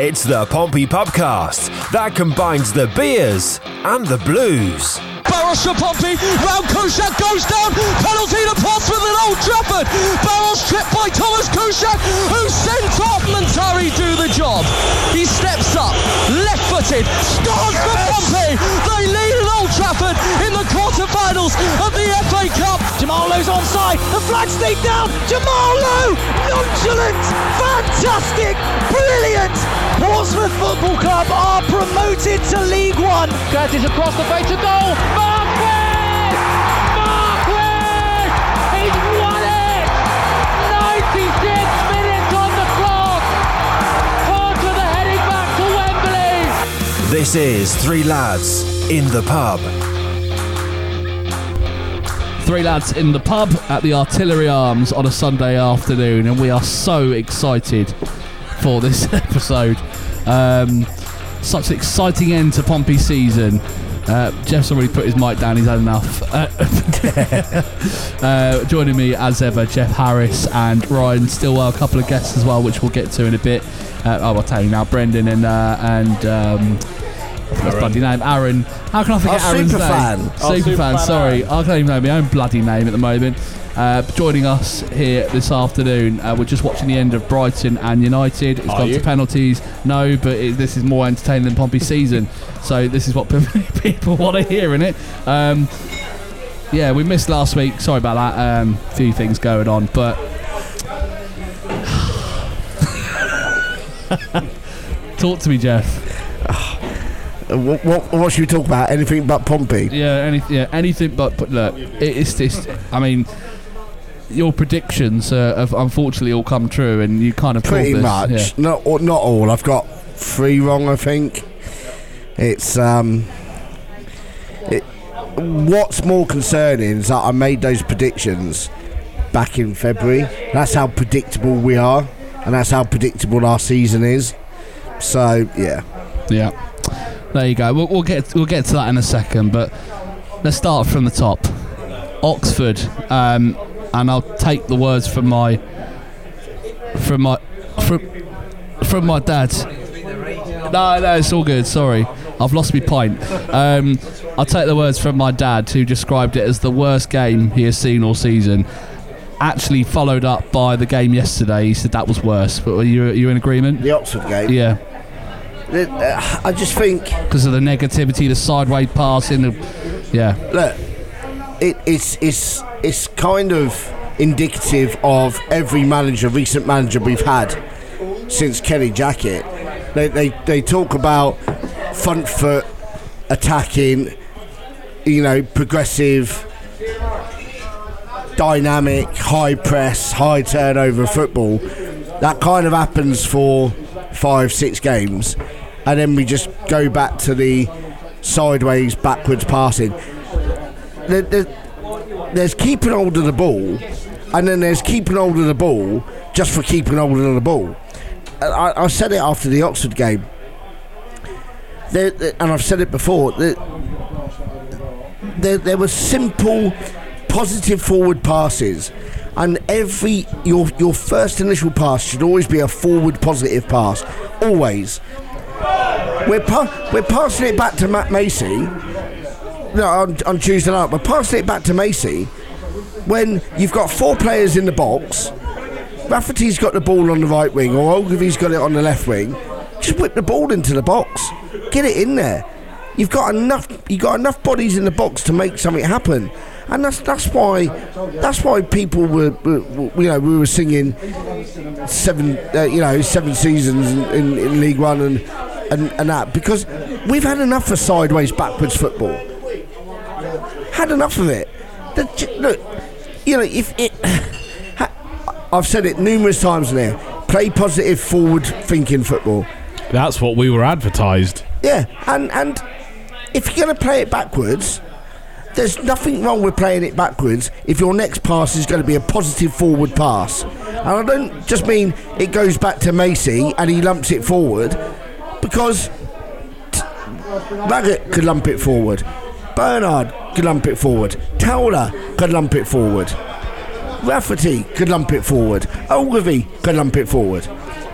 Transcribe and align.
It's 0.00 0.24
the 0.24 0.46
Pompey 0.46 0.86
Pubcast 0.88 1.68
that 1.92 2.16
combines 2.16 2.72
the 2.72 2.88
beers 2.96 3.60
and 3.84 4.08
the 4.08 4.16
blues. 4.24 4.96
Barros 5.28 5.60
for 5.60 5.76
Pompey, 5.76 6.16
round 6.40 6.64
Kuszczak 6.72 7.12
goes 7.20 7.44
down, 7.44 7.76
penalty 8.00 8.40
to 8.40 8.56
Portsmouth 8.56 9.04
at 9.04 9.16
Old 9.28 9.36
Trafford. 9.44 9.84
Barros 10.24 10.64
tripped 10.64 10.88
by 10.96 11.12
Thomas 11.12 11.44
Kuszczak, 11.52 12.00
who 12.32 12.40
sent 12.48 13.04
off 13.04 13.20
Muntari 13.28 13.92
do 13.92 14.16
the 14.16 14.32
job. 14.32 14.64
He 15.12 15.28
steps 15.28 15.76
up, 15.76 15.92
left-footed, 16.40 17.04
scores 17.28 17.76
for 17.76 17.96
Pompey. 18.16 18.56
They 18.56 19.04
lead 19.12 19.31
Trafford 19.92 20.16
in 20.46 20.52
the 20.56 20.64
quarter-finals 20.72 21.54
of 21.84 21.92
the 21.92 22.08
FA 22.32 22.48
Cup. 22.56 22.80
Jamal 22.98 23.28
Lowe's 23.28 23.48
onside, 23.48 24.00
the 24.12 24.20
flag 24.24 24.48
snake 24.48 24.80
down, 24.82 25.08
Jamal 25.28 25.72
Lowe, 25.76 26.16
nonchalant, 26.48 27.20
fantastic, 27.60 28.56
brilliant. 28.88 29.52
Portsmouth 30.00 30.52
Football 30.56 30.96
Club 30.96 31.26
are 31.28 31.60
promoted 31.68 32.40
to 32.48 32.60
League 32.64 32.98
One. 32.98 33.28
Curtis 33.52 33.84
across 33.84 34.16
the 34.16 34.24
face 34.32 34.48
of 34.48 34.60
goal. 34.64 34.96
Marquis! 35.12 36.40
Marquis! 36.96 38.32
He's 38.72 38.96
won 39.20 39.44
it! 39.44 39.84
96 40.72 41.36
minutes 41.92 42.32
on 42.32 42.50
the 42.56 42.66
clock! 42.80 43.22
Portsmouth 44.24 44.78
are 44.80 44.92
heading 44.96 45.20
back 45.28 45.48
to 45.60 45.64
Wembley! 45.76 47.12
This 47.12 47.34
is 47.34 47.76
Three 47.84 48.04
Lads 48.04 48.72
in 48.90 49.06
the 49.08 49.22
Pub. 49.22 49.91
Three 52.44 52.62
lads 52.62 52.92
in 52.92 53.12
the 53.12 53.20
pub 53.20 53.50
at 53.68 53.82
the 53.82 53.94
Artillery 53.94 54.48
Arms 54.48 54.92
on 54.92 55.06
a 55.06 55.10
Sunday 55.10 55.56
afternoon, 55.56 56.26
and 56.26 56.40
we 56.40 56.50
are 56.50 56.62
so 56.62 57.12
excited 57.12 57.94
for 58.60 58.80
this 58.80 59.10
episode. 59.12 59.78
Um, 60.26 60.84
such 61.40 61.68
an 61.68 61.76
exciting 61.76 62.32
end 62.32 62.52
to 62.54 62.62
Pompey 62.62 62.98
season. 62.98 63.60
Uh, 64.08 64.32
Jeff's 64.44 64.72
already 64.72 64.88
put 64.88 65.04
his 65.04 65.16
mic 65.16 65.38
down, 65.38 65.56
he's 65.56 65.66
had 65.66 65.78
enough. 65.78 66.22
Uh, 66.34 66.48
uh, 68.26 68.64
joining 68.64 68.96
me 68.96 69.14
as 69.14 69.40
ever, 69.40 69.64
Jeff 69.64 69.92
Harris 69.92 70.48
and 70.48 70.88
Ryan 70.90 71.28
Stillwell, 71.28 71.68
a 71.68 71.72
couple 71.72 72.00
of 72.00 72.08
guests 72.08 72.36
as 72.36 72.44
well, 72.44 72.60
which 72.60 72.82
we'll 72.82 72.90
get 72.90 73.12
to 73.12 73.24
in 73.24 73.34
a 73.34 73.38
bit. 73.38 73.62
Uh, 74.04 74.18
oh, 74.20 74.36
I'll 74.36 74.42
tell 74.42 74.60
you 74.60 74.70
now, 74.70 74.84
Brendan 74.84 75.28
and 75.28 75.44
uh, 75.44 75.76
and 75.80 76.26
um, 76.26 76.78
that's 77.54 77.76
bloody 77.76 78.00
name, 78.00 78.22
Aaron. 78.22 78.62
How 78.62 79.02
can 79.04 79.12
I 79.14 79.18
forget 79.18 79.40
Our 79.42 79.54
Aaron's 79.54 79.70
super 79.70 79.82
name? 79.84 79.92
fan. 79.92 80.20
Our 80.20 80.28
Super 80.38 80.58
super 80.58 80.76
fan. 80.76 80.96
fan, 80.96 81.06
Sorry, 81.06 81.44
I 81.44 81.48
can't 81.64 81.68
even 81.78 81.86
know 81.86 82.00
my 82.00 82.10
own 82.10 82.28
bloody 82.28 82.60
name 82.60 82.86
at 82.86 82.92
the 82.92 82.98
moment. 82.98 83.36
Uh, 83.74 84.02
joining 84.02 84.44
us 84.44 84.80
here 84.90 85.26
this 85.30 85.50
afternoon, 85.50 86.20
uh, 86.20 86.34
we're 86.38 86.44
just 86.44 86.62
watching 86.62 86.88
the 86.88 86.96
end 86.96 87.14
of 87.14 87.26
Brighton 87.28 87.78
and 87.78 88.02
United. 88.02 88.58
It's 88.58 88.68
Are 88.68 88.78
gone 88.80 88.88
you? 88.88 88.94
to 88.98 89.00
penalties. 89.00 89.62
No, 89.86 90.14
but 90.16 90.34
it, 90.36 90.58
this 90.58 90.76
is 90.76 90.84
more 90.84 91.06
entertaining 91.06 91.44
than 91.44 91.54
Pompey 91.54 91.78
season. 91.78 92.28
So 92.62 92.86
this 92.86 93.08
is 93.08 93.14
what 93.16 93.28
people 93.82 94.16
want 94.16 94.36
to 94.36 94.42
hear 94.44 94.72
in 94.72 94.82
it. 94.82 94.94
Um, 95.26 95.68
yeah, 96.70 96.92
we 96.92 97.02
missed 97.02 97.28
last 97.28 97.56
week. 97.56 97.80
Sorry 97.80 97.98
about 97.98 98.14
that. 98.14 98.60
Um, 98.60 98.76
few 98.94 99.12
things 99.12 99.40
going 99.40 99.66
on, 99.66 99.86
but 99.92 100.14
talk 105.18 105.40
to 105.40 105.48
me, 105.48 105.58
Jeff. 105.58 106.78
Uh, 107.52 107.58
What, 107.58 107.84
what, 107.84 108.12
what 108.12 108.32
should 108.32 108.40
we 108.40 108.46
talk 108.46 108.66
about? 108.66 108.90
Anything 108.90 109.26
but 109.26 109.44
Pompey? 109.46 109.88
Yeah, 109.92 110.16
any, 110.16 110.42
yeah, 110.48 110.68
anything 110.72 111.14
but, 111.16 111.36
but 111.36 111.50
look, 111.50 111.74
it's 111.76 112.34
this. 112.34 112.66
I 112.90 112.98
mean, 113.00 113.26
your 114.30 114.52
predictions 114.52 115.32
uh, 115.32 115.54
have 115.56 115.74
unfortunately 115.74 116.32
all 116.32 116.44
come 116.44 116.68
true, 116.68 117.00
and 117.00 117.20
you 117.20 117.32
kind 117.32 117.56
of 117.56 117.64
pretty 117.64 117.92
this. 117.92 118.02
much. 118.02 118.30
Yeah. 118.30 118.46
Not, 118.56 118.82
or- 118.86 118.98
not 119.00 119.20
all. 119.20 119.50
I've 119.50 119.62
got 119.64 119.86
three 120.16 120.60
wrong. 120.60 120.88
I 120.88 120.96
think. 120.96 121.44
It's 122.36 122.78
um. 122.78 123.24
It, 124.70 124.82
what's 125.36 126.04
more 126.04 126.26
concerning 126.26 126.98
is 126.98 127.08
that 127.08 127.22
I 127.24 127.32
made 127.32 127.60
those 127.60 127.82
predictions 127.82 128.70
back 129.32 129.58
in 129.58 129.74
February. 129.74 130.22
That's 130.52 130.74
how 130.74 130.86
predictable 130.86 131.54
we 131.56 131.76
are, 131.76 132.08
and 132.44 132.54
that's 132.54 132.70
how 132.70 132.84
predictable 132.84 133.44
our 133.44 133.58
season 133.58 134.02
is. 134.04 134.34
So 135.00 135.48
yeah. 135.58 135.82
Yeah. 136.30 136.50
There 137.32 137.46
you 137.46 137.54
go. 137.54 137.72
We'll, 137.72 137.88
we'll 137.88 138.02
get 138.02 138.34
we'll 138.34 138.46
get 138.46 138.66
to 138.66 138.74
that 138.74 138.88
in 138.88 138.98
a 138.98 139.02
second, 139.02 139.52
but 139.52 139.72
let's 140.44 140.56
start 140.56 140.86
from 140.86 141.04
the 141.04 141.10
top. 141.10 141.40
Oxford, 142.22 142.80
um, 143.10 143.56
and 143.94 144.10
I'll 144.10 144.22
take 144.36 144.66
the 144.66 144.76
words 144.76 145.12
from 145.12 145.28
my 145.28 145.56
from 146.98 147.22
my 147.22 147.38
from 147.86 148.00
from 148.84 149.06
my 149.06 149.18
dad. 149.18 149.52
No, 150.72 151.00
no, 151.00 151.16
it's 151.16 151.32
all 151.32 151.42
good. 151.42 151.66
Sorry, 151.66 152.06
I've 152.38 152.52
lost 152.52 152.74
my 152.74 152.80
pint. 152.80 153.22
Um, 153.50 153.98
I'll 154.38 154.46
take 154.46 154.66
the 154.66 154.76
words 154.76 154.98
from 154.98 155.16
my 155.16 155.30
dad, 155.30 155.68
who 155.70 155.84
described 155.84 156.36
it 156.36 156.42
as 156.42 156.60
the 156.60 156.70
worst 156.70 157.10
game 157.10 157.50
he 157.52 157.62
has 157.64 157.78
seen 157.78 158.04
all 158.04 158.14
season. 158.14 158.66
Actually, 159.40 159.84
followed 159.84 160.24
up 160.24 160.52
by 160.52 160.76
the 160.76 160.86
game 160.86 161.14
yesterday. 161.14 161.64
He 161.64 161.74
said 161.74 161.92
that 161.92 162.06
was 162.06 162.22
worse. 162.22 162.60
But 162.60 162.76
are 162.76 162.84
you 162.84 163.08
are 163.08 163.12
you 163.12 163.30
in 163.30 163.36
agreement? 163.36 163.80
The 163.80 163.90
Oxford 163.92 164.28
game. 164.28 164.50
Yeah. 164.50 164.76
Uh, 165.72 166.40
I 166.44 166.52
just 166.52 166.74
think 166.74 167.04
because 167.04 167.46
of 167.46 167.52
the 167.52 167.58
negativity, 167.58 168.28
the 168.28 168.34
sideways 168.34 168.90
passing. 168.92 169.42
The, 169.42 170.08
yeah, 170.12 170.36
look, 170.52 170.76
it, 171.62 171.76
it's 171.86 172.18
it's 172.20 172.62
it's 172.82 173.06
kind 173.08 173.52
of 173.52 173.90
indicative 174.18 174.96
of 175.02 175.38
every 175.50 175.84
manager, 175.84 176.28
recent 176.28 176.66
manager 176.66 177.00
we've 177.00 177.22
had 177.22 177.56
since 178.28 178.60
Kenny 178.60 178.90
Jackett. 178.90 179.94
They 179.94 180.08
they, 180.08 180.28
they 180.44 180.60
talk 180.60 180.92
about 180.92 181.38
front 181.94 182.28
foot 182.28 182.66
attacking, 183.30 184.14
you 185.06 185.22
know, 185.22 185.42
progressive, 185.42 186.46
dynamic, 188.36 189.08
high 189.16 189.54
press, 189.54 190.12
high 190.12 190.42
turnover 190.42 191.06
football. 191.06 191.58
That 192.20 192.40
kind 192.40 192.66
of 192.66 192.72
happens 192.72 193.24
for 193.24 193.70
five, 194.12 194.52
six 194.52 194.78
games, 194.78 195.36
and 195.86 195.98
then 195.98 196.14
we 196.14 196.24
just 196.24 196.48
go 196.68 196.88
back 196.88 197.18
to 197.18 197.34
the 197.34 197.68
sideways, 198.20 198.94
backwards 198.94 199.44
passing. 199.44 199.92
There- 201.08 201.22
there- 201.22 201.46
there's 202.34 202.54
keeping 202.54 202.92
hold 202.92 203.16
of 203.16 203.24
the 203.24 203.32
ball, 203.32 203.78
and 204.32 204.48
then 204.48 204.60
there's 204.60 204.82
keeping 204.82 205.16
hold 205.16 205.38
of 205.38 205.46
the 205.46 205.54
ball 205.54 206.02
just 206.32 206.50
for 206.50 206.62
keeping 206.62 206.96
hold 206.96 207.18
of 207.18 207.34
the 207.34 207.40
ball. 207.40 207.76
I, 208.40 208.86
said 208.88 209.12
it 209.12 209.16
after 209.20 209.48
the 209.48 209.62
Oxford 209.62 209.94
game, 209.94 210.24
and 211.94 212.32
I've 212.40 212.64
said 212.64 212.80
it 212.80 212.90
before. 212.90 213.32
There, 215.38 215.58
there 215.58 215.76
were 215.76 215.88
simple, 215.88 216.72
positive 217.28 217.80
forward 217.80 218.22
passes, 218.22 218.90
and 219.36 219.58
every 219.68 220.26
your 220.44 220.68
your 220.78 220.94
first 220.94 221.40
initial 221.40 221.70
pass 221.70 222.02
should 222.02 222.22
always 222.22 222.46
be 222.46 222.60
a 222.60 222.68
forward 222.68 223.20
positive 223.20 223.68
pass, 223.68 224.04
always. 224.40 225.00
We're 226.28 226.40
pa- 226.40 226.90
we're 226.92 227.02
passing 227.02 227.46
it 227.46 227.56
back 227.56 227.76
to 227.76 227.88
Matt 227.88 228.10
Macey. 228.10 228.56
No, 229.74 229.84
on, 229.84 230.16
on 230.24 230.38
Tuesday 230.38 230.70
night, 230.70 230.90
we're 230.90 230.98
passing 230.98 231.40
it 231.40 231.46
back 231.46 231.62
to 231.64 231.74
Macey 231.74 232.24
when 233.06 233.42
you've 233.58 233.72
got 233.72 233.90
four 233.90 234.16
players 234.16 234.56
in 234.56 234.64
the 234.64 234.72
box. 234.72 235.30
Rafferty's 236.08 236.58
got 236.58 236.74
the 236.74 236.80
ball 236.80 237.10
on 237.10 237.20
the 237.20 237.26
right 237.26 237.52
wing, 237.52 237.74
or 237.74 237.94
Ogilvie's 237.94 238.36
got 238.36 238.52
it 238.52 238.60
on 238.60 238.72
the 238.72 238.82
left 238.82 239.06
wing. 239.06 239.34
Just 239.80 239.98
whip 239.98 240.14
the 240.14 240.22
ball 240.22 240.52
into 240.52 240.74
the 240.74 240.82
box, 240.82 241.28
get 241.70 241.84
it 241.84 241.96
in 241.96 242.14
there. 242.14 242.44
You've 242.96 243.10
got 243.10 243.34
enough. 243.34 243.66
You 243.88 243.96
got 243.98 244.18
enough 244.18 244.42
bodies 244.42 244.76
in 244.76 244.84
the 244.84 244.90
box 244.90 245.22
to 245.24 245.32
make 245.32 245.58
something 245.58 245.82
happen, 245.84 246.30
and 246.68 246.84
that's 246.84 247.00
that's 247.00 247.26
why 247.28 247.66
that's 248.20 248.44
why 248.44 248.60
people 248.60 249.06
were, 249.06 249.30
were 249.30 249.58
you 250.00 250.08
know 250.08 250.20
we 250.20 250.36
were 250.36 250.46
singing 250.46 250.94
seven 251.86 252.36
uh, 252.54 252.64
you 252.64 252.80
know 252.80 253.00
seven 253.00 253.34
seasons 253.34 253.90
in, 253.90 254.04
in, 254.14 254.38
in 254.38 254.60
League 254.60 254.78
One 254.78 255.00
and, 255.00 255.20
and 255.72 255.92
and 255.92 256.10
that 256.10 256.34
because 256.34 256.66
we've 257.08 257.22
had 257.22 257.40
enough 257.40 257.70
of 257.70 257.78
sideways 257.78 258.30
backwards 258.30 258.76
football. 258.76 259.14
Had 260.72 260.90
enough 260.90 261.18
of 261.18 261.28
it. 261.28 261.48
The, 261.94 262.36
look, 262.38 262.60
you 263.26 263.36
know 263.36 263.42
if 263.42 263.74
it. 263.78 263.92
I've 265.52 265.66
said 265.66 265.84
it 265.84 265.98
numerous 265.98 266.40
times 266.40 266.72
now. 266.72 266.96
Play 267.28 267.50
positive, 267.50 268.00
forward 268.00 268.46
thinking 268.46 269.04
football. 269.04 269.46
That's 269.90 270.20
what 270.20 270.36
we 270.36 270.48
were 270.48 270.64
advertised. 270.64 271.44
Yeah, 271.62 271.86
and 272.06 272.30
and 272.32 272.62
if 273.34 273.46
you're 273.48 273.66
going 273.66 273.76
to 273.76 273.80
play 273.80 274.00
it 274.00 274.10
backwards, 274.10 274.80
there's 275.54 275.82
nothing 275.82 276.22
wrong 276.22 276.42
with 276.42 276.56
playing 276.56 276.84
it 276.84 276.96
backwards 276.96 277.50
if 277.66 277.80
your 277.80 277.94
next 277.94 278.22
pass 278.22 278.56
is 278.56 278.64
going 278.66 278.80
to 278.80 278.86
be 278.86 278.94
a 278.94 279.00
positive 279.00 279.54
forward 279.54 279.94
pass. 279.94 280.42
And 280.42 280.88
I 280.88 281.02
don't 281.02 281.46
just 281.46 281.66
mean 281.66 281.94
it 282.18 282.32
goes 282.32 282.56
back 282.56 282.78
to 282.80 282.92
Macey 282.92 283.52
and 283.58 283.68
he 283.68 283.82
lumps 283.82 284.10
it 284.10 284.24
forward, 284.24 284.72
because 285.52 285.90
Raggett 287.68 288.10
could 288.10 288.24
lump 288.24 288.48
it 288.48 288.58
forward, 288.58 289.04
Bernard 289.54 290.10
could 290.34 290.46
lump 290.46 290.66
it 290.66 290.76
forward, 290.76 291.20
Towler 291.38 291.92
could 292.16 292.32
lump 292.32 292.54
it 292.54 292.66
forward. 292.66 293.12
Rafferty 294.02 294.64
could 294.74 294.88
lump 294.88 295.12
it 295.12 295.24
forward. 295.24 295.68
Ogilvie 295.90 296.48
could 296.62 296.74
lump 296.74 296.96
it 296.96 297.06
forward. 297.06 297.44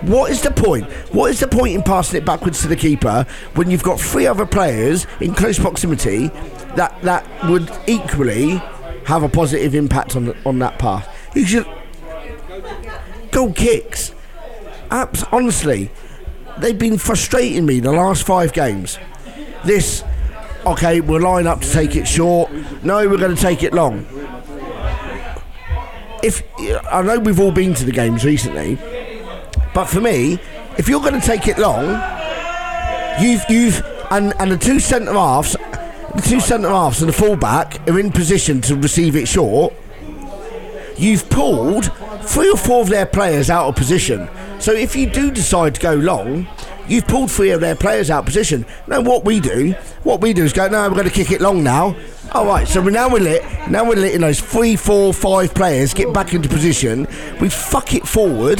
What 0.03 0.31
is 0.31 0.41
the 0.41 0.53
point? 0.53 0.87
What 1.13 1.33
is 1.33 1.41
the 1.41 1.49
point 1.49 1.75
in 1.75 1.83
passing 1.83 2.19
it 2.19 2.25
backwards 2.25 2.63
to 2.63 2.69
the 2.69 2.77
keeper 2.77 3.27
when 3.55 3.71
you've 3.71 3.83
got 3.83 4.01
three 4.01 4.27
other 4.27 4.47
players 4.47 5.07
in 5.21 5.35
close 5.35 5.59
proximity 5.59 6.29
that 6.77 6.97
that 7.03 7.27
would 7.51 7.71
equally 7.89 8.63
have 9.05 9.25
a 9.25 9.29
positive 9.29 9.75
impact 9.75 10.15
on 10.15 10.35
on 10.47 10.61
that 10.61 10.79
pass? 10.79 11.07
You 11.35 11.45
should 11.45 11.67
goal 13.33 13.53
kicks. 13.53 14.15
Abs- 14.91 15.25
honestly, 15.33 15.91
they've 16.61 16.79
been 16.79 16.99
frustrating 16.99 17.67
me 17.67 17.81
the 17.81 17.93
last 17.93 18.27
five 18.27 18.53
games. 18.53 18.99
This, 19.65 20.05
okay, 20.67 21.01
we'll 21.01 21.23
line 21.23 21.47
up 21.47 21.61
to 21.61 21.71
take 21.71 21.97
it 21.97 22.07
short. 22.07 22.51
No, 22.83 23.09
we're 23.09 23.19
going 23.19 23.35
to 23.35 23.43
take 23.43 23.63
it 23.63 23.75
long 23.75 24.07
if 26.23 26.43
I 26.91 27.03
know 27.03 27.19
we've 27.19 27.41
all 27.41 27.53
been 27.53 27.75
to 27.75 27.85
the 27.85 27.93
games 27.93 28.25
recently, 28.25 28.77
but 29.75 29.87
for 29.87 30.01
me, 30.01 30.39
if 30.77 30.89
you're 30.89 31.01
going 31.01 31.21
to 31.21 31.27
take 31.27 31.47
it 31.47 31.59
long, 31.59 31.85
you've 33.23 33.45
you've 33.49 33.83
and 34.11 34.33
and 34.41 34.51
the 34.51 34.59
two 34.59 34.81
centre 34.81 35.13
halves, 35.13 35.53
the 36.15 36.23
two 36.23 36.41
centre 36.41 36.69
halves 36.69 37.01
and 37.03 37.09
the 37.09 37.13
fullback 37.13 37.89
are 37.89 37.99
in 37.99 38.11
position 38.11 38.61
to 38.63 38.77
receive 38.77 39.17
it 39.17 39.29
short. 39.29 39.75
You've 40.97 41.29
pulled 41.31 41.93
three 42.23 42.51
or 42.51 42.57
four 42.57 42.83
of 42.83 42.89
their 42.89 43.07
players 43.07 43.51
out 43.51 43.69
of 43.69 43.77
position. 43.77 44.29
So 44.61 44.73
if 44.73 44.97
you 44.97 45.09
do 45.09 45.31
decide 45.31 45.75
to 45.77 45.81
go 45.81 45.95
long, 45.95 46.47
you've 46.89 47.07
pulled 47.07 47.31
three 47.31 47.51
of 47.51 47.61
their 47.61 47.77
players 47.77 48.11
out 48.11 48.21
of 48.21 48.25
position. 48.27 48.67
Now 48.87 49.01
what 49.01 49.25
we 49.25 49.41
do, 49.41 49.73
what 50.03 50.21
we 50.21 50.33
do 50.33 50.45
is 50.45 50.53
go, 50.53 50.69
no, 50.69 50.89
we're 50.89 50.95
going 50.95 51.09
to 51.09 51.15
kick 51.15 51.31
it 51.31 51.41
long 51.41 51.63
now. 51.63 51.97
All 52.33 52.45
right, 52.45 52.69
so 52.69 52.83
now 52.83 53.09
we're 53.09 53.21
lit. 53.21 53.43
Now 53.71 53.89
we're 53.89 53.97
letting 53.97 54.21
those 54.21 54.41
three, 54.41 54.77
four, 54.77 55.15
five 55.15 55.55
players 55.55 55.95
get 55.95 56.13
back 56.13 56.35
into 56.35 56.49
position. 56.49 57.07
We 57.41 57.49
fuck 57.49 57.95
it 57.95 58.07
forward, 58.07 58.59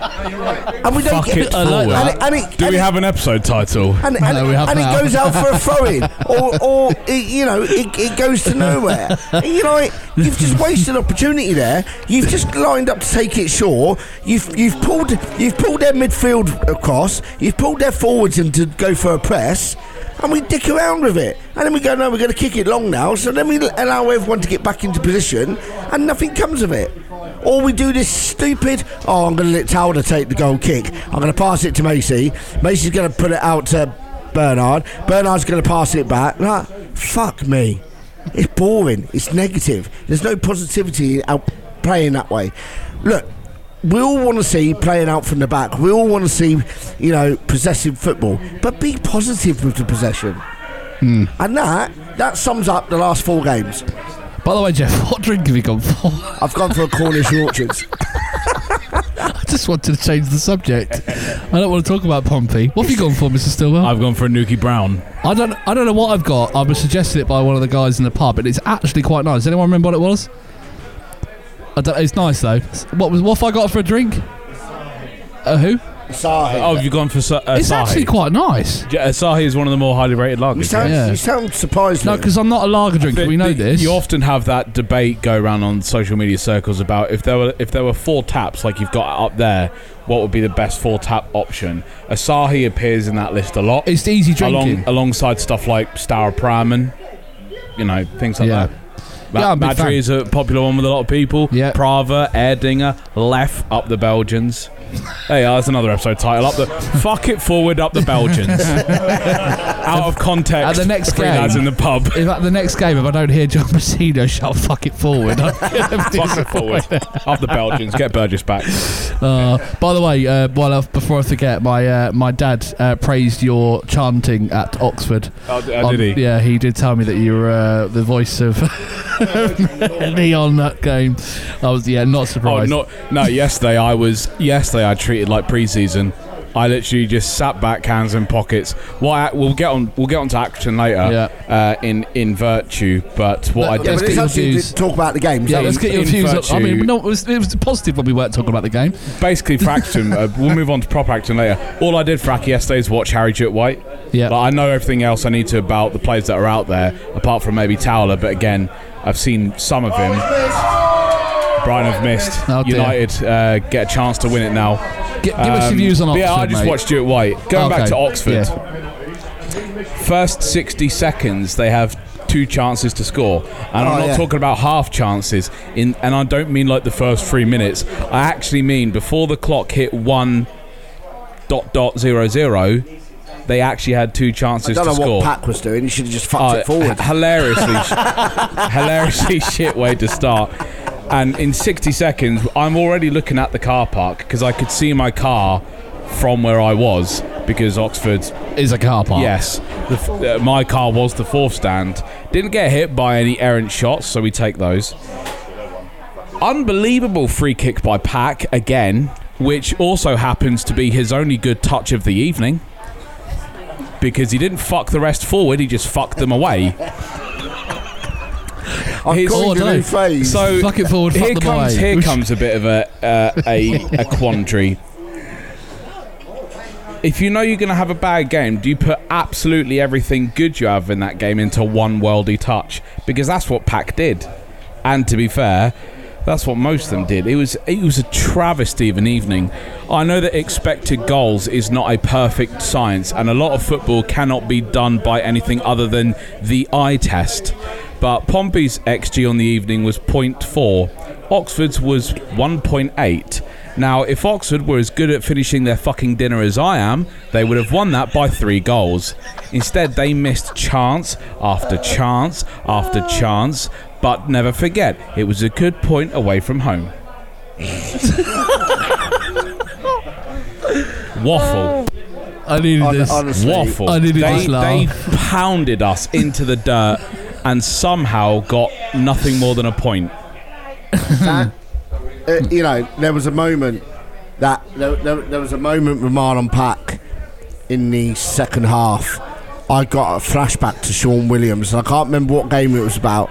and 0.00 0.96
we 0.96 1.02
don't 1.02 1.14
Fuck 1.16 1.26
get 1.26 1.38
it 1.38 1.54
and 1.54 1.68
forward. 1.68 1.88
it- 1.88 2.22
and 2.22 2.34
it- 2.34 2.56
Do 2.58 2.64
and 2.66 2.72
we 2.72 2.76
it- 2.78 2.80
have 2.80 2.96
an 2.96 3.04
episode 3.04 3.44
title? 3.44 3.94
and, 4.04 4.16
and, 4.16 4.34
No, 4.36 4.46
we 4.46 4.54
have 4.54 4.68
and 4.68 4.78
it 4.78 5.00
goes 5.00 5.14
out 5.14 5.32
for 5.34 5.50
a 5.50 5.58
throw 5.58 5.84
in, 5.84 6.02
or, 6.26 6.62
or 6.62 6.92
it, 7.06 7.26
you 7.26 7.44
know, 7.46 7.62
it, 7.62 7.98
it 7.98 8.16
goes 8.18 8.42
to 8.44 8.54
nowhere. 8.54 9.18
you 9.44 9.62
know, 9.62 9.72
like, 9.74 9.92
you've 10.16 10.38
just 10.38 10.58
wasted 10.58 10.96
opportunity 10.96 11.52
there. 11.52 11.84
You've 12.08 12.28
just 12.28 12.54
lined 12.54 12.88
up 12.88 13.00
to 13.00 13.08
take 13.08 13.36
it 13.38 13.48
short. 13.48 13.98
You've 14.24 14.56
you've 14.56 14.80
pulled 14.82 15.10
you've 15.38 15.56
pulled 15.58 15.80
their 15.80 15.92
midfield 15.92 16.68
across. 16.68 17.22
You've 17.38 17.56
pulled 17.56 17.80
their 17.80 17.92
forwards 17.92 18.38
in 18.38 18.52
to 18.52 18.66
go 18.66 18.94
for 18.94 19.14
a 19.14 19.18
press. 19.18 19.76
And 20.22 20.30
we 20.30 20.42
dick 20.42 20.68
around 20.68 21.00
with 21.02 21.16
it, 21.16 21.38
and 21.54 21.64
then 21.64 21.72
we 21.72 21.80
go, 21.80 21.94
no, 21.94 22.10
we're 22.10 22.18
going 22.18 22.28
to 22.30 22.36
kick 22.36 22.54
it 22.54 22.66
long 22.66 22.90
now. 22.90 23.14
So 23.14 23.32
then 23.32 23.48
we 23.48 23.56
allow 23.56 24.10
everyone 24.10 24.42
to 24.42 24.48
get 24.48 24.62
back 24.62 24.84
into 24.84 25.00
position, 25.00 25.56
and 25.92 26.06
nothing 26.06 26.34
comes 26.34 26.60
of 26.60 26.72
it. 26.72 26.90
Or 27.50 27.60
we 27.62 27.72
do 27.72 27.92
this 27.92 28.08
stupid, 28.08 28.84
oh, 29.08 29.26
I'm 29.26 29.34
going 29.34 29.48
to 29.48 29.58
let 29.58 29.68
Towler 29.68 30.04
take 30.04 30.28
the 30.28 30.36
goal 30.36 30.56
kick. 30.56 30.86
I'm 31.06 31.18
going 31.18 31.32
to 31.32 31.32
pass 31.32 31.64
it 31.64 31.74
to 31.74 31.82
Macey. 31.82 32.30
Macey's 32.62 32.90
going 32.90 33.10
to 33.10 33.16
put 33.16 33.32
it 33.32 33.42
out 33.42 33.66
to 33.66 33.92
Bernard. 34.32 34.84
Bernard's 35.08 35.44
going 35.44 35.60
to 35.60 35.68
pass 35.68 35.96
it 35.96 36.06
back. 36.06 36.38
Like, 36.38 36.68
fuck 36.96 37.44
me. 37.44 37.82
It's 38.34 38.46
boring. 38.54 39.08
It's 39.12 39.32
negative. 39.32 39.90
There's 40.06 40.22
no 40.22 40.36
positivity 40.36 41.24
out 41.24 41.50
playing 41.82 42.12
that 42.12 42.30
way. 42.30 42.52
Look, 43.02 43.26
we 43.82 43.98
all 43.98 44.24
want 44.24 44.38
to 44.38 44.44
see 44.44 44.72
playing 44.72 45.08
out 45.08 45.26
from 45.26 45.40
the 45.40 45.48
back. 45.48 45.76
We 45.76 45.90
all 45.90 46.06
want 46.06 46.22
to 46.22 46.28
see, 46.28 46.56
you 47.00 47.10
know, 47.10 47.36
possessive 47.48 47.98
football. 47.98 48.38
But 48.62 48.78
be 48.78 48.96
positive 48.96 49.64
with 49.64 49.74
the 49.74 49.84
possession. 49.84 50.34
Hmm. 51.00 51.24
And 51.40 51.56
that 51.56 51.90
that 52.16 52.36
sums 52.36 52.68
up 52.68 52.90
the 52.90 52.98
last 52.98 53.24
four 53.24 53.42
games. 53.42 53.82
By 54.44 54.54
the 54.54 54.62
way, 54.62 54.72
Jeff, 54.72 54.90
what 55.10 55.22
drink 55.22 55.46
have 55.46 55.56
you 55.56 55.62
gone 55.62 55.80
for? 55.80 56.10
I've 56.40 56.54
gone 56.54 56.72
for 56.72 56.82
a 56.82 56.88
Cornish 56.88 57.32
Orchards. 57.32 57.86
I 59.20 59.42
just 59.46 59.68
wanted 59.68 59.96
to 59.96 60.02
change 60.02 60.28
the 60.28 60.38
subject. 60.38 61.02
I 61.08 61.60
don't 61.60 61.70
want 61.70 61.84
to 61.84 61.92
talk 61.92 62.04
about 62.04 62.24
Pompey. 62.24 62.68
What 62.68 62.84
have 62.84 62.90
you 62.90 62.96
gone 62.96 63.14
for, 63.14 63.28
Mr. 63.28 63.48
Stillwell? 63.48 63.84
I've 63.84 64.00
gone 64.00 64.14
for 64.14 64.24
a 64.24 64.28
Nuki 64.28 64.58
Brown. 64.58 65.02
I 65.24 65.34
don't. 65.34 65.52
I 65.66 65.74
don't 65.74 65.86
know 65.86 65.92
what 65.92 66.10
I've 66.12 66.24
got. 66.24 66.54
I 66.54 66.62
was 66.62 66.78
suggested 66.78 67.20
it 67.20 67.28
by 67.28 67.42
one 67.42 67.54
of 67.54 67.60
the 67.60 67.68
guys 67.68 67.98
in 67.98 68.04
the 68.04 68.10
pub, 68.10 68.38
and 68.38 68.48
it's 68.48 68.58
actually 68.64 69.02
quite 69.02 69.24
nice. 69.24 69.38
Does 69.40 69.48
anyone 69.48 69.68
remember 69.68 69.88
what 69.88 69.94
it 69.94 70.00
was? 70.00 70.28
I 71.76 71.82
don't, 71.82 71.98
it's 71.98 72.16
nice 72.16 72.40
though. 72.40 72.60
What 72.96 73.10
was? 73.10 73.22
What 73.22 73.38
have 73.38 73.44
I 73.44 73.50
got 73.50 73.70
for 73.70 73.80
a 73.80 73.82
drink? 73.82 74.14
Uh, 75.44 75.56
who? 75.56 75.78
Asahi. 76.10 76.54
Oh, 76.60 76.74
have 76.74 76.84
you 76.84 76.90
gone 76.90 77.08
for 77.08 77.20
Sa- 77.20 77.40
uh, 77.46 77.56
It's 77.58 77.70
actually 77.70 78.04
quite 78.04 78.32
nice. 78.32 78.84
Yeah, 78.92 79.08
Asahi 79.08 79.44
is 79.44 79.56
one 79.56 79.66
of 79.66 79.70
the 79.70 79.76
more 79.76 79.94
highly 79.94 80.14
rated 80.14 80.38
you, 80.38 80.44
lagers. 80.44 80.64
sound, 80.66 80.90
Yeah. 80.90 81.08
you 81.08 81.16
sound 81.16 81.54
surprised. 81.54 82.04
No, 82.04 82.16
because 82.16 82.36
I'm 82.36 82.48
not 82.48 82.64
a 82.64 82.66
lager 82.66 82.98
drinker. 82.98 83.26
We 83.26 83.36
know 83.36 83.48
the- 83.48 83.54
this. 83.64 83.82
You 83.82 83.92
often 83.92 84.22
have 84.22 84.44
that 84.46 84.72
debate 84.74 85.22
go 85.22 85.36
around 85.38 85.62
on 85.62 85.82
social 85.82 86.16
media 86.16 86.38
circles 86.38 86.80
about 86.80 87.10
if 87.10 87.22
there 87.22 87.38
were 87.38 87.54
if 87.58 87.70
there 87.70 87.84
were 87.84 87.94
four 87.94 88.22
taps 88.22 88.64
like 88.64 88.80
you've 88.80 88.90
got 88.92 89.24
up 89.24 89.36
there, 89.36 89.70
what 90.06 90.20
would 90.22 90.30
be 90.30 90.40
the 90.40 90.48
best 90.48 90.80
four 90.80 90.98
tap 90.98 91.28
option? 91.32 91.82
Asahi 92.08 92.66
appears 92.66 93.06
in 93.08 93.14
that 93.16 93.32
list 93.34 93.56
a 93.56 93.62
lot. 93.62 93.86
It's 93.86 94.06
easy 94.08 94.34
drinking. 94.34 94.84
along, 94.84 94.84
alongside 94.86 95.40
stuff 95.40 95.66
like 95.66 95.94
Staropramen, 95.94 96.92
you 97.78 97.84
know 97.84 98.04
things 98.18 98.40
like 98.40 98.48
Yeah. 98.48 98.66
that. 98.66 98.70
Ma- 99.32 99.40
Yeah, 99.40 99.50
I'm. 99.52 99.58
Madri 99.58 99.96
is 99.96 100.08
a 100.08 100.24
popular 100.24 100.62
one 100.62 100.76
with 100.76 100.84
a 100.84 100.88
lot 100.88 101.00
of 101.00 101.08
people. 101.08 101.48
Yeah. 101.52 101.72
Prava, 101.72 102.30
Erdinger, 102.34 102.96
Leffe, 103.14 103.64
up 103.70 103.88
the 103.88 103.96
Belgians. 103.96 104.66
hey, 105.28 105.42
that's 105.42 105.68
another 105.68 105.90
episode 105.90 106.18
title. 106.18 106.46
Up 106.46 106.56
the 106.56 106.66
fuck 107.00 107.28
it 107.28 107.40
forward, 107.40 107.78
up 107.78 107.92
the 107.92 108.02
Belgians. 108.02 108.48
Out 109.90 110.04
of 110.08 110.16
context. 110.16 110.78
At 110.78 110.82
the 110.82 110.86
next 110.86 111.14
three 111.14 111.24
game- 111.26 111.36
lads 111.40 111.56
in 111.56 111.64
the 111.64 111.72
pub. 111.72 112.06
If 112.08 112.28
at 112.28 112.42
the 112.42 112.50
next 112.50 112.74
game, 112.76 112.96
if 112.98 113.04
I 113.04 113.10
don't 113.10 113.28
hear 113.30 113.46
John 113.46 113.64
Mousinho 113.66 114.28
shout 114.28 114.56
"fuck 114.56 114.86
it 114.86 114.94
forward," 114.94 115.38
Fuck 115.40 116.38
it 116.38 116.48
forward. 116.48 116.84
Up 117.26 117.40
the 117.40 117.46
Belgians. 117.46 117.94
Get 117.94 118.12
Burgess 118.12 118.42
back. 118.42 118.64
Uh, 119.22 119.58
by 119.80 119.92
the 119.94 120.00
way, 120.02 120.26
uh, 120.26 120.48
while 120.48 120.72
I, 120.74 120.80
before 120.80 121.20
I 121.20 121.22
forget, 121.22 121.62
my 121.62 121.86
uh, 121.86 122.12
my 122.12 122.30
dad 122.32 122.66
uh, 122.78 122.96
praised 122.96 123.42
your 123.42 123.82
chanting 123.84 124.50
at 124.50 124.80
Oxford. 124.80 125.30
Oh, 125.48 125.58
uh, 125.58 125.86
On- 125.86 125.96
did 125.96 126.16
he? 126.16 126.22
Yeah, 126.22 126.40
he 126.40 126.58
did 126.58 126.74
tell 126.76 126.96
me 126.96 127.04
that 127.04 127.16
you 127.16 127.32
were 127.34 127.50
uh, 127.50 127.86
the 127.88 128.02
voice 128.02 128.40
of 128.40 128.56
Eddie 130.00 130.34
on 130.34 130.56
that 130.56 130.80
game. 130.82 131.16
I 131.62 131.70
was 131.70 131.88
yeah, 131.88 132.04
not 132.04 132.22
Oh, 132.22 132.24
surprised. 132.24 132.70
not 132.70 132.88
no. 133.10 133.24
Yesterday 133.26 133.76
I 133.76 133.94
was. 133.94 134.28
Yesterday 134.38 134.88
I 134.88 134.94
treated 134.94 135.28
like 135.28 135.48
pre-season. 135.48 136.12
I 136.52 136.66
literally 136.66 137.06
just 137.06 137.36
sat 137.36 137.60
back, 137.60 137.86
hands 137.86 138.14
in 138.14 138.26
pockets. 138.26 138.72
What 138.98 139.12
I, 139.12 139.32
we'll 139.32 139.54
get 139.54 139.70
on, 139.70 139.92
we'll 139.96 140.08
get 140.08 140.16
on 140.16 140.28
to 140.30 140.38
action 140.38 140.76
later 140.76 141.30
uh, 141.48 141.76
in 141.80 142.04
in 142.14 142.34
virtue. 142.34 143.02
But 143.16 143.46
what 143.54 143.68
I 143.68 143.76
Let- 143.76 143.82
did, 143.84 143.90
let's 143.90 144.02
get 144.02 144.14
your 144.16 144.26
views. 144.28 144.72
talk 144.74 144.92
about 144.94 145.14
the 145.14 145.20
games. 145.20 145.48
Yeah, 145.48 145.58
In- 145.60 145.66
let's 145.66 145.78
get 145.78 145.92
your 145.92 146.02
in 146.02 146.08
views. 146.08 146.50
on- 146.50 146.56
I 146.56 146.58
mean, 146.58 146.78
no, 146.86 146.96
it 146.96 147.04
was, 147.04 147.28
it 147.28 147.38
was 147.38 147.54
positive 147.54 147.96
when 147.98 148.06
we 148.06 148.12
weren't 148.12 148.34
talking 148.34 148.50
about 148.50 148.64
the 148.64 148.68
game. 148.68 148.92
basically 149.20 149.58
for 149.58 149.70
action, 149.70 150.12
uh, 150.12 150.26
we'll 150.36 150.52
move 150.56 150.70
on 150.70 150.80
to 150.80 150.88
proper 150.88 151.12
action 151.12 151.36
later. 151.36 151.56
All 151.80 151.94
I 151.96 152.02
did 152.02 152.20
for 152.20 152.32
Aki 152.32 152.50
yesterday 152.50 152.80
is 152.80 152.90
watch 152.90 153.12
Harry 153.12 153.32
Jewitt-White. 153.32 153.80
Yeah. 154.10 154.30
Like, 154.30 154.52
I 154.52 154.56
know 154.56 154.68
everything 154.68 155.04
else 155.04 155.24
I 155.24 155.28
need 155.28 155.46
to 155.48 155.58
about 155.58 155.92
the 155.92 156.00
players 156.00 156.26
that 156.26 156.34
are 156.36 156.46
out 156.46 156.66
there, 156.66 156.98
apart 157.14 157.44
from 157.44 157.54
maybe 157.54 157.76
Towler. 157.76 158.16
But 158.16 158.32
again, 158.32 158.68
I've 159.04 159.18
seen 159.18 159.58
some 159.58 159.84
of 159.84 159.92
him. 159.96 160.12
Brighton 161.64 161.92
have 161.92 162.02
missed. 162.04 162.48
Oh. 162.48 162.64
United 162.66 163.22
uh, 163.24 163.58
get 163.58 163.90
a 163.90 163.94
chance 163.94 164.18
to 164.18 164.28
win 164.28 164.42
it 164.42 164.52
now. 164.52 164.76
Gi- 165.22 165.30
give 165.30 165.38
us 165.38 165.70
your 165.70 165.76
views 165.78 166.00
on 166.00 166.08
but 166.08 166.18
Yeah, 166.18 166.34
I 166.34 166.46
just 166.46 166.62
mate. 166.64 166.68
watched 166.70 166.86
Stuart 166.86 167.04
White. 167.04 167.48
Going 167.50 167.68
back 167.68 167.88
to 167.88 167.96
Oxford, 167.96 168.32
yeah. 168.46 169.84
first 170.04 170.42
60 170.42 170.88
seconds 170.88 171.56
they 171.56 171.70
have 171.70 171.98
two 172.28 172.46
chances 172.46 172.92
to 172.94 173.04
score 173.04 173.42
and 173.42 173.48
Oh, 173.88 173.92
i'm 173.92 173.98
not 174.00 174.06
yeah. 174.08 174.16
talking 174.16 174.36
about 174.36 174.58
half 174.58 174.90
chances 174.90 175.50
in 175.74 175.94
and 175.96 176.14
i 176.14 176.22
don't 176.22 176.48
mean 176.50 176.68
like 176.68 176.84
the 176.84 176.90
first 176.92 177.24
three 177.24 177.44
minutes 177.44 177.84
i 178.12 178.20
actually 178.22 178.62
mean 178.62 178.92
before 178.92 179.26
the 179.26 179.36
clock 179.36 179.72
hit 179.72 179.92
one 179.92 180.46
dot 181.48 181.72
dot 181.74 181.98
zero 181.98 182.28
zero 182.28 182.82
they 183.50 183.60
actually 183.60 183.94
had 183.94 184.14
two 184.14 184.30
chances 184.32 184.78
I 184.78 184.84
chances 184.84 184.84
don't 184.84 184.94
to 184.94 185.00
know 185.00 185.04
score 185.06 185.18
what 185.18 185.24
Pack 185.40 185.46
was 185.48 185.60
doing. 185.60 185.82
He 185.82 185.88
should 185.88 186.04
have 186.06 186.12
just 186.12 186.26
fucked 186.26 186.54
Oh, 186.54 186.58
it 186.60 186.66
forward. 186.66 186.92
h- 186.92 187.06
hilariously, 187.06 187.74
hilariously 188.70 189.40
shit 189.54 189.74
way 189.76 189.94
to 189.96 190.06
start. 190.08 190.50
And 191.10 191.36
in 191.40 191.52
60 191.52 191.90
seconds, 191.90 192.46
I'm 192.54 192.76
already 192.76 193.10
looking 193.10 193.38
at 193.38 193.50
the 193.50 193.58
car 193.58 193.86
park 193.86 194.18
because 194.18 194.42
I 194.42 194.52
could 194.52 194.70
see 194.70 194.92
my 194.92 195.10
car 195.10 195.60
from 196.20 196.42
where 196.44 196.60
I 196.60 196.74
was 196.74 197.22
because 197.46 197.76
Oxford 197.78 198.24
is 198.56 198.70
a 198.72 198.78
car 198.78 199.04
park. 199.04 199.22
Yes, 199.22 199.58
the, 199.88 199.94
f- 199.94 200.08
uh, 200.10 200.38
my 200.42 200.62
car 200.64 200.92
was 200.92 201.14
the 201.14 201.24
fourth 201.24 201.54
stand. 201.54 202.02
Didn't 202.30 202.52
get 202.52 202.70
hit 202.70 202.94
by 202.94 203.18
any 203.18 203.40
errant 203.40 203.72
shots, 203.72 204.06
so 204.06 204.20
we 204.20 204.30
take 204.30 204.58
those. 204.58 204.94
Unbelievable 206.40 207.28
free 207.28 207.54
kick 207.54 207.82
by 207.82 207.98
Pack 207.98 208.46
again, 208.52 209.06
which 209.38 209.78
also 209.80 210.16
happens 210.16 210.62
to 210.64 210.74
be 210.74 210.90
his 210.90 211.12
only 211.12 211.36
good 211.36 211.62
touch 211.62 211.92
of 211.92 212.04
the 212.04 212.14
evening 212.14 212.60
because 214.00 214.30
he 214.30 214.38
didn't 214.38 214.58
fuck 214.58 214.90
the 214.90 215.00
rest 215.00 215.24
forward; 215.24 215.60
he 215.60 215.66
just 215.66 215.86
fucked 215.88 216.18
them 216.18 216.32
away. 216.32 216.74
I'm 219.04 219.16
His- 219.16 219.30
calling 219.30 219.62
Oh, 219.62 219.66
I 219.66 219.70
it 219.70 219.74
a 219.74 219.76
know. 219.78 219.82
phase. 219.82 220.32
So 220.32 220.60
Fuck 220.60 220.78
it 220.78 220.88
forward, 220.88 221.14
fuck 221.14 221.22
here 221.22 221.34
them 221.34 221.42
comes 221.42 221.74
away. 221.76 221.92
here 221.94 222.02
comes 222.02 222.30
a 222.30 222.36
bit 222.36 222.56
of 222.56 222.64
a 222.66 222.88
uh, 223.04 223.42
a 223.46 223.74
a 224.00 224.04
quandary. 224.04 224.78
If 227.02 227.22
you 227.22 227.30
know 227.30 227.40
you're 227.40 227.56
going 227.56 227.70
to 227.70 227.74
have 227.74 227.88
a 227.88 227.94
bad 227.94 228.28
game, 228.28 228.58
do 228.58 228.68
you 228.68 228.76
put 228.76 228.98
absolutely 229.08 229.80
everything 229.80 230.32
good 230.34 230.60
you 230.60 230.66
have 230.66 230.90
in 230.90 231.00
that 231.00 231.16
game 231.16 231.38
into 231.40 231.64
one 231.64 231.98
worldy 232.00 232.38
touch? 232.38 232.82
Because 233.06 233.26
that's 233.26 233.48
what 233.48 233.64
Pack 233.64 233.96
did. 233.96 234.26
And 234.84 235.08
to 235.08 235.16
be 235.16 235.26
fair, 235.26 235.72
that's 236.24 236.46
what 236.46 236.56
most 236.56 236.84
of 236.84 236.90
them 236.90 237.06
did. 237.06 237.26
It 237.26 237.36
was 237.36 237.56
it 237.66 237.80
was 237.80 237.98
a 237.98 238.02
travesty 238.04 238.88
of 238.88 238.98
an 238.98 239.06
evening. 239.06 239.50
I 239.90 240.04
know 240.04 240.20
that 240.20 240.36
expected 240.36 241.06
goals 241.06 241.48
is 241.48 241.70
not 241.70 241.92
a 241.92 241.98
perfect 241.98 242.62
science, 242.62 243.12
and 243.12 243.28
a 243.30 243.34
lot 243.34 243.52
of 243.52 243.62
football 243.62 244.02
cannot 244.02 244.48
be 244.48 244.60
done 244.60 244.98
by 244.98 245.20
anything 245.20 245.60
other 245.62 245.86
than 245.86 246.14
the 246.42 246.68
eye 246.72 246.96
test. 246.96 247.54
But 248.00 248.26
Pompey's 248.26 248.78
XG 248.80 249.28
on 249.28 249.36
the 249.36 249.44
evening 249.44 249.84
was 249.84 249.98
0.4. 249.98 251.30
Oxford's 251.30 251.80
was 251.80 252.12
1.8. 252.12 253.42
Now, 253.76 254.02
if 254.02 254.24
Oxford 254.24 254.66
were 254.66 254.78
as 254.78 254.90
good 254.90 255.10
at 255.10 255.22
finishing 255.22 255.64
their 255.64 255.76
fucking 255.76 256.16
dinner 256.16 256.40
as 256.40 256.58
I 256.58 256.78
am, 256.78 257.06
they 257.32 257.44
would 257.44 257.56
have 257.56 257.72
won 257.72 257.92
that 257.92 258.12
by 258.12 258.28
three 258.28 258.58
goals. 258.58 259.14
Instead, 259.52 259.94
they 259.94 260.12
missed 260.12 260.54
chance 260.54 261.16
after 261.40 261.76
chance 261.76 262.44
after 262.64 263.00
chance, 263.02 263.68
but 264.02 264.28
never 264.28 264.52
forget, 264.52 264.98
it 265.16 265.24
was 265.24 265.42
a 265.42 265.48
good 265.48 265.80
point 265.82 266.14
away 266.14 266.40
from 266.40 266.60
home. 266.60 266.90
Waffle. 271.22 271.86
I 272.46 272.58
needed 272.60 272.82
Hon- 272.82 272.94
this. 272.98 273.10
honestly, 273.10 273.50
Waffle. 273.50 273.90
I 273.90 273.98
needed 273.98 274.22
they, 274.22 274.36
this 274.38 274.48
laugh. 274.48 274.62
they 275.10 275.16
pounded 275.16 275.82
us 275.82 276.08
into 276.12 276.44
the 276.44 276.56
dirt 276.56 276.98
and 277.44 277.62
somehow 277.62 278.40
got 278.40 278.70
nothing 278.94 279.38
more 279.38 279.54
than 279.54 279.66
a 279.66 279.72
point. 279.72 280.10
that, 280.90 281.52
uh, 282.26 282.32
you 282.50 282.62
know, 282.62 282.86
there 282.98 283.12
was 283.12 283.26
a 283.26 283.30
moment 283.30 283.82
that 284.40 284.62
there, 284.76 284.96
there, 284.96 285.16
there 285.16 285.40
was 285.40 285.52
a 285.52 285.58
moment 285.58 286.02
with 286.02 286.12
Marlon 286.12 286.50
Pack 286.50 287.00
in 287.68 287.90
the 287.90 288.14
second 288.14 288.64
half. 288.64 289.20
I 289.70 289.84
got 289.84 290.16
a 290.16 290.18
flashback 290.18 290.80
to 290.82 290.92
Sean 290.92 291.28
Williams, 291.28 291.72
and 291.72 291.86
I 291.86 291.88
can't 291.88 292.06
remember 292.08 292.34
what 292.34 292.48
game 292.48 292.74
it 292.74 292.80
was 292.80 292.96
about. 292.96 293.28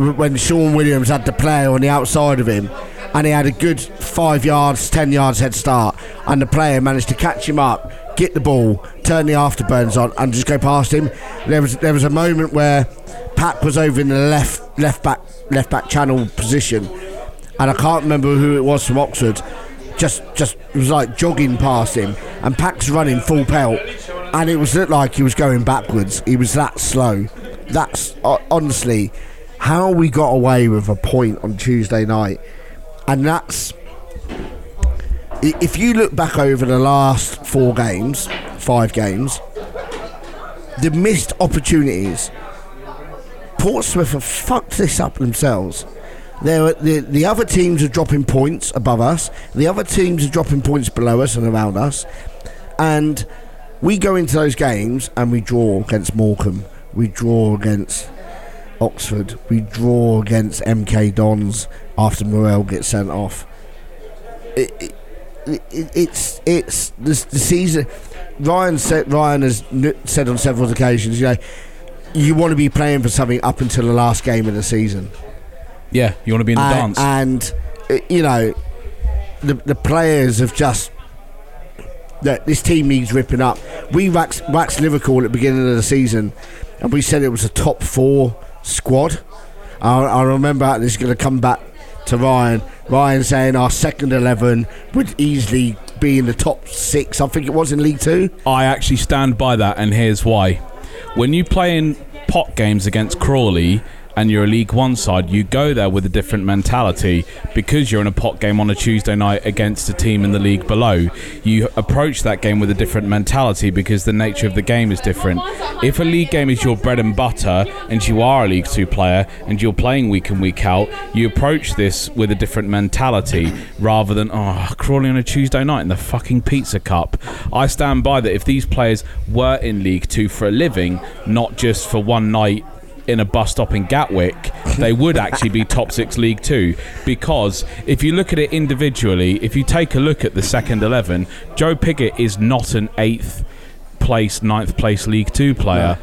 When 0.00 0.34
Sean 0.36 0.72
Williams 0.72 1.08
had 1.08 1.26
the 1.26 1.32
player 1.32 1.70
on 1.70 1.82
the 1.82 1.90
outside 1.90 2.40
of 2.40 2.46
him, 2.46 2.70
and 3.12 3.26
he 3.26 3.32
had 3.32 3.44
a 3.44 3.50
good 3.50 3.78
five 3.78 4.46
yards, 4.46 4.88
ten 4.88 5.12
yards 5.12 5.40
head 5.40 5.54
start, 5.54 5.94
and 6.26 6.40
the 6.40 6.46
player 6.46 6.80
managed 6.80 7.08
to 7.10 7.14
catch 7.14 7.46
him 7.46 7.58
up, 7.58 8.16
get 8.16 8.32
the 8.32 8.40
ball, 8.40 8.82
turn 9.04 9.26
the 9.26 9.34
afterburns 9.34 10.02
on, 10.02 10.12
and 10.16 10.32
just 10.32 10.46
go 10.46 10.58
past 10.58 10.94
him. 10.94 11.10
There 11.46 11.60
was 11.60 11.76
there 11.76 11.92
was 11.92 12.04
a 12.04 12.10
moment 12.10 12.54
where 12.54 12.86
Pack 13.36 13.62
was 13.62 13.76
over 13.76 14.00
in 14.00 14.08
the 14.08 14.18
left 14.18 14.78
left 14.78 15.02
back 15.02 15.20
left 15.50 15.68
back 15.68 15.90
channel 15.90 16.26
position, 16.34 16.86
and 17.58 17.70
I 17.70 17.74
can't 17.74 18.02
remember 18.02 18.36
who 18.36 18.56
it 18.56 18.64
was 18.64 18.86
from 18.86 18.96
Oxford. 18.96 19.42
Just, 19.98 20.22
just 20.34 20.56
was 20.74 20.88
like 20.88 21.18
jogging 21.18 21.58
past 21.58 21.94
him, 21.94 22.16
and 22.42 22.56
Pack's 22.56 22.88
running 22.88 23.20
full 23.20 23.44
pelt, 23.44 23.80
and 24.32 24.48
it 24.48 24.56
was 24.56 24.74
looked 24.74 24.90
like 24.90 25.14
he 25.14 25.22
was 25.22 25.34
going 25.34 25.62
backwards. 25.62 26.22
He 26.24 26.36
was 26.36 26.54
that 26.54 26.80
slow. 26.80 27.24
That's 27.68 28.16
honestly 28.24 29.12
how 29.60 29.90
we 29.90 30.08
got 30.08 30.30
away 30.30 30.68
with 30.68 30.88
a 30.88 30.96
point 30.96 31.38
on 31.44 31.56
Tuesday 31.56 32.04
night, 32.04 32.40
and 33.06 33.24
that's 33.24 33.72
if 35.42 35.78
you 35.78 35.94
look 35.94 36.14
back 36.14 36.38
over 36.38 36.66
the 36.66 36.78
last 36.78 37.46
four 37.46 37.74
games, 37.74 38.26
five 38.58 38.92
games, 38.92 39.38
the 40.82 40.90
missed 40.90 41.32
opportunities. 41.40 42.30
Portsmouth 43.58 44.12
have 44.12 44.24
fucked 44.24 44.78
this 44.78 44.98
up 44.98 45.14
themselves. 45.14 45.84
The 46.42 47.04
the 47.06 47.26
other 47.26 47.44
teams 47.44 47.82
are 47.82 47.88
dropping 47.88 48.24
points 48.24 48.72
above 48.74 49.02
us. 49.02 49.30
The 49.54 49.66
other 49.66 49.84
teams 49.84 50.24
are 50.24 50.30
dropping 50.30 50.62
points 50.62 50.88
below 50.88 51.20
us 51.20 51.36
and 51.36 51.46
around 51.46 51.76
us. 51.76 52.06
And 52.78 53.26
we 53.82 53.98
go 53.98 54.16
into 54.16 54.34
those 54.34 54.54
games 54.54 55.10
and 55.16 55.30
we 55.30 55.42
draw 55.42 55.82
against 55.82 56.14
Morecambe. 56.14 56.64
We 56.94 57.08
draw 57.08 57.54
against 57.54 58.08
Oxford. 58.80 59.38
We 59.48 59.60
draw 59.60 60.22
against 60.22 60.62
MK 60.62 61.14
Dons 61.14 61.68
after 61.98 62.24
Morrell 62.24 62.64
gets 62.64 62.88
sent 62.88 63.10
off. 63.10 63.46
It, 64.56 64.70
it, 64.80 64.94
it, 65.70 65.90
it's 65.94 66.40
it's 66.46 66.90
the, 66.90 67.26
the 67.30 67.38
season. 67.38 67.86
Ryan 68.38 68.78
said 68.78 69.12
Ryan 69.12 69.42
has 69.42 69.64
said 70.04 70.28
on 70.28 70.38
several 70.38 70.70
occasions, 70.70 71.20
you 71.20 71.26
know, 71.26 71.36
you 72.14 72.34
want 72.34 72.50
to 72.52 72.56
be 72.56 72.68
playing 72.68 73.02
for 73.02 73.08
something 73.08 73.42
up 73.44 73.60
until 73.60 73.86
the 73.86 73.92
last 73.92 74.24
game 74.24 74.48
of 74.48 74.54
the 74.54 74.62
season 74.62 75.10
Yeah, 75.92 76.14
you 76.24 76.32
want 76.32 76.40
to 76.40 76.44
be 76.44 76.52
in 76.52 76.58
the 76.58 76.64
and, 76.64 76.94
dance. 76.96 76.98
and 76.98 77.54
uh, 77.90 78.04
you 78.08 78.22
know 78.22 78.54
the 79.42 79.54
the 79.54 79.74
players 79.74 80.38
have 80.38 80.54
just 80.54 80.90
that 82.22 82.44
this 82.46 82.60
team 82.62 82.88
needs 82.88 83.12
ripping 83.12 83.40
up. 83.40 83.58
We 83.92 84.10
waxed, 84.10 84.42
waxed 84.50 84.80
Liverpool 84.80 85.18
at 85.18 85.22
the 85.24 85.28
beginning 85.30 85.68
of 85.68 85.76
the 85.76 85.82
season, 85.82 86.32
and 86.80 86.92
we 86.92 87.00
said 87.00 87.22
it 87.22 87.28
was 87.30 87.44
a 87.44 87.48
top 87.48 87.82
four 87.82 88.36
squad. 88.62 89.20
I, 89.80 90.02
I 90.02 90.22
remember 90.22 90.78
this 90.78 90.92
is 90.92 90.96
going 90.98 91.12
to 91.14 91.22
come 91.22 91.38
back 91.40 91.60
to 92.06 92.16
Ryan. 92.16 92.62
Ryan 92.88 93.24
saying 93.24 93.56
our 93.56 93.70
second 93.70 94.12
eleven 94.12 94.66
would 94.94 95.14
easily 95.18 95.76
be 96.00 96.18
in 96.18 96.26
the 96.26 96.34
top 96.34 96.66
six. 96.66 97.20
I 97.20 97.28
think 97.28 97.46
it 97.46 97.54
was 97.54 97.72
in 97.72 97.82
League 97.82 98.00
Two. 98.00 98.30
I 98.46 98.64
actually 98.64 98.96
stand 98.96 99.38
by 99.38 99.56
that, 99.56 99.78
and 99.78 99.92
here's 99.94 100.24
why. 100.24 100.54
When 101.14 101.32
you 101.32 101.44
play 101.44 101.78
in 101.78 101.96
pot 102.28 102.56
games 102.56 102.86
against 102.86 103.18
Crawley 103.18 103.82
and 104.16 104.30
you're 104.30 104.44
a 104.44 104.46
League 104.46 104.72
One 104.72 104.96
side, 104.96 105.30
you 105.30 105.44
go 105.44 105.74
there 105.74 105.88
with 105.88 106.04
a 106.06 106.08
different 106.08 106.44
mentality 106.44 107.24
because 107.54 107.90
you're 107.90 108.00
in 108.00 108.06
a 108.06 108.12
pot 108.12 108.40
game 108.40 108.60
on 108.60 108.70
a 108.70 108.74
Tuesday 108.74 109.14
night 109.14 109.44
against 109.46 109.88
a 109.88 109.92
team 109.92 110.24
in 110.24 110.32
the 110.32 110.38
league 110.38 110.66
below. 110.66 111.08
You 111.44 111.68
approach 111.76 112.22
that 112.22 112.42
game 112.42 112.60
with 112.60 112.70
a 112.70 112.74
different 112.74 113.08
mentality 113.08 113.70
because 113.70 114.04
the 114.04 114.12
nature 114.12 114.46
of 114.46 114.54
the 114.54 114.62
game 114.62 114.92
is 114.92 115.00
different. 115.00 115.40
If 115.82 116.00
a 116.00 116.04
league 116.04 116.30
game 116.30 116.50
is 116.50 116.62
your 116.62 116.76
bread 116.76 116.98
and 116.98 117.14
butter 117.14 117.64
and 117.88 118.06
you 118.06 118.22
are 118.22 118.44
a 118.44 118.48
League 118.48 118.66
Two 118.66 118.86
player 118.86 119.26
and 119.46 119.60
you're 119.60 119.72
playing 119.72 120.08
week 120.08 120.30
in, 120.30 120.40
week 120.40 120.64
out, 120.64 120.88
you 121.14 121.26
approach 121.26 121.74
this 121.74 122.10
with 122.10 122.30
a 122.30 122.34
different 122.34 122.68
mentality 122.68 123.52
rather 123.78 124.14
than, 124.14 124.30
oh, 124.32 124.68
Crawley 124.76 125.08
on 125.08 125.16
a 125.16 125.22
Tuesday 125.22 125.64
night 125.64 125.82
in 125.82 125.88
the 125.88 125.96
fucking 125.96 126.42
Pizza 126.42 126.80
Cup. 126.80 127.16
I 127.52 127.66
stand 127.66 128.02
by 128.02 128.20
that 128.20 128.32
if 128.32 128.44
these 128.44 128.66
players 128.66 129.04
were 129.28 129.56
in 129.56 129.82
League 129.82 130.08
Two 130.08 130.28
for 130.28 130.48
a 130.48 130.50
living, 130.50 131.00
not 131.26 131.56
just 131.56 131.88
for 131.88 132.02
one 132.02 132.30
night 132.30 132.64
in 133.10 133.20
a 133.20 133.24
bus 133.24 133.50
stop 133.50 133.74
in 133.74 133.84
Gatwick, 133.84 134.52
they 134.78 134.92
would 134.92 135.16
actually 135.16 135.50
be 135.50 135.64
top 135.64 135.92
six 135.92 136.16
League 136.16 136.40
Two. 136.42 136.76
Because 137.04 137.64
if 137.86 138.02
you 138.02 138.14
look 138.14 138.32
at 138.32 138.38
it 138.38 138.52
individually, 138.52 139.42
if 139.42 139.56
you 139.56 139.64
take 139.64 139.94
a 139.94 140.00
look 140.00 140.24
at 140.24 140.34
the 140.34 140.42
second 140.42 140.82
11, 140.82 141.26
Joe 141.56 141.74
Pigott 141.74 142.18
is 142.18 142.38
not 142.38 142.74
an 142.74 142.88
eighth 142.98 143.44
place, 143.98 144.42
ninth 144.42 144.76
place 144.76 145.06
League 145.06 145.32
Two 145.32 145.54
player. 145.54 145.98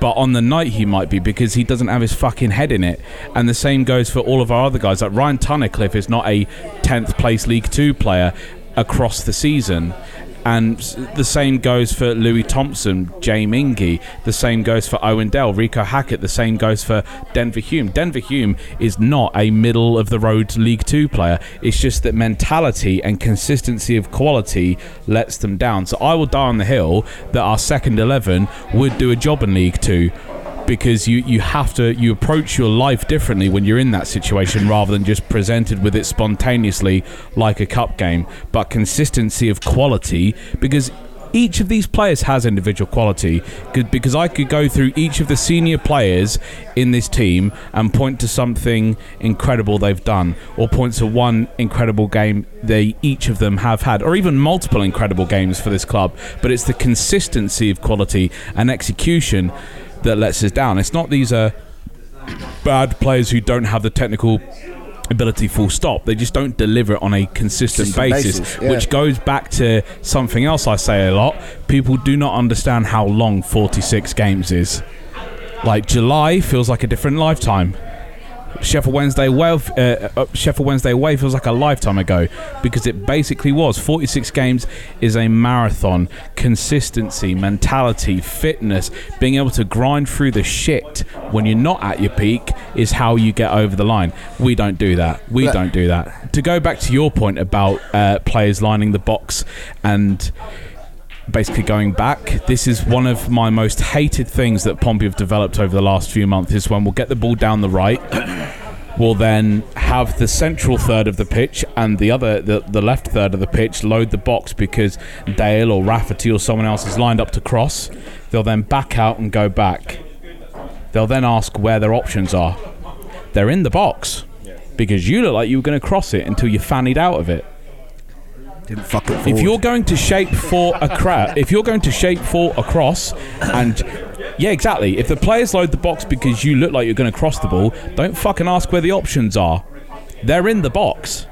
But 0.00 0.12
on 0.12 0.32
the 0.32 0.42
night 0.42 0.68
he 0.68 0.84
might 0.84 1.10
be 1.10 1.18
because 1.18 1.54
he 1.54 1.64
doesn't 1.64 1.88
have 1.88 2.00
his 2.00 2.12
fucking 2.12 2.52
head 2.52 2.70
in 2.70 2.84
it. 2.84 3.00
And 3.34 3.48
the 3.48 3.54
same 3.54 3.84
goes 3.84 4.08
for 4.08 4.20
all 4.20 4.40
of 4.40 4.52
our 4.52 4.66
other 4.66 4.78
guys. 4.78 5.02
Like 5.02 5.12
Ryan 5.12 5.38
Tunnicliffe 5.38 5.94
is 5.96 6.08
not 6.08 6.26
a 6.26 6.44
10th 6.82 7.18
place 7.18 7.46
League 7.46 7.68
Two 7.70 7.94
player 7.94 8.32
across 8.76 9.24
the 9.24 9.32
season. 9.32 9.92
And 10.44 10.78
the 11.14 11.24
same 11.24 11.58
goes 11.58 11.92
for 11.92 12.14
Louie 12.14 12.42
Thompson, 12.42 13.12
Jay 13.20 13.44
Mingi. 13.46 14.00
The 14.24 14.32
same 14.32 14.62
goes 14.62 14.88
for 14.88 14.98
Owen 15.04 15.28
Dale, 15.28 15.52
Reeco 15.52 15.84
Hackett. 15.84 16.20
The 16.20 16.28
same 16.28 16.56
goes 16.56 16.82
for 16.82 17.02
Denver 17.34 17.60
Hume. 17.60 17.88
Denver 17.88 18.18
Hume 18.18 18.56
is 18.78 18.98
not 18.98 19.32
a 19.34 19.50
middle 19.50 19.98
of 19.98 20.08
the 20.08 20.18
road 20.18 20.56
League 20.56 20.84
Two 20.84 21.08
player. 21.08 21.38
It's 21.62 21.78
just 21.78 22.02
that 22.04 22.14
mentality 22.14 23.02
and 23.02 23.20
consistency 23.20 23.96
of 23.96 24.10
quality 24.10 24.78
lets 25.06 25.36
them 25.36 25.56
down. 25.56 25.86
So 25.86 25.96
I 25.98 26.14
will 26.14 26.26
die 26.26 26.48
on 26.48 26.58
the 26.58 26.64
hill 26.64 27.04
that 27.32 27.42
our 27.42 27.58
second 27.58 27.98
11 27.98 28.48
would 28.74 28.96
do 28.98 29.10
a 29.10 29.16
job 29.16 29.42
in 29.42 29.54
League 29.54 29.80
Two 29.80 30.10
because 30.68 31.08
you, 31.08 31.18
you 31.24 31.40
have 31.40 31.72
to 31.74 31.94
you 31.94 32.12
approach 32.12 32.58
your 32.58 32.68
life 32.68 33.08
differently 33.08 33.48
when 33.48 33.64
you're 33.64 33.78
in 33.78 33.90
that 33.90 34.06
situation 34.06 34.68
rather 34.68 34.92
than 34.92 35.02
just 35.02 35.26
presented 35.28 35.82
with 35.82 35.96
it 35.96 36.04
spontaneously 36.04 37.02
like 37.34 37.58
a 37.58 37.66
cup 37.66 37.96
game. 37.96 38.26
But 38.52 38.64
consistency 38.64 39.48
of 39.48 39.62
quality 39.62 40.36
because 40.60 40.92
each 41.32 41.60
of 41.60 41.68
these 41.68 41.86
players 41.86 42.22
has 42.22 42.46
individual 42.46 42.90
quality. 42.90 43.42
Because 43.72 44.14
I 44.14 44.28
could 44.28 44.48
go 44.48 44.68
through 44.68 44.92
each 44.96 45.20
of 45.20 45.28
the 45.28 45.36
senior 45.36 45.78
players 45.78 46.38
in 46.76 46.90
this 46.90 47.08
team 47.08 47.52
and 47.72 47.92
point 47.92 48.20
to 48.20 48.28
something 48.28 48.96
incredible 49.20 49.78
they've 49.78 50.02
done 50.04 50.36
or 50.56 50.68
point 50.68 50.94
to 50.94 51.06
one 51.06 51.48
incredible 51.58 52.06
game 52.06 52.46
they 52.62 52.96
each 53.02 53.28
of 53.28 53.38
them 53.38 53.58
have 53.58 53.82
had 53.82 54.02
or 54.02 54.16
even 54.16 54.36
multiple 54.36 54.82
incredible 54.82 55.26
games 55.26 55.60
for 55.60 55.70
this 55.70 55.84
club. 55.84 56.16
But 56.42 56.50
it's 56.50 56.64
the 56.64 56.74
consistency 56.74 57.70
of 57.70 57.80
quality 57.80 58.30
and 58.54 58.70
execution 58.70 59.52
that 60.02 60.16
lets 60.16 60.42
us 60.42 60.50
down. 60.50 60.78
It's 60.78 60.92
not 60.92 61.10
these 61.10 61.32
are 61.32 61.52
bad 62.64 62.98
players 63.00 63.30
who 63.30 63.40
don't 63.40 63.64
have 63.64 63.82
the 63.82 63.90
technical 63.90 64.40
ability 65.10 65.48
full 65.48 65.70
stop 65.70 66.04
they 66.04 66.14
just 66.14 66.34
don't 66.34 66.58
deliver 66.58 66.94
it 66.94 67.02
on 67.02 67.14
a 67.14 67.24
consistent 67.26 67.94
Consistent 67.94 68.10
basis, 68.12 68.40
basis, 68.40 68.62
yeah. 68.62 68.70
which 68.70 68.90
goes 68.90 69.18
back 69.18 69.50
to 69.52 69.82
something 70.02 70.44
else 70.44 70.66
i 70.66 70.76
say 70.76 71.08
a 71.08 71.14
lot 71.14 71.34
people 71.66 71.96
do 71.96 72.14
not 72.14 72.34
understand 72.34 72.84
how 72.84 73.06
long 73.06 73.42
46 73.42 74.12
games 74.12 74.52
is 74.52 74.82
like 75.64 75.86
july 75.86 76.40
feels 76.40 76.68
like 76.68 76.82
a 76.82 76.86
different 76.86 77.16
lifetime 77.16 77.74
Sheffield 78.62 78.94
Wednesday 78.94 79.26
away, 79.26 79.50
uh, 79.50 80.08
uh, 80.16 80.26
Sheffield 80.34 80.66
Wednesday 80.66 80.90
away 80.90 81.16
feels 81.16 81.34
like 81.34 81.46
a 81.46 81.52
lifetime 81.52 81.98
ago 81.98 82.28
because 82.62 82.86
it 82.86 83.06
basically 83.06 83.52
was. 83.52 83.78
46 83.78 84.30
games 84.32 84.66
is 85.00 85.16
a 85.16 85.28
marathon. 85.28 86.08
Consistency, 86.36 87.34
mentality, 87.34 88.20
fitness, 88.20 88.90
being 89.20 89.36
able 89.36 89.50
to 89.50 89.64
grind 89.64 90.08
through 90.08 90.32
the 90.32 90.42
shit 90.42 91.00
when 91.30 91.46
you're 91.46 91.56
not 91.56 91.82
at 91.82 92.00
your 92.00 92.10
peak 92.10 92.50
is 92.74 92.92
how 92.92 93.16
you 93.16 93.32
get 93.32 93.52
over 93.52 93.76
the 93.76 93.84
line. 93.84 94.12
We 94.38 94.54
don't 94.54 94.78
do 94.78 94.96
that. 94.96 95.20
We 95.30 95.44
Look- 95.44 95.54
don't 95.54 95.72
do 95.72 95.88
that. 95.88 96.32
To 96.32 96.42
go 96.42 96.60
back 96.60 96.80
to 96.80 96.92
your 96.92 97.10
point 97.10 97.38
about 97.38 97.80
uh, 97.94 98.18
players 98.20 98.60
lining 98.62 98.92
the 98.92 98.98
box 98.98 99.44
and 99.82 100.30
basically 101.30 101.62
going 101.62 101.92
back. 101.92 102.46
This 102.46 102.66
is 102.66 102.84
one 102.84 103.06
of 103.06 103.30
my 103.30 103.50
most 103.50 103.80
hated 103.80 104.28
things 104.28 104.64
that 104.64 104.80
Pompey 104.80 105.04
have 105.06 105.16
developed 105.16 105.58
over 105.58 105.74
the 105.74 105.82
last 105.82 106.10
few 106.10 106.26
months. 106.26 106.52
Is 106.52 106.68
when 106.68 106.84
we'll 106.84 106.92
get 106.92 107.08
the 107.08 107.16
ball 107.16 107.34
down 107.34 107.60
the 107.60 107.68
right. 107.68 108.00
We'll 108.98 109.14
then 109.14 109.62
have 109.76 110.18
the 110.18 110.26
central 110.26 110.76
third 110.76 111.06
of 111.06 111.16
the 111.16 111.24
pitch 111.24 111.64
and 111.76 112.00
the 112.00 112.10
other, 112.10 112.42
the, 112.42 112.64
the 112.68 112.82
left 112.82 113.06
third 113.06 113.32
of 113.32 113.38
the 113.38 113.46
pitch, 113.46 113.84
load 113.84 114.10
the 114.10 114.18
box 114.18 114.52
because 114.52 114.98
Dale 115.36 115.70
or 115.70 115.84
Rafferty 115.84 116.32
or 116.32 116.40
someone 116.40 116.66
else 116.66 116.84
is 116.84 116.98
lined 116.98 117.20
up 117.20 117.30
to 117.32 117.40
cross. 117.40 117.90
They'll 118.30 118.42
then 118.42 118.62
back 118.62 118.98
out 118.98 119.20
and 119.20 119.30
go 119.30 119.48
back. 119.48 120.00
They'll 120.90 121.06
then 121.06 121.24
ask 121.24 121.56
where 121.60 121.78
their 121.78 121.94
options 121.94 122.34
are. 122.34 122.58
They're 123.34 123.50
in 123.50 123.62
the 123.62 123.70
box 123.70 124.24
because 124.76 125.08
you 125.08 125.22
look 125.22 125.34
like 125.34 125.48
you 125.48 125.58
were 125.58 125.62
going 125.62 125.78
to 125.78 125.86
cross 125.86 126.12
it 126.12 126.26
until 126.26 126.48
you 126.48 126.58
fannied 126.58 126.98
out 126.98 127.20
of 127.20 127.28
it. 127.28 127.44
Didn't 128.68 128.84
fuck 128.84 129.08
it 129.08 129.26
If 129.26 129.40
you're 129.40 129.58
going 129.58 129.84
to 129.84 129.96
shape 129.96 130.28
for 130.28 130.76
a 130.82 130.94
crowd, 130.94 131.38
if 131.38 131.50
you're 131.50 131.62
going 131.62 131.80
to 131.80 131.90
shape 131.90 132.18
for 132.18 132.52
a 132.58 132.62
cross, 132.62 133.14
and 133.40 133.78
yeah, 134.38 134.50
exactly. 134.50 134.98
If 134.98 135.08
the 135.08 135.16
players 135.16 135.54
load 135.54 135.70
the 135.70 135.78
box 135.78 136.04
because 136.04 136.44
you 136.44 136.56
look 136.56 136.72
like 136.72 136.84
you're 136.84 136.94
going 136.94 137.10
to 137.10 137.18
cross 137.18 137.38
the 137.38 137.48
ball, 137.48 137.72
don't 137.94 138.14
fucking 138.14 138.46
ask 138.46 138.70
where 138.70 138.82
the 138.82 138.92
options 138.92 139.38
are. 139.38 139.64
They're 140.22 140.48
in 140.48 140.60
the 140.60 140.68
box. 140.68 141.26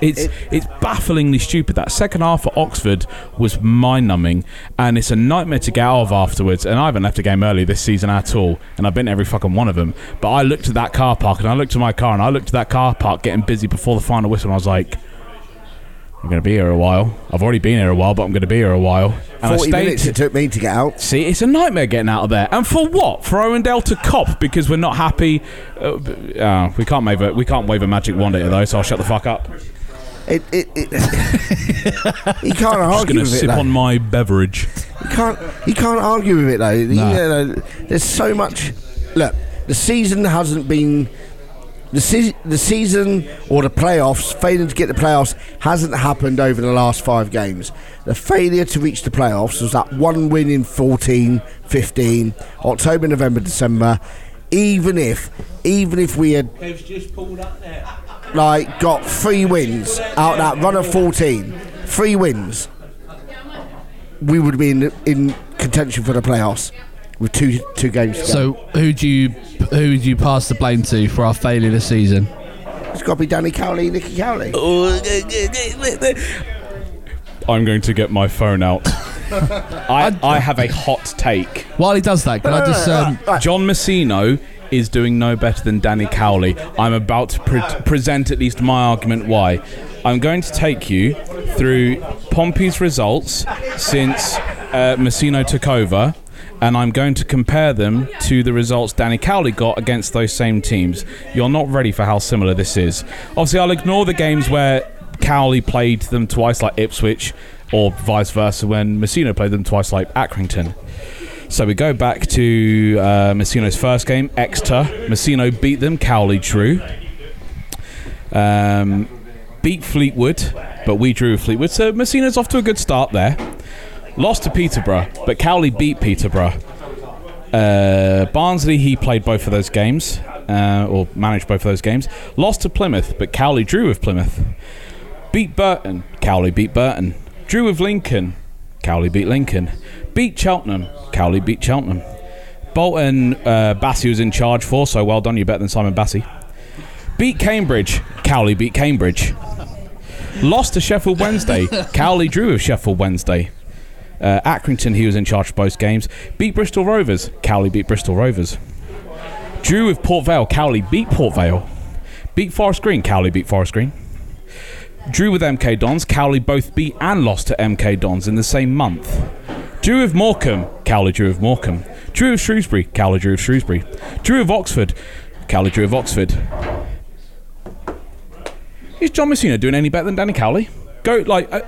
It's 0.00 0.26
it's 0.50 0.66
bafflingly 0.80 1.38
stupid. 1.38 1.76
That 1.76 1.92
second 1.92 2.22
half 2.22 2.42
for 2.42 2.58
Oxford 2.58 3.06
was 3.38 3.60
mind 3.60 4.08
numbing, 4.08 4.44
and 4.80 4.98
it's 4.98 5.12
a 5.12 5.16
nightmare 5.16 5.60
to 5.60 5.70
get 5.70 5.82
out 5.82 6.00
of 6.00 6.12
afterwards. 6.12 6.66
And 6.66 6.76
I 6.76 6.86
haven't 6.86 7.04
left 7.04 7.20
a 7.20 7.22
game 7.22 7.44
early 7.44 7.64
this 7.64 7.80
season 7.80 8.10
at 8.10 8.34
all, 8.34 8.58
and 8.78 8.86
I've 8.86 8.94
been 8.94 9.06
to 9.06 9.12
every 9.12 9.26
fucking 9.26 9.54
one 9.54 9.68
of 9.68 9.76
them. 9.76 9.94
But 10.20 10.32
I 10.32 10.42
looked 10.42 10.66
at 10.66 10.74
that 10.74 10.92
car 10.92 11.14
park, 11.14 11.38
and 11.38 11.48
I 11.48 11.54
looked 11.54 11.76
at 11.76 11.78
my 11.78 11.92
car, 11.92 12.14
and 12.14 12.22
I 12.22 12.30
looked 12.30 12.48
at 12.48 12.52
that 12.52 12.68
car 12.68 12.96
park 12.96 13.22
getting 13.22 13.44
busy 13.44 13.68
before 13.68 13.94
the 13.94 14.04
final 14.04 14.28
whistle, 14.28 14.48
and 14.48 14.54
I 14.54 14.56
was 14.56 14.66
like. 14.66 14.96
I'm 16.22 16.28
going 16.28 16.40
to 16.40 16.44
be 16.44 16.52
here 16.52 16.68
a 16.68 16.76
while. 16.76 17.16
I've 17.30 17.42
already 17.42 17.60
been 17.60 17.78
here 17.78 17.88
a 17.88 17.94
while, 17.94 18.12
but 18.14 18.24
I'm 18.24 18.32
going 18.32 18.42
to 18.42 18.46
be 18.46 18.56
here 18.56 18.72
a 18.72 18.78
while. 18.78 19.12
And 19.36 19.44
I 19.44 19.56
40 19.56 19.70
stayed 19.70 19.84
minutes 19.84 20.04
it 20.04 20.16
took 20.16 20.34
me 20.34 20.48
to 20.48 20.58
get 20.58 20.76
out. 20.76 21.00
See, 21.00 21.24
it's 21.24 21.40
a 21.40 21.46
nightmare 21.46 21.86
getting 21.86 22.10
out 22.10 22.24
of 22.24 22.30
there. 22.30 22.46
And 22.52 22.66
for 22.66 22.86
what? 22.88 23.24
For 23.24 23.40
Owen 23.40 23.62
Dale 23.62 23.80
to 23.82 23.96
cop 23.96 24.38
because 24.38 24.68
we're 24.68 24.76
not 24.76 24.96
happy. 24.96 25.40
Uh, 25.80 25.94
uh, 25.94 26.72
we 26.76 26.84
can't 26.84 27.06
wave 27.06 27.22
a 27.22 27.32
we 27.32 27.46
can't 27.46 27.66
wave 27.66 27.80
a 27.80 27.86
magic 27.86 28.16
wand 28.16 28.34
at 28.36 28.42
it 28.42 28.50
though. 28.50 28.66
So 28.66 28.76
I'll 28.78 28.84
shut 28.84 28.98
the 28.98 29.04
fuck 29.04 29.26
up. 29.26 29.48
It, 30.28 30.42
it, 30.52 30.68
it 30.76 30.92
you 32.42 32.52
can't 32.52 32.76
I'm 32.76 32.90
just 32.90 33.00
argue 33.00 33.14
going 33.14 33.16
to 33.16 33.20
with 33.22 33.34
it. 33.34 33.38
sip 33.38 33.48
though. 33.48 33.58
on 33.58 33.68
my 33.70 33.96
beverage. 33.96 34.68
You 35.02 35.08
can't 35.10 35.38
you 35.66 35.74
can't 35.74 36.00
argue 36.00 36.36
with 36.36 36.48
it 36.50 36.58
though. 36.58 36.70
You 36.70 36.94
know, 36.94 37.44
there's 37.88 38.04
so 38.04 38.34
much. 38.34 38.72
Look, 39.16 39.34
the 39.68 39.74
season 39.74 40.24
hasn't 40.26 40.68
been. 40.68 41.08
The, 41.92 42.00
se- 42.00 42.36
the 42.44 42.58
season 42.58 43.28
or 43.48 43.62
the 43.62 43.70
playoffs, 43.70 44.32
failing 44.32 44.68
to 44.68 44.74
get 44.74 44.86
the 44.86 44.94
playoffs, 44.94 45.34
hasn't 45.58 45.94
happened 45.94 46.38
over 46.38 46.60
the 46.60 46.72
last 46.72 47.04
five 47.04 47.30
games. 47.30 47.72
The 48.04 48.14
failure 48.14 48.64
to 48.64 48.80
reach 48.80 49.02
the 49.02 49.10
playoffs 49.10 49.60
was 49.60 49.72
that 49.72 49.92
one 49.92 50.28
win 50.28 50.48
in 50.48 50.62
14, 50.62 51.42
15, 51.66 52.34
October, 52.64 53.08
November, 53.08 53.40
December. 53.40 53.98
Even 54.52 54.98
if, 54.98 55.30
even 55.64 55.98
if 55.98 56.16
we 56.16 56.32
had 56.32 56.48
like 58.34 58.78
got 58.78 59.04
three 59.04 59.44
wins 59.44 59.98
out 60.16 60.38
that 60.38 60.62
run 60.62 60.76
of 60.76 60.86
14, 60.86 61.58
three 61.86 62.14
wins, 62.14 62.68
we 64.22 64.38
would 64.38 64.58
be 64.58 64.70
in, 64.70 64.92
in 65.06 65.34
contention 65.58 66.04
for 66.04 66.12
the 66.12 66.20
playoffs 66.20 66.72
with 67.20 67.30
two 67.30 67.60
two 67.76 67.90
games 67.90 68.16
to 68.16 68.22
go. 68.22 68.28
So 68.28 68.52
who 68.74 68.92
do 68.92 69.06
you 69.06 69.28
who 69.28 69.96
do 69.96 70.08
you 70.08 70.16
pass 70.16 70.48
the 70.48 70.56
blame 70.56 70.82
to 70.84 71.08
for 71.08 71.24
our 71.24 71.34
failure 71.34 71.70
this 71.70 71.86
season? 71.86 72.26
it's 72.92 73.02
got 73.02 73.14
to 73.14 73.20
be 73.20 73.26
Danny 73.26 73.50
Cowley, 73.50 73.90
Nicky 73.90 74.16
Cowley. 74.16 74.52
I'm 77.48 77.64
going 77.64 77.80
to 77.82 77.94
get 77.94 78.10
my 78.10 78.28
phone 78.28 78.62
out. 78.62 78.82
I, 79.32 80.16
I 80.22 80.38
have 80.38 80.58
a 80.58 80.66
hot 80.66 81.14
take. 81.16 81.62
While 81.76 81.94
he 81.94 82.00
does 82.00 82.24
that, 82.24 82.42
can 82.42 82.52
I 82.52 82.66
just 82.66 82.88
um, 82.88 83.18
John 83.40 83.62
Mousinho 83.62 84.38
is 84.70 84.88
doing 84.88 85.18
no 85.18 85.34
better 85.34 85.64
than 85.64 85.80
Danny 85.80 86.06
Cowley. 86.06 86.58
I'm 86.78 86.92
about 86.92 87.30
to 87.30 87.40
pre- 87.40 87.62
present 87.84 88.30
at 88.30 88.38
least 88.38 88.60
my 88.60 88.82
argument 88.84 89.26
why. 89.26 89.62
I'm 90.04 90.18
going 90.18 90.42
to 90.42 90.52
take 90.52 90.90
you 90.90 91.14
through 91.56 92.00
Pompey's 92.30 92.80
results 92.80 93.46
since 93.76 94.36
uh, 94.36 94.96
Mousinho 94.98 95.46
took 95.46 95.66
over, 95.66 96.14
and 96.60 96.76
I'm 96.76 96.90
going 96.90 97.14
to 97.14 97.24
compare 97.24 97.72
them 97.72 98.08
to 98.22 98.42
the 98.42 98.52
results 98.52 98.92
Danny 98.92 99.18
Cowley 99.18 99.52
got 99.52 99.78
against 99.78 100.12
those 100.12 100.32
same 100.32 100.60
teams. 100.60 101.04
You're 101.34 101.48
not 101.48 101.68
ready 101.68 101.92
for 101.92 102.04
how 102.04 102.18
similar 102.18 102.54
this 102.54 102.76
is. 102.76 103.04
Obviously, 103.30 103.58
I'll 103.60 103.70
ignore 103.70 104.04
the 104.04 104.14
games 104.14 104.50
where 104.50 104.90
Cowley 105.20 105.60
played 105.60 106.02
them 106.02 106.26
twice, 106.26 106.62
like 106.62 106.74
Ipswich, 106.76 107.32
or 107.72 107.92
vice 107.92 108.30
versa 108.30 108.66
when 108.66 109.00
Mousinho 109.00 109.34
played 109.34 109.50
them 109.50 109.64
twice, 109.64 109.92
like 109.92 110.12
Accrington. 110.14 110.74
So 111.48 111.66
we 111.66 111.74
go 111.74 111.92
back 111.92 112.26
to 112.28 112.96
uh, 112.98 113.34
Mousinho's 113.34 113.76
first 113.76 114.06
game, 114.06 114.30
Exeter. 114.36 114.84
Mousinho 115.08 115.58
beat 115.60 115.76
them, 115.76 115.98
Cowley 115.98 116.38
drew. 116.38 116.80
Um, 118.32 119.08
beat 119.62 119.82
Fleetwood, 119.82 120.52
but 120.86 120.96
we 120.96 121.12
drew 121.12 121.36
Fleetwood. 121.36 121.70
So 121.70 121.92
Mousinho's 121.92 122.36
off 122.36 122.48
to 122.48 122.58
a 122.58 122.62
good 122.62 122.78
start 122.78 123.12
there. 123.12 123.36
Lost 124.20 124.42
to 124.42 124.50
Peterborough, 124.50 125.08
but 125.24 125.38
Cowley 125.38 125.70
beat 125.70 125.98
Peterborough. 125.98 126.52
Uh, 127.54 128.26
Barnsley, 128.26 128.76
he 128.76 128.94
played 128.94 129.24
both 129.24 129.46
of 129.46 129.50
those 129.50 129.70
games, 129.70 130.18
uh, 130.46 130.86
or 130.90 131.08
managed 131.14 131.48
both 131.48 131.62
of 131.62 131.70
those 131.70 131.80
games. 131.80 132.06
Lost 132.36 132.60
to 132.60 132.68
Plymouth, 132.68 133.14
but 133.18 133.32
Cowley 133.32 133.64
drew 133.64 133.88
with 133.88 134.02
Plymouth. 134.02 134.44
Beat 135.32 135.56
Burton, 135.56 136.04
Cowley 136.20 136.50
beat 136.50 136.74
Burton. 136.74 137.14
Drew 137.46 137.64
with 137.64 137.80
Lincoln, 137.80 138.36
Cowley 138.82 139.08
beat 139.08 139.26
Lincoln. 139.26 139.70
Beat 140.12 140.38
Cheltenham, 140.38 140.86
Cowley 141.12 141.40
beat 141.40 141.64
Cheltenham. 141.64 142.02
Bolton, 142.74 143.36
uh, 143.36 143.74
Bassey 143.80 144.10
was 144.10 144.20
in 144.20 144.30
charge 144.30 144.64
for, 144.64 144.86
so 144.86 145.02
well 145.02 145.22
done. 145.22 145.38
You're 145.38 145.46
better 145.46 145.60
than 145.60 145.70
Simon 145.70 145.94
Bassey. 145.94 146.28
Beat 147.16 147.38
Cambridge. 147.38 148.02
Cowley 148.22 148.52
beat 148.52 148.74
Cambridge. 148.74 149.32
Lost 150.42 150.74
to 150.74 150.80
Sheffield 150.80 151.20
Wednesday. 151.20 151.66
Cowley 151.94 152.28
drew 152.28 152.52
with 152.52 152.60
Sheffield 152.60 152.98
Wednesday. 152.98 153.50
Uh, 154.20 154.40
Accrington, 154.44 154.94
he 154.94 155.06
was 155.06 155.16
in 155.16 155.24
charge 155.24 155.50
of 155.50 155.56
both 155.56 155.78
games. 155.78 156.08
Beat 156.38 156.54
Bristol 156.54 156.84
Rovers. 156.84 157.30
Cowley 157.42 157.70
beat 157.70 157.88
Bristol 157.88 158.14
Rovers. 158.16 158.58
Drew 159.62 159.86
with 159.86 160.02
Port 160.02 160.26
Vale. 160.26 160.46
Cowley 160.46 160.82
beat 160.82 161.08
Port 161.08 161.34
Vale. 161.34 161.66
Beat 162.34 162.52
Forest 162.52 162.82
Green. 162.82 163.02
Cowley 163.02 163.30
beat 163.30 163.46
Forest 163.46 163.72
Green. 163.72 163.92
Drew 165.10 165.30
with 165.30 165.42
MK 165.42 165.78
Dons. 165.78 166.04
Cowley 166.04 166.38
both 166.38 166.74
beat 166.74 166.94
and 167.00 167.24
lost 167.24 167.46
to 167.48 167.56
MK 167.58 168.00
Dons 168.00 168.28
in 168.28 168.34
the 168.34 168.42
same 168.42 168.74
month. 168.74 169.22
Drew 169.82 170.02
with 170.02 170.14
Morecambe. 170.14 170.66
Cowley 170.84 171.12
drew 171.12 171.28
with 171.28 171.40
Morecambe. 171.40 171.84
Drew 172.12 172.32
with 172.32 172.40
Shrewsbury. 172.40 172.84
Cowley 172.84 173.18
drew 173.18 173.32
with 173.32 173.40
Shrewsbury. 173.40 173.84
Drew 174.22 174.40
with 174.40 174.50
Oxford. 174.50 174.94
Cowley 175.48 175.70
drew 175.70 175.84
with 175.84 175.94
Oxford. 175.94 176.36
Is 179.00 179.10
John 179.10 179.30
Mousinho 179.30 179.58
doing 179.58 179.74
any 179.74 179.88
better 179.88 180.04
than 180.04 180.16
Danny 180.16 180.34
Cowley? 180.34 180.68
Go 181.02 181.24
like. 181.26 181.50
Uh, 181.50 181.62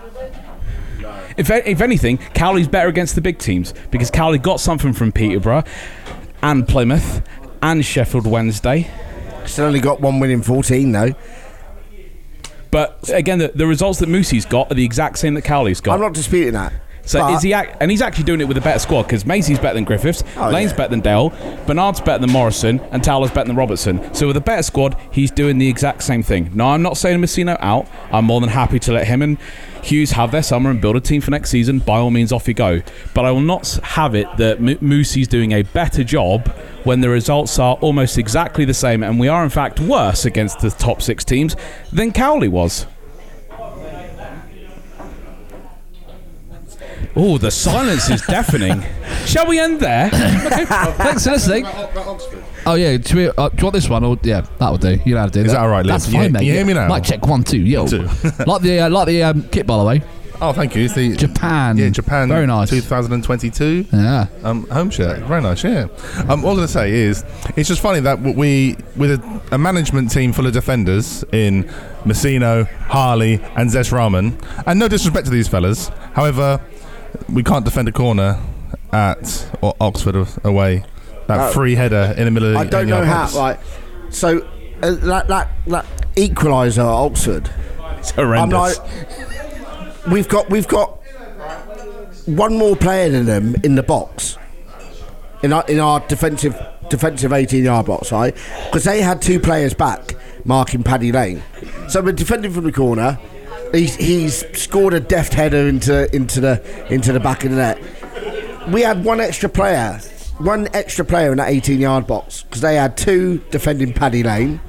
if, 1.37 1.51
if 1.51 1.81
anything, 1.81 2.19
Cowley's 2.19 2.69
better 2.69 2.89
against 2.89 3.15
the 3.15 3.21
big 3.21 3.39
teams 3.39 3.75
because 3.91 4.11
Cowley 4.11 4.39
got 4.39 4.61
something 4.61 4.93
from 4.93 5.13
Peterborough 5.13 5.65
and 6.43 6.67
Plymouth 6.67 7.23
and 7.63 7.85
Sheffield 7.85 8.27
Wednesday. 8.27 8.91
Still 9.47 9.67
only 9.67 9.81
got 9.81 10.01
one 10.01 10.21
win 10.21 10.31
in 10.31 10.43
14, 10.43 10.93
though. 10.93 11.11
But 12.71 13.11
again, 13.11 13.39
the, 13.39 13.49
the 13.49 13.67
results 13.67 13.99
that 13.99 14.09
Moosey's 14.09 14.47
got 14.47 14.71
are 14.71 14.75
the 14.75 14.85
exact 14.85 15.19
same 15.19 15.35
that 15.35 15.43
Cowley's 15.43 15.81
got. 15.81 15.95
I'm 15.95 16.01
not 16.01 16.15
disputing 16.15 16.55
that. 16.55 16.73
So 17.05 17.19
But- 17.21 17.35
is 17.35 17.43
he? 17.43 17.53
And 17.53 17.91
he's 17.91 18.01
actually 18.03 18.25
doing 18.25 18.41
it 18.41 18.49
with 18.49 18.57
a 18.57 18.61
better 18.61 18.79
squad 18.79 19.03
because 19.03 19.27
Macey's 19.27 19.59
better 19.59 19.75
than 19.75 19.85
Griffiths, 19.85 20.23
Oh, 20.37 20.49
Lane's 20.51 20.71
yeah. 20.71 20.77
better 20.77 20.91
than 20.91 21.01
Dale, 21.01 21.33
Bernard's 21.67 22.01
better 22.01 22.21
than 22.21 22.31
Morrison, 22.31 22.81
and 22.93 23.03
Towler's 23.03 23.31
better 23.33 23.49
than 23.49 23.57
Robertson. 23.57 24.01
So 24.15 24.29
with 24.29 24.37
a 24.37 24.41
better 24.41 24.63
squad, 24.63 24.97
he's 25.11 25.31
doing 25.31 25.59
the 25.59 25.69
exact 25.69 26.05
same 26.05 26.23
thing. 26.23 26.51
Now 26.55 26.69
I'm 26.69 26.83
not 26.83 26.97
saying 26.97 27.21
Mousinho 27.21 27.57
out. 27.61 27.87
I'm 28.13 28.25
more 28.25 28.41
than 28.41 28.51
happy 28.51 28.79
to 28.81 28.93
let 28.93 29.07
him 29.07 29.21
and 29.23 29.37
Hughes 29.83 30.13
have 30.13 30.31
their 30.31 30.45
summer 30.45 30.71
and 30.71 30.81
build 30.81 30.95
a 30.95 31.01
team 31.01 31.21
for 31.21 31.33
next 31.33 31.51
season. 31.51 31.81
By 31.81 31.99
all 31.99 32.13
means, 32.13 32.31
off 32.31 32.47
you 32.47 32.55
go. 32.55 32.83
But 33.15 33.25
I 33.25 33.33
will 33.33 33.41
not 33.41 33.67
have 33.83 34.15
it 34.15 34.29
that 34.37 34.59
M- 34.59 34.79
Moosey's 34.79 35.27
doing 35.27 35.51
a 35.51 35.63
better 35.63 36.05
job 36.05 36.47
when 36.85 37.01
the 37.01 37.09
results 37.09 37.59
are 37.59 37.75
almost 37.81 38.17
exactly 38.17 38.65
the 38.65 38.75
same, 38.75 39.03
and 39.03 39.19
we 39.19 39.27
are 39.27 39.43
in 39.43 39.51
fact 39.51 39.81
worse 39.81 40.25
against 40.25 40.61
the 40.61 40.71
top 40.71 41.03
six 41.03 41.25
teams 41.25 41.57
than 41.93 42.13
Cowley 42.13 42.47
was. 42.47 42.87
Oh, 47.17 47.39
the 47.39 47.51
silence 47.51 48.09
is 48.11 48.23
deafening. 48.23 48.83
Shall 49.27 49.47
we 49.47 49.59
end 49.59 49.81
there? 49.81 50.09
Thanks 50.11 51.25
for 51.25 51.33
listening. 51.33 51.65
Oh 52.65 52.75
yeah, 52.75 52.97
do 52.97 53.21
you, 53.21 53.33
uh, 53.37 53.49
do 53.49 53.57
you 53.59 53.65
want 53.65 53.75
this 53.75 53.89
one? 53.89 54.05
Or 54.05 54.17
yeah, 54.23 54.43
that'll 54.59 54.79
do. 54.79 54.99
You 55.05 55.15
know 55.15 55.21
how 55.21 55.27
to 55.27 55.33
do 55.33 55.41
Is 55.41 55.47
that. 55.47 55.53
that 55.55 55.61
all 55.61 55.69
right, 55.69 55.85
Liv? 55.85 55.95
That's 55.95 56.05
Can 56.07 56.15
fine, 56.15 56.25
you- 56.25 56.31
mate. 56.31 56.45
you 56.45 56.53
hear 56.53 56.65
me 56.65 56.75
now? 56.75 56.89
Mic 56.89 57.05
check 57.05 57.27
one, 57.27 57.43
two. 57.45 57.59
Yo, 57.59 57.87
Two. 57.87 58.03
like 58.47 58.63
the 58.63 58.81
uh, 58.81 58.91
like 58.91 59.07
the 59.09 59.23
um, 59.23 59.43
kit 59.49 59.67
by 59.67 59.77
the 59.79 59.85
way. 59.85 60.03
Oh, 60.41 60.53
thank 60.53 60.75
you. 60.75 60.85
It's 60.85 60.95
the 60.95 61.15
Japan. 61.15 61.77
Yeah, 61.77 61.89
Japan. 61.91 62.27
Very 62.27 62.49
nice. 62.49 62.69
2022. 62.69 63.87
Yeah. 63.93 64.27
Um, 64.43 64.67
home 64.71 64.91
shirt. 64.91 65.21
Very 65.21 65.41
nice. 65.41 65.63
Yeah. 65.63 65.87
Um, 66.29 66.43
what 66.43 66.51
I'm 66.51 66.57
going 66.57 66.59
to 66.59 66.69
say 66.69 66.91
is, 66.91 67.25
it's 67.57 67.69
just 67.69 67.81
funny 67.81 68.01
that 68.01 68.21
we, 68.21 68.77
with 68.97 69.13
a, 69.13 69.41
a 69.53 69.59
management 69.59 70.11
team 70.11 70.33
full 70.33 70.49
of 70.49 70.53
defenders 70.53 71.25
in 71.33 71.63
Mousinho, 72.05 72.67
Harley, 72.87 73.35
and 73.55 73.71
Zesh 73.71 73.93
Rehman, 73.93 74.35
and 74.67 74.81
no 74.81 74.89
disrespect 74.89 75.27
to 75.27 75.31
these 75.31 75.47
fellas, 75.47 75.89
however, 76.15 76.61
we 77.29 77.43
can't 77.43 77.65
defend 77.65 77.89
a 77.89 77.93
corner 77.93 78.39
at 78.93 79.47
O- 79.63 79.75
Oxford 79.81 80.27
away. 80.45 80.85
That 81.29 81.39
Uh, 81.39 81.51
free 81.53 81.75
header 81.77 82.15
in 82.17 82.25
the 82.25 82.31
middle 82.31 82.49
of 82.49 82.55
the 82.55 82.59
I 82.61 82.65
don't 82.65 82.89
know 82.89 83.05
how. 83.05 83.23
box. 83.23 83.37
Right. 83.37 83.59
So 84.11 84.39
uh, 84.83 84.91
that 84.91 85.29
that 85.29 85.51
that 85.69 85.87
equaliser 86.17 86.79
at 86.79 86.87
Oxford. 86.87 87.49
It's 87.99 88.11
horrendous. 88.11 88.79
I'm 88.79 88.85
like, 88.85 90.07
we've 90.11 90.29
got 90.29 90.51
we've 90.51 90.67
got 90.69 90.99
one 92.27 92.57
more 92.57 92.77
player 92.77 93.09
than 93.11 93.27
them 93.27 93.55
in 93.63 93.75
the 93.77 93.83
box. 93.83 94.37
In 95.43 95.53
our 95.53 95.65
in 95.69 95.79
our 95.81 96.01
defensive 96.01 96.61
defensive 96.89 97.33
18 97.33 97.65
yard 97.65 97.87
box, 97.87 98.13
right? 98.13 98.35
Because 98.67 98.85
they 98.85 99.01
had 99.01 99.23
two 99.23 99.41
players 99.41 99.75
back 99.75 100.15
marking 100.45 100.83
Paddy 100.83 101.13
Lane. 101.13 101.43
So 101.89 102.01
we're 102.03 102.13
defending 102.13 102.53
from 102.53 102.65
the 102.65 102.73
corner. 102.73 103.19
He's, 103.73 103.97
he's 103.97 104.45
scored 104.59 104.93
a 104.93 105.01
deft 105.01 105.33
header 105.33 105.67
into 105.69 106.15
into 106.15 106.41
the 106.41 106.63
into 106.93 107.13
the 107.13 107.21
back 107.21 107.45
of 107.45 107.51
the 107.51 107.57
net. 107.57 108.69
We 108.69 108.83
had 108.83 109.05
one 109.05 109.21
extra 109.21 109.49
player, 109.49 109.99
one 110.39 110.69
extra 110.75 111.05
player 111.05 111.33
in 111.33 111.39
that 111.39 111.49
18 111.49 111.81
yard 111.81 112.07
box 112.07 112.43
because 112.43 112.61
they 112.61 112.77
had 112.77 112.97
two 112.97 113.39
defending 113.51 113.93
Paddy 113.93 114.23
Lane, 114.23 114.61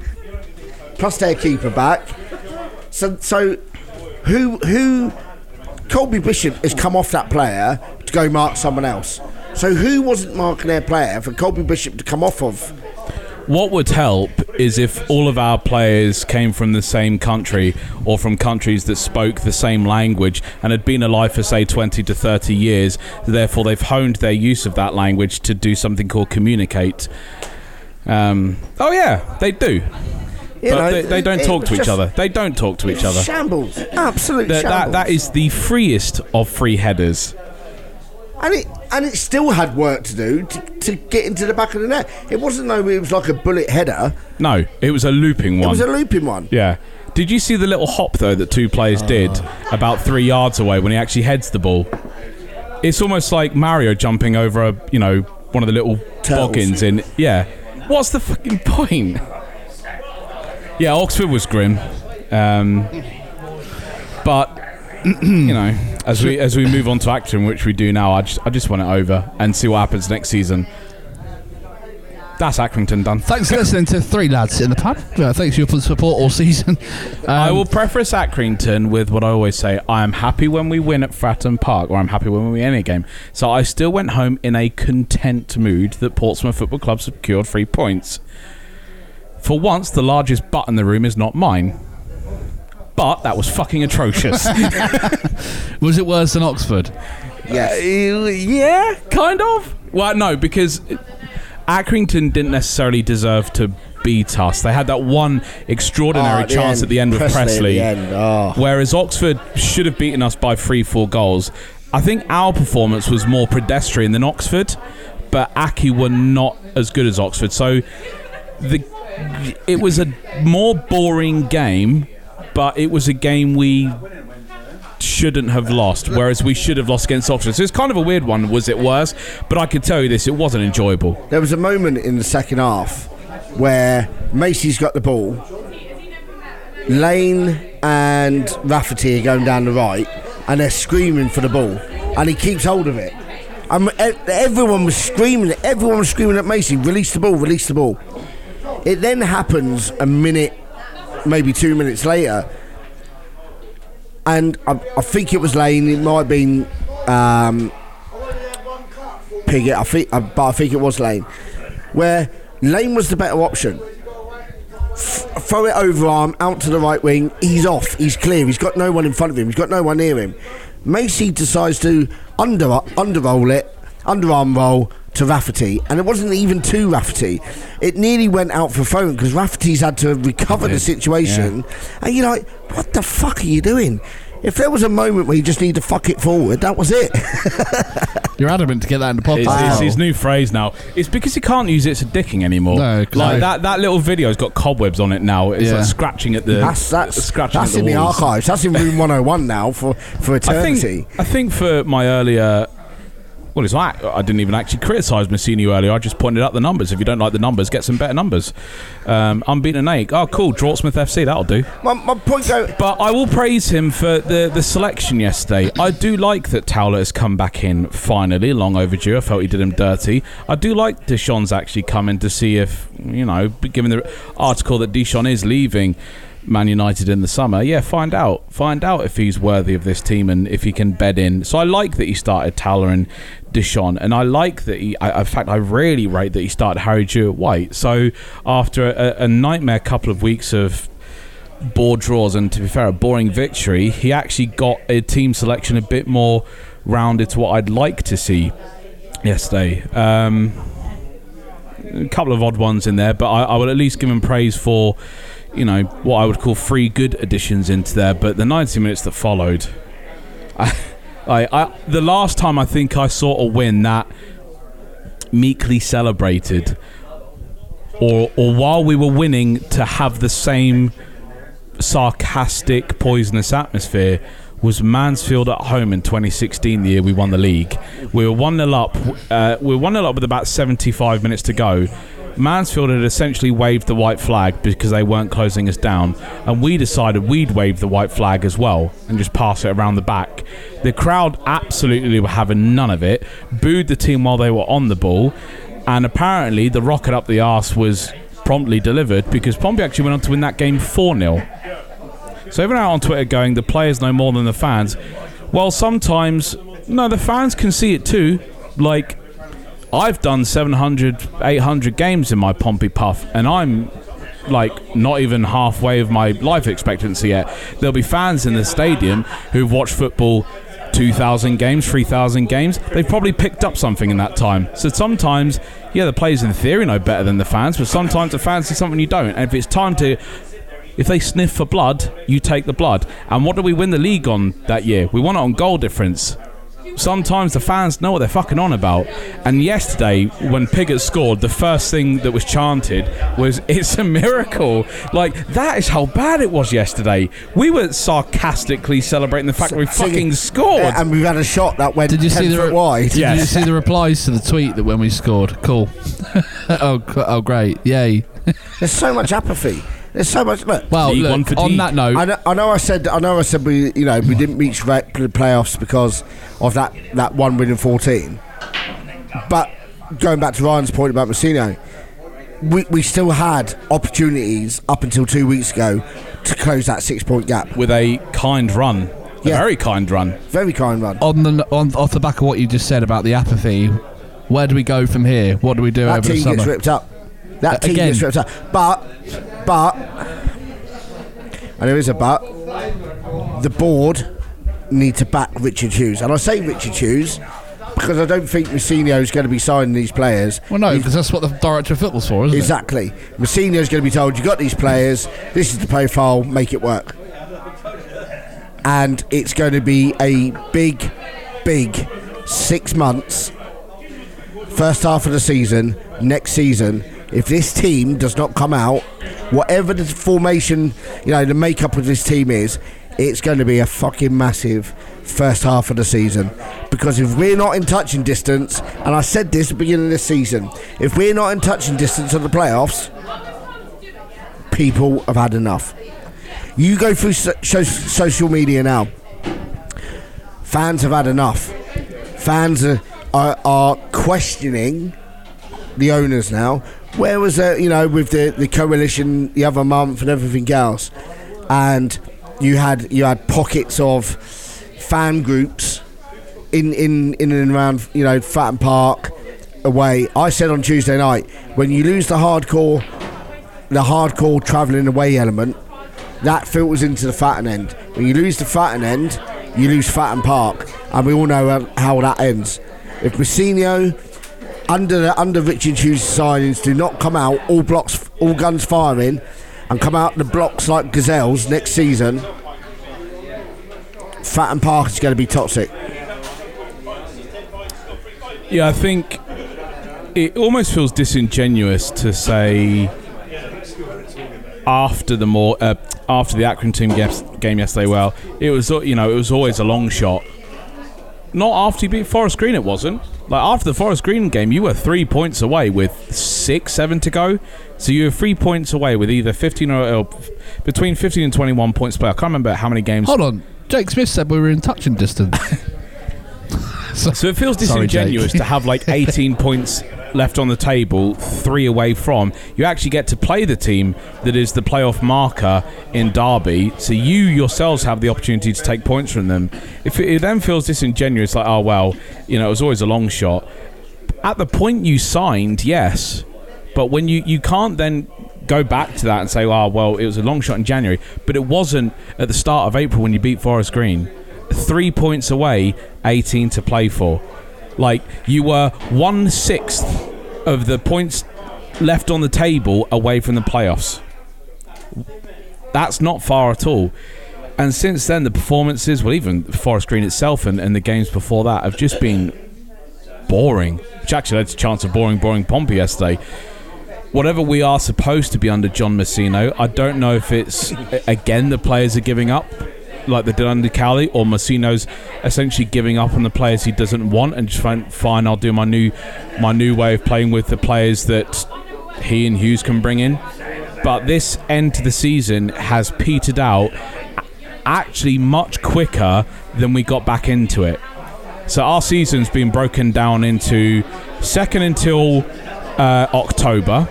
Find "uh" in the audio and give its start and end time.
75.16-75.32, 97.72-98.26, 160.12-160.20, 279.30-279.56, 387.74-387.78, 495.80-495.94, 595.98-596.28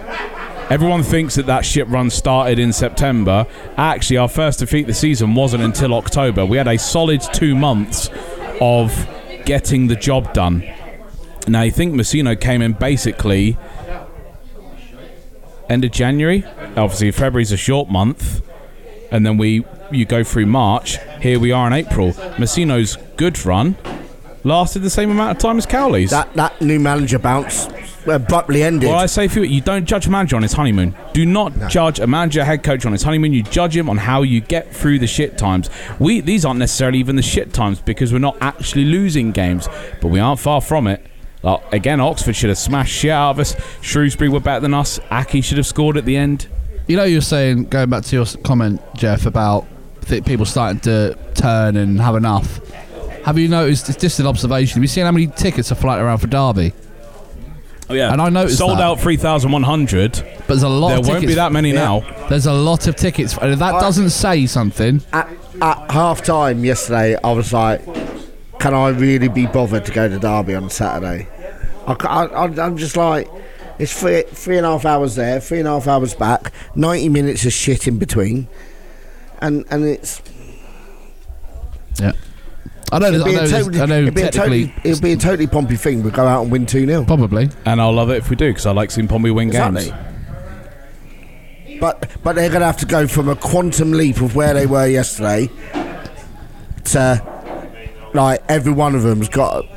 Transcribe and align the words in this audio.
Everyone 0.70 1.04
thinks 1.04 1.36
that 1.36 1.46
that 1.46 1.66
ship 1.66 1.88
run 1.90 2.10
started 2.10 2.58
in 2.58 2.74
September. 2.74 3.46
Actually, 3.78 4.18
our 4.18 4.30
first 4.30 4.60
defeat 4.60 4.88
the 4.88 4.94
season 4.94 5.36
wasn't 5.36 5.62
until 5.62 5.94
October. 5.94 6.46
We 6.46 6.58
had 6.58 6.68
a 6.68 6.80
solid 6.80 7.22
two 7.34 7.54
months 7.54 8.10
of 8.60 9.08
getting 9.46 9.88
the 9.88 9.96
job 9.96 10.34
done. 10.34 10.64
Now, 11.48 11.64
you 11.64 11.72
think 11.72 11.94
Mousinho 11.94 12.40
came 12.40 12.62
in 12.62 12.74
basically 12.74 13.58
end 15.70 15.84
of 15.84 15.92
January. 15.92 16.46
Obviously, 16.78 17.12
February's 17.12 17.52
a 17.52 17.58
short 17.58 17.90
month, 17.90 18.42
and 19.12 19.26
then 19.26 19.38
we 19.38 19.66
you 19.92 20.06
go 20.06 20.24
through 20.24 20.46
March. 20.46 20.98
Here 21.22 21.40
we 21.40 21.52
are 21.52 21.68
in 21.68 21.74
April. 21.74 22.14
Mousinho's 22.14 22.98
good 23.18 23.46
run 23.46 23.76
lasted 24.44 24.80
the 24.80 24.90
same 24.90 25.12
amount 25.12 25.32
of 25.32 25.38
time 25.38 25.58
as 25.58 25.66
Cowley's. 25.66 26.12
That 26.12 26.34
that 26.34 26.62
new 26.62 26.80
manager 26.80 27.20
bounce 27.20 27.68
abruptly 28.06 28.64
ended. 28.64 28.90
Well, 28.90 29.00
I 29.00 29.06
say 29.06 29.28
for 29.28 29.40
you, 29.40 29.46
you 29.46 29.62
don't 29.62 29.86
judge 29.86 30.08
a 30.08 30.10
manager 30.10 30.36
on 30.36 30.42
his 30.42 30.54
honeymoon. 30.54 30.96
Do 31.14 31.26
not 31.26 31.70
judge 31.70 32.00
a 32.00 32.08
manager, 32.08 32.44
head 32.44 32.64
coach 32.64 32.86
on 32.86 32.92
his 32.92 33.04
honeymoon. 33.04 33.34
You 33.34 33.44
judge 33.44 33.76
him 33.76 33.90
on 33.90 33.98
how 33.98 34.22
you 34.24 34.42
get 34.42 34.74
through 34.74 35.00
the 35.00 35.08
shit 35.08 35.38
times. 35.38 35.70
We 36.00 36.22
these 36.22 36.46
aren't 36.46 36.60
necessarily 36.60 37.00
even 37.00 37.16
the 37.16 37.22
shit 37.22 37.54
times 37.54 37.80
because 37.80 38.12
we're 38.12 38.20
not 38.20 38.38
actually 38.42 38.86
losing 38.86 39.32
games, 39.32 39.68
but 40.02 40.10
we 40.10 40.20
aren't 40.20 40.40
far 40.40 40.62
from 40.62 40.88
it. 40.88 41.06
Like, 41.42 41.74
again, 41.74 42.00
Oxford 42.00 42.36
should 42.36 42.50
have 42.50 42.58
smashed 42.58 42.94
shit 42.94 43.12
out 43.12 43.32
of 43.32 43.40
us. 43.40 43.56
Shrewsbury 43.82 44.30
were 44.30 44.40
better 44.40 44.62
than 44.62 44.74
us. 44.74 45.00
Aki 45.12 45.42
should 45.42 45.58
have 45.58 45.68
scored 45.68 45.98
at 45.98 46.06
the 46.06 46.16
end. 46.16 46.48
You 46.88 46.96
know, 46.98 47.04
you 47.04 47.18
were 47.18 47.22
saying 47.22 47.66
going 47.66 47.90
back 47.90 48.04
to 48.06 48.16
your 48.16 48.26
comment, 48.44 48.82
Jeff, 48.96 49.26
about 49.26 49.66
th- 50.06 50.24
people 50.26 50.46
starting 50.46 50.80
to 50.82 51.18
turn 51.34 51.76
and 51.76 52.00
have 52.00 52.16
enough. 52.16 52.60
Have 53.26 53.38
you 53.40 53.48
noticed? 53.48 53.90
It's 53.90 53.98
just 54.00 54.20
an 54.20 54.28
observation. 54.28 54.76
Have 54.76 54.84
you 54.84 54.88
seen 54.88 55.06
how 55.06 55.12
many 55.12 55.28
tickets 55.28 55.72
are 55.72 55.76
flying 55.76 56.02
around 56.02 56.18
for 56.20 56.28
Derby? 56.28 56.74
Oh 57.90 57.94
yeah, 57.94 58.12
And 58.14 58.22
I 58.22 58.30
noticed 58.30 58.58
sold 58.58 58.78
that. 58.80 58.84
out 58.84 59.00
three 59.00 59.18
thousand 59.18 59.52
one 59.52 59.64
hundred. 59.64 60.14
But 60.40 60.48
there's 60.48 60.64
a 60.64 60.70
lot. 60.70 60.90
There 60.90 60.98
of 61.00 61.08
won't 61.08 61.16
be 61.22 61.28
tickets- 61.28 61.36
that 61.38 61.52
many 61.52 61.70
Yeah. 61.72 61.76
now. 62.02 62.28
There's 62.30 62.46
a 62.46 62.54
lot 62.54 62.88
of 62.88 62.96
tickets, 62.96 63.38
and 63.38 63.52
if 63.54 63.60
that 63.60 63.76
I- 63.76 63.80
doesn't 63.80 64.10
say 64.12 64.46
something. 64.46 65.02
at, 65.14 65.30
at 65.62 65.92
half 65.92 66.24
time 66.24 66.64
yesterday, 66.66 67.18
I 67.24 67.32
was 67.34 67.52
like, 67.54 67.82
can 68.60 68.74
I 68.74 68.90
really 68.90 69.28
be 69.28 69.46
bothered 69.48 69.86
to 69.86 69.92
go 69.92 70.08
to 70.08 70.18
Derby 70.20 70.56
on 70.56 70.70
Saturday? 70.70 71.28
I, 71.86 71.94
I, 71.94 72.46
I'm 72.66 72.78
just 72.78 72.96
like, 72.96 73.28
it's 73.80 73.98
three, 73.98 74.24
three 74.30 74.58
and 74.58 74.66
a 74.66 74.70
half 74.72 74.86
hours 74.86 75.16
there, 75.16 75.40
three 75.42 75.60
and 75.60 75.68
a 75.68 75.72
half 75.72 75.86
hours 75.88 76.14
back, 76.16 76.54
90 76.76 77.10
minutes 77.10 77.46
of 77.46 77.52
shit 77.52 77.88
in 77.88 77.98
between. 77.98 78.48
And, 79.42 79.66
and 79.70 79.84
it's 79.84 80.22
Yeah, 82.00 82.14
I 82.94 83.00
know. 83.00 83.08
it'll 83.14 83.28
I 83.28 83.32
know, 83.32 83.44
a 83.44 83.48
totally, 83.48 83.80
I 83.82 83.86
know 83.86 84.00
it'll, 84.02 84.12
be 84.14 84.22
a 84.22 84.32
technically, 84.32 84.66
totally, 84.68 84.90
it'll 84.92 85.02
be 85.02 85.12
a 85.14 85.18
totally 85.18 85.48
Pompey 85.48 85.76
thing. 85.76 86.04
We 86.04 86.12
go 86.12 86.26
out 86.28 86.44
and 86.44 86.52
win 86.52 86.66
2 86.66 86.86
0. 86.86 87.06
probably. 87.06 87.50
And 87.66 87.82
I'll 87.82 87.94
love 87.94 88.10
it 88.12 88.18
if 88.18 88.30
we 88.30 88.36
do 88.36 88.50
because 88.50 88.66
I 88.66 88.72
like 88.72 88.92
seeing 88.92 89.08
Pompey 89.08 89.32
win 89.32 89.50
games. 89.50 89.90
But 91.80 92.10
but 92.24 92.36
they're 92.36 92.50
going 92.50 92.62
to 92.62 92.66
have 92.68 92.78
to 92.78 92.86
go 92.86 93.08
from 93.08 93.28
a 93.30 93.36
quantum 93.36 93.92
leap 93.92 94.22
of 94.22 94.36
where 94.36 94.54
they 94.54 94.66
were 94.68 94.88
yesterday 94.88 95.50
to 96.86 97.22
like 98.14 98.44
every 98.48 98.72
one 98.72 98.96
of 98.96 99.04
them's 99.04 99.28
got 99.30 99.62
to 99.62 99.68